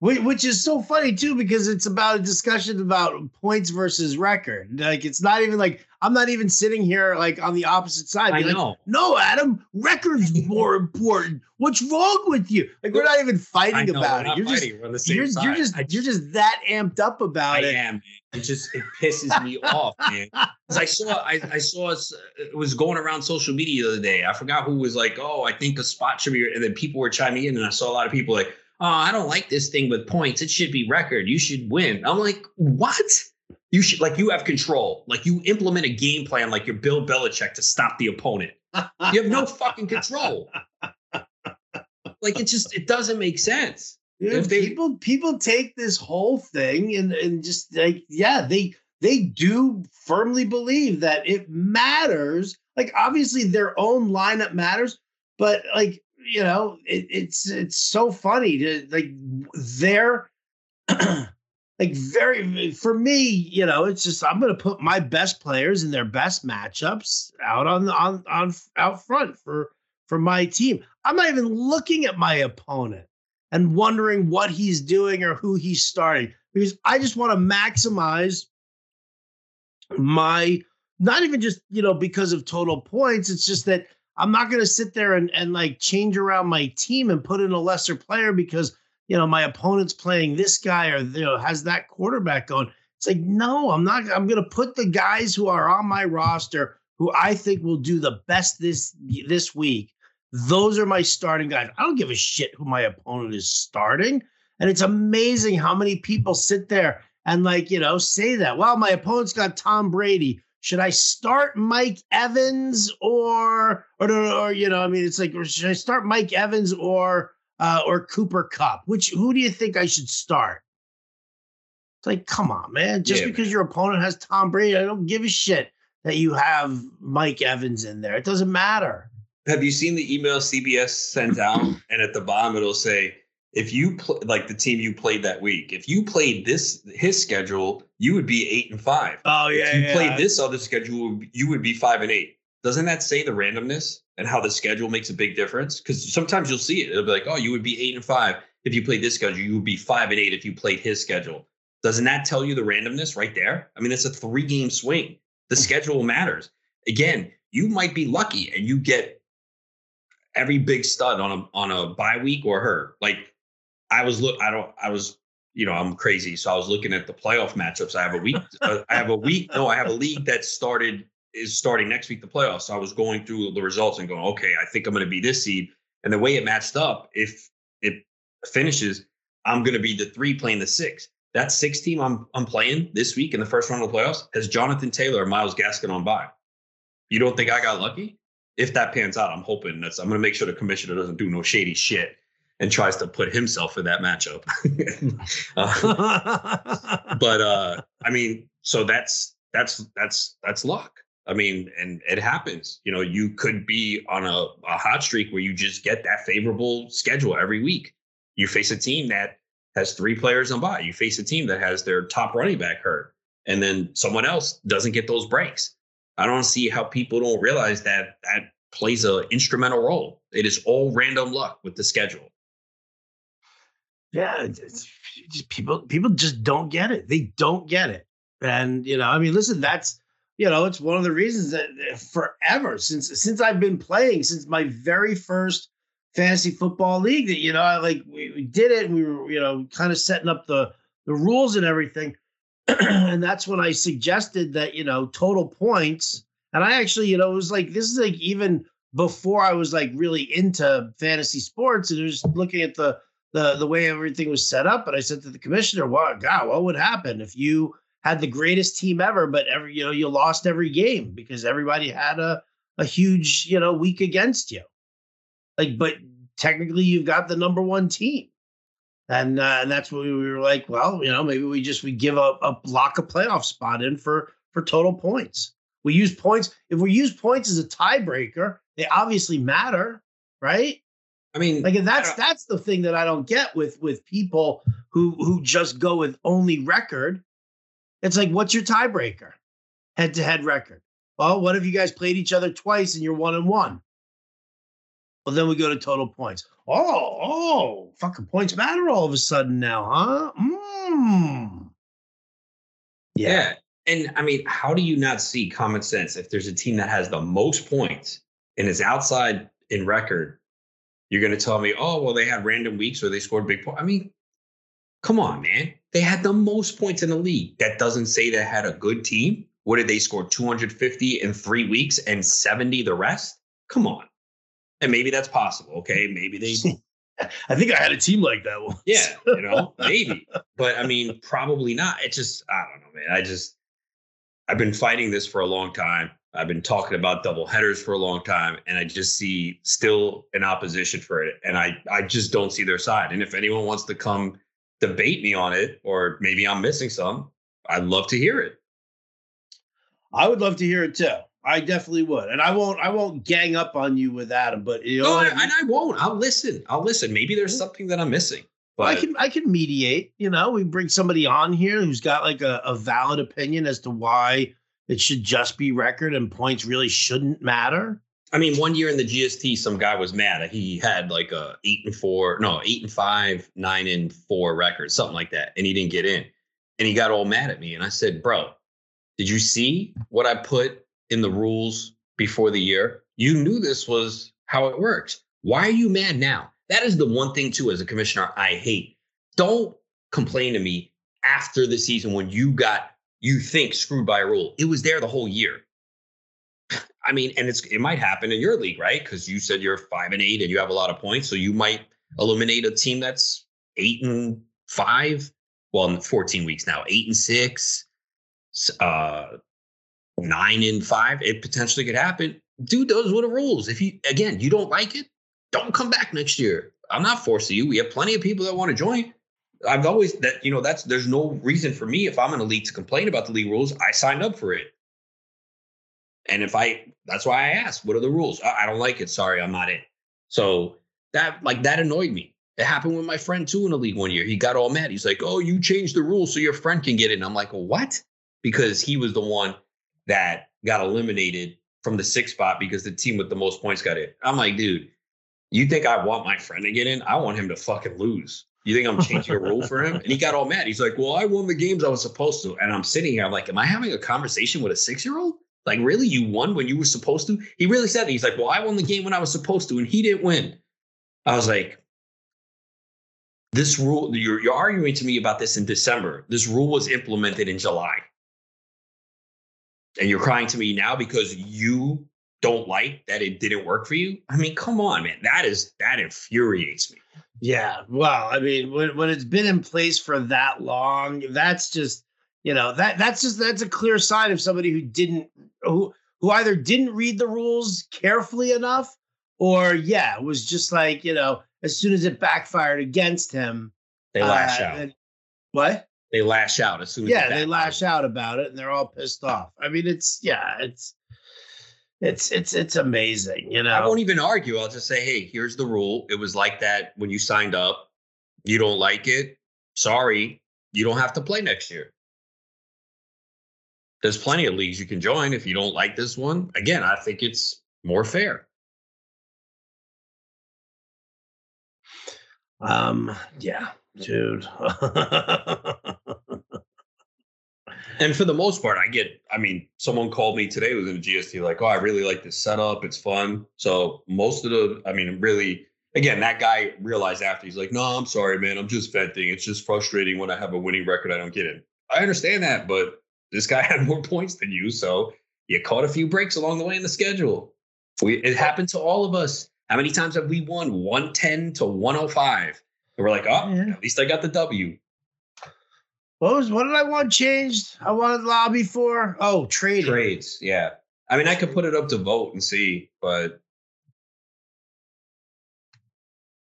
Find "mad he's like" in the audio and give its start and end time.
434.70-435.20, 450.44-450.98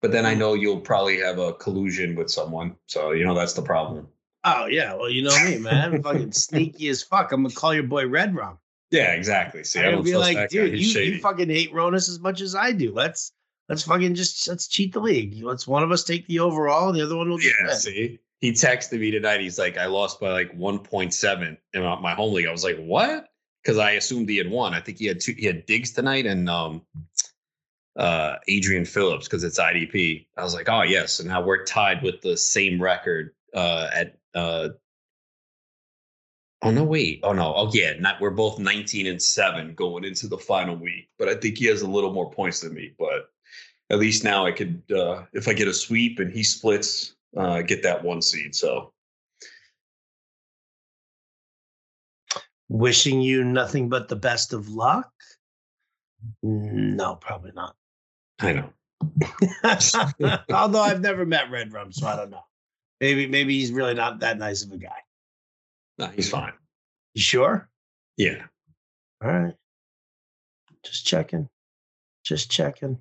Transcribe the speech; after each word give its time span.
but 0.02 0.12
then 0.12 0.26
I 0.26 0.34
know 0.34 0.56
you'll 0.56 0.82
probably 0.82 1.20
have 1.20 1.40
a 1.40 1.54
collusion 1.54 2.16
with 2.16 2.30
someone, 2.30 2.76
so 2.88 3.12
you 3.12 3.24
know 3.24 3.34
that's 3.34 3.54
the 3.54 3.62
problem. 3.62 4.08
Oh 4.44 4.66
yeah, 4.66 4.94
well 4.94 5.10
you 5.10 5.24
know 5.24 5.44
me, 5.46 5.58
man. 5.58 5.94
I'm 5.94 6.04
fucking 6.04 6.32
sneaky 6.34 6.90
as 6.90 7.02
fuck. 7.02 7.32
I'm 7.32 7.44
gonna 7.44 7.56
call 7.56 7.74
your 7.74 7.84
boy 7.84 8.08
Red 8.08 8.36
Rum. 8.36 8.58
Yeah, 8.90 9.14
exactly. 9.14 9.64
See, 9.64 9.80
I 9.80 9.86
I'm 9.86 9.92
gonna 9.92 10.04
be 10.04 10.18
like, 10.18 10.50
dude, 10.50 10.78
you, 10.78 10.84
shady. 10.84 11.14
you 11.14 11.20
fucking 11.20 11.50
hate 11.50 11.74
Ronis 11.74 12.10
as 12.10 12.20
much 12.20 12.42
as 12.42 12.56
I 12.56 12.74
do. 12.74 12.92
Let's 12.92 13.32
let's 13.70 13.84
fucking 13.84 14.16
just 14.16 14.50
let's 14.50 14.68
cheat 14.68 14.92
the 14.92 15.00
league. 15.00 15.42
Let's 15.42 15.66
one 15.66 15.82
of 15.82 15.92
us 15.92 16.04
take 16.04 16.28
the 16.28 16.40
overall, 16.40 16.90
and 16.90 16.98
the 16.98 17.04
other 17.04 17.16
one 17.16 17.30
will 17.30 17.38
just 17.38 17.56
yeah, 17.58 17.68
win. 17.68 17.78
see, 17.78 18.20
he 18.42 18.52
texted 18.52 19.00
me 19.00 19.12
tonight. 19.12 19.40
He's 19.40 19.60
like, 19.60 19.78
I 19.78 19.86
lost 19.86 20.20
by 20.20 20.32
like 20.32 20.58
1.7 20.58 21.58
in 21.74 21.84
my 22.02 22.14
home 22.14 22.34
league. 22.34 22.48
I 22.48 22.52
was 22.52 22.64
like, 22.64 22.78
what? 22.78 23.28
Because 23.64 23.78
I 23.78 23.92
assumed 23.92 24.28
he 24.28 24.38
had 24.38 24.50
won. 24.50 24.74
I 24.74 24.82
think 24.82 24.98
he 24.98 25.06
had 25.06 25.22
two. 25.22 25.34
He 25.38 25.46
had 25.46 25.68
Diggs 25.68 25.92
tonight 25.92 26.26
and 26.26 26.50
um, 26.50 26.82
uh, 27.96 28.38
Adrian 28.48 28.86
Phillips 28.86 29.28
because 29.28 29.44
it's 29.44 29.60
IDP. 29.60 30.26
I 30.36 30.44
was 30.44 30.56
like, 30.56 30.68
oh 30.70 30.82
yes. 30.82 31.20
And 31.20 31.30
now 31.30 31.44
we're 31.44 31.64
tied 31.64 32.02
with 32.02 32.22
the 32.22 32.36
same 32.36 32.82
record 32.82 33.36
uh, 33.54 33.90
at. 33.94 34.18
Uh, 34.34 34.70
oh 36.64 36.72
no, 36.72 36.84
wait. 36.84 37.20
Oh 37.22 37.34
no. 37.34 37.54
Oh 37.56 37.70
yeah. 37.72 37.94
Not 38.00 38.20
we're 38.20 38.32
both 38.32 38.58
19 38.58 39.06
and 39.06 39.22
seven 39.22 39.76
going 39.76 40.04
into 40.04 40.28
the 40.28 40.40
final 40.40 40.76
week. 40.76 41.10
But 41.20 41.30
I 41.30 41.36
think 41.36 41.60
he 41.60 41.68
has 41.68 41.84
a 41.84 41.88
little 41.88 42.12
more 42.12 42.32
points 42.32 42.62
than 42.62 42.74
me. 42.74 42.96
But 42.98 43.30
at 43.92 44.00
least 44.00 44.24
now 44.24 44.48
I 44.48 44.52
could, 44.52 44.82
uh, 44.92 45.26
if 45.32 45.48
I 45.48 45.54
get 45.54 45.68
a 45.68 45.74
sweep 45.76 46.18
and 46.18 46.32
he 46.32 46.42
splits, 46.42 47.14
uh, 47.36 47.62
get 47.62 47.84
that 47.84 48.04
one 48.04 48.22
seed. 48.22 48.56
So 48.56 48.94
Wishing 52.72 53.20
you 53.20 53.44
nothing 53.44 53.90
but 53.90 54.08
the 54.08 54.16
best 54.16 54.54
of 54.54 54.70
luck. 54.70 55.12
No, 56.42 57.16
probably 57.16 57.52
not. 57.54 57.76
I 58.40 58.54
know. 58.54 58.70
Although 60.54 60.80
I've 60.80 61.02
never 61.02 61.26
met 61.26 61.52
Red 61.52 61.74
Rum, 61.74 61.92
so 61.92 62.08
I 62.08 62.16
don't 62.16 62.30
know. 62.30 62.46
Maybe 63.02 63.28
maybe 63.28 63.60
he's 63.60 63.74
really 63.74 63.94
not 63.94 64.22
that 64.22 64.38
nice 64.38 64.64
of 64.64 64.72
a 64.72 64.78
guy. 64.78 65.00
No, 65.98 66.08
he's 66.08 66.30
fine. 66.30 66.54
You 67.14 67.22
sure? 67.22 67.70
Yeah. 68.16 68.46
All 69.22 69.30
right. 69.30 69.56
Just 70.86 71.06
checking. 71.06 71.50
Just 72.24 72.50
checking. 72.50 73.00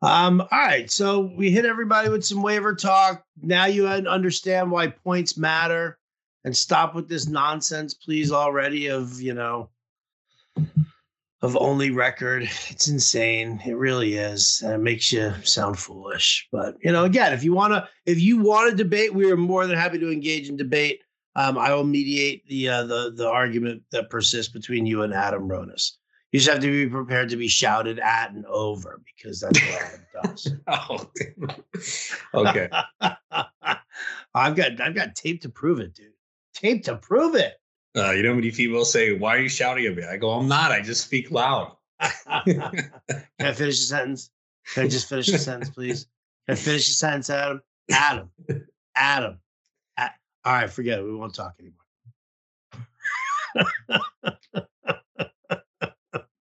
Um, 0.00 0.40
all 0.40 0.48
right. 0.52 0.90
So 0.90 1.32
we 1.36 1.50
hit 1.50 1.64
everybody 1.64 2.08
with 2.08 2.24
some 2.24 2.42
waiver 2.42 2.74
talk. 2.74 3.24
Now 3.42 3.66
you 3.66 3.88
understand 3.88 4.70
why 4.70 4.88
points 4.88 5.36
matter 5.36 5.98
and 6.44 6.56
stop 6.56 6.94
with 6.94 7.08
this 7.08 7.26
nonsense, 7.26 7.94
please, 7.94 8.30
already 8.30 8.86
of, 8.88 9.20
you 9.20 9.34
know, 9.34 9.70
of 11.42 11.56
only 11.56 11.90
record. 11.90 12.48
It's 12.70 12.88
insane. 12.88 13.60
It 13.66 13.76
really 13.76 14.14
is. 14.14 14.62
And 14.64 14.74
it 14.74 14.78
makes 14.78 15.12
you 15.12 15.32
sound 15.42 15.78
foolish. 15.78 16.48
But 16.52 16.76
you 16.82 16.92
know, 16.92 17.04
again, 17.04 17.32
if 17.32 17.42
you 17.42 17.52
wanna 17.52 17.88
if 18.06 18.20
you 18.20 18.38
want 18.38 18.70
to 18.70 18.76
debate, 18.76 19.14
we 19.14 19.30
are 19.30 19.36
more 19.36 19.66
than 19.66 19.76
happy 19.76 19.98
to 19.98 20.12
engage 20.12 20.48
in 20.48 20.56
debate. 20.56 21.00
Um, 21.36 21.56
I 21.56 21.72
will 21.74 21.84
mediate 21.84 22.46
the 22.48 22.68
uh, 22.68 22.84
the 22.84 23.12
the 23.14 23.28
argument 23.28 23.82
that 23.92 24.10
persists 24.10 24.52
between 24.52 24.86
you 24.86 25.02
and 25.02 25.14
Adam 25.14 25.48
Ronis. 25.48 25.97
You 26.32 26.40
just 26.40 26.50
have 26.50 26.60
to 26.60 26.70
be 26.70 26.90
prepared 26.90 27.30
to 27.30 27.36
be 27.36 27.48
shouted 27.48 27.98
at 27.98 28.32
and 28.32 28.44
over 28.46 29.00
because 29.04 29.40
that's 29.40 29.58
what 29.60 29.82
Adam 29.82 30.06
does. 30.22 30.52
oh, 30.66 31.10
okay. 32.34 32.68
I've 34.34 34.54
got 34.54 34.80
I've 34.80 34.94
got 34.94 35.14
tape 35.14 35.40
to 35.42 35.48
prove 35.48 35.80
it, 35.80 35.94
dude. 35.94 36.12
Tape 36.54 36.84
to 36.84 36.96
prove 36.96 37.34
it. 37.34 37.54
Uh, 37.96 38.10
you 38.10 38.22
know, 38.22 38.34
many 38.34 38.50
people 38.50 38.84
say, 38.84 39.16
"Why 39.16 39.36
are 39.36 39.40
you 39.40 39.48
shouting 39.48 39.86
at 39.86 39.96
me?" 39.96 40.04
I 40.04 40.18
go, 40.18 40.30
"I'm 40.30 40.48
not. 40.48 40.70
I 40.70 40.82
just 40.82 41.04
speak 41.04 41.30
loud." 41.30 41.76
Can 42.44 42.62
I 43.40 43.52
finish 43.52 43.80
the 43.80 43.86
sentence? 43.86 44.30
Can 44.74 44.84
I 44.84 44.88
just 44.88 45.08
finish 45.08 45.26
the 45.26 45.38
sentence, 45.38 45.70
please? 45.70 46.06
Can 46.46 46.52
I 46.52 46.56
finish 46.56 46.86
the 46.88 46.94
sentence, 46.94 47.30
Adam? 47.30 47.62
Adam. 47.90 48.30
Adam. 48.94 49.40
All 50.44 50.54
right, 50.54 50.70
forget 50.70 51.00
it. 51.00 51.02
We 51.02 51.14
won't 51.14 51.34
talk 51.34 51.54
anymore. 51.58 51.74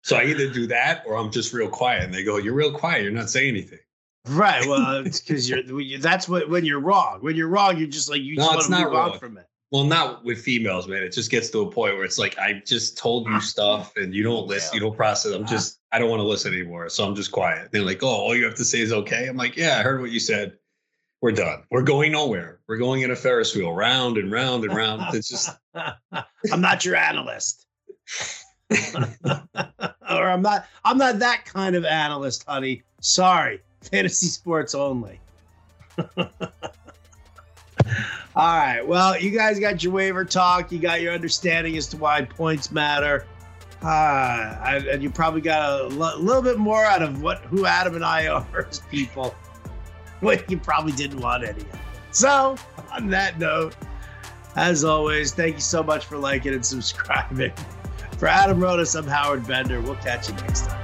So 0.02 0.16
I 0.16 0.24
either 0.24 0.48
do 0.48 0.66
that 0.66 1.04
or 1.06 1.16
I'm 1.16 1.30
just 1.30 1.52
real 1.52 1.68
quiet. 1.68 2.04
And 2.04 2.12
they 2.12 2.24
go, 2.24 2.36
"You're 2.36 2.54
real 2.54 2.72
quiet. 2.72 3.02
You're 3.02 3.12
not 3.12 3.30
saying 3.30 3.48
anything." 3.48 3.78
Right. 4.28 4.66
Well, 4.66 4.96
it's 5.06 5.20
because 5.20 5.48
you're. 5.48 5.62
That's 5.98 6.28
what 6.28 6.48
when 6.48 6.64
you're 6.64 6.80
wrong. 6.80 7.18
When 7.20 7.36
you're 7.36 7.48
wrong, 7.48 7.78
you're 7.78 7.88
just 7.88 8.10
like 8.10 8.22
you 8.22 8.36
no, 8.36 8.52
just 8.52 8.70
want 8.70 8.80
to 8.80 8.84
move 8.84 8.94
wrong. 8.94 9.12
on 9.12 9.18
from 9.18 9.38
it. 9.38 9.46
Well, 9.70 9.84
not 9.84 10.22
with 10.22 10.42
females, 10.42 10.86
man. 10.86 11.02
It 11.02 11.12
just 11.12 11.30
gets 11.30 11.48
to 11.50 11.62
a 11.62 11.70
point 11.70 11.94
where 11.94 12.04
it's 12.04 12.18
like 12.18 12.38
I 12.38 12.62
just 12.66 12.98
told 12.98 13.26
you 13.26 13.40
stuff 13.40 13.96
and 13.96 14.14
you 14.14 14.22
don't 14.22 14.46
listen, 14.46 14.74
you 14.74 14.80
don't 14.80 14.94
process. 14.94 15.32
I'm 15.32 15.44
uh-huh. 15.44 15.50
just 15.50 15.78
I 15.92 15.98
don't 15.98 16.10
want 16.10 16.20
to 16.20 16.26
listen 16.26 16.52
anymore, 16.52 16.90
so 16.90 17.06
I'm 17.06 17.14
just 17.14 17.32
quiet. 17.32 17.72
They're 17.72 17.82
like, 17.82 18.02
"Oh, 18.02 18.08
all 18.08 18.36
you 18.36 18.44
have 18.44 18.56
to 18.56 18.66
say 18.66 18.80
is 18.80 18.92
okay." 18.92 19.28
I'm 19.28 19.36
like, 19.38 19.56
"Yeah, 19.56 19.78
I 19.78 19.82
heard 19.82 20.02
what 20.02 20.10
you 20.10 20.20
said. 20.20 20.58
We're 21.22 21.32
done. 21.32 21.62
We're 21.70 21.82
going 21.82 22.12
nowhere. 22.12 22.60
We're 22.68 22.76
going 22.76 23.00
in 23.00 23.12
a 23.12 23.16
Ferris 23.16 23.56
wheel, 23.56 23.72
round 23.72 24.18
and 24.18 24.30
round 24.30 24.64
and 24.64 24.76
round." 24.76 25.14
It's 25.14 25.28
just 25.28 25.56
I'm 26.52 26.60
not 26.60 26.84
your 26.84 26.96
analyst. 26.96 27.64
or 29.24 30.30
I'm 30.30 30.42
not 30.42 30.66
I'm 30.84 30.98
not 30.98 31.18
that 31.20 31.44
kind 31.44 31.76
of 31.76 31.84
analyst, 31.84 32.44
honey. 32.46 32.82
Sorry. 33.00 33.60
Fantasy 33.82 34.26
sports 34.26 34.74
only. 34.74 35.20
All 38.34 38.56
right. 38.56 38.80
Well, 38.86 39.18
you 39.18 39.30
guys 39.30 39.58
got 39.58 39.82
your 39.82 39.92
waiver 39.92 40.24
talk. 40.24 40.72
You 40.72 40.78
got 40.78 41.00
your 41.02 41.12
understanding 41.12 41.76
as 41.76 41.86
to 41.88 41.96
why 41.96 42.22
points 42.22 42.70
matter. 42.70 43.26
Uh, 43.82 44.80
and 44.88 45.02
you 45.02 45.10
probably 45.10 45.40
got 45.40 45.80
a 45.80 45.84
l- 45.84 46.18
little 46.20 46.42
bit 46.42 46.56
more 46.58 46.84
out 46.84 47.02
of 47.02 47.20
what 47.20 47.38
who 47.42 47.66
Adam 47.66 47.96
and 47.96 48.04
I 48.04 48.26
are 48.28 48.66
as 48.68 48.80
people. 48.90 49.34
What 50.20 50.48
you 50.50 50.58
probably 50.58 50.92
didn't 50.92 51.20
want 51.20 51.42
any 51.42 51.60
of 51.60 51.74
it. 51.74 51.80
So, 52.12 52.56
on 52.92 53.08
that 53.08 53.38
note, 53.38 53.74
as 54.54 54.84
always, 54.84 55.32
thank 55.32 55.56
you 55.56 55.60
so 55.60 55.82
much 55.82 56.04
for 56.04 56.16
liking 56.16 56.54
and 56.54 56.64
subscribing. 56.64 57.52
For 58.22 58.28
Adam 58.28 58.60
Ronis, 58.60 58.94
I'm 58.94 59.08
Howard 59.08 59.48
Bender. 59.48 59.80
We'll 59.80 59.96
catch 59.96 60.28
you 60.28 60.34
next 60.36 60.68
time. 60.68 60.81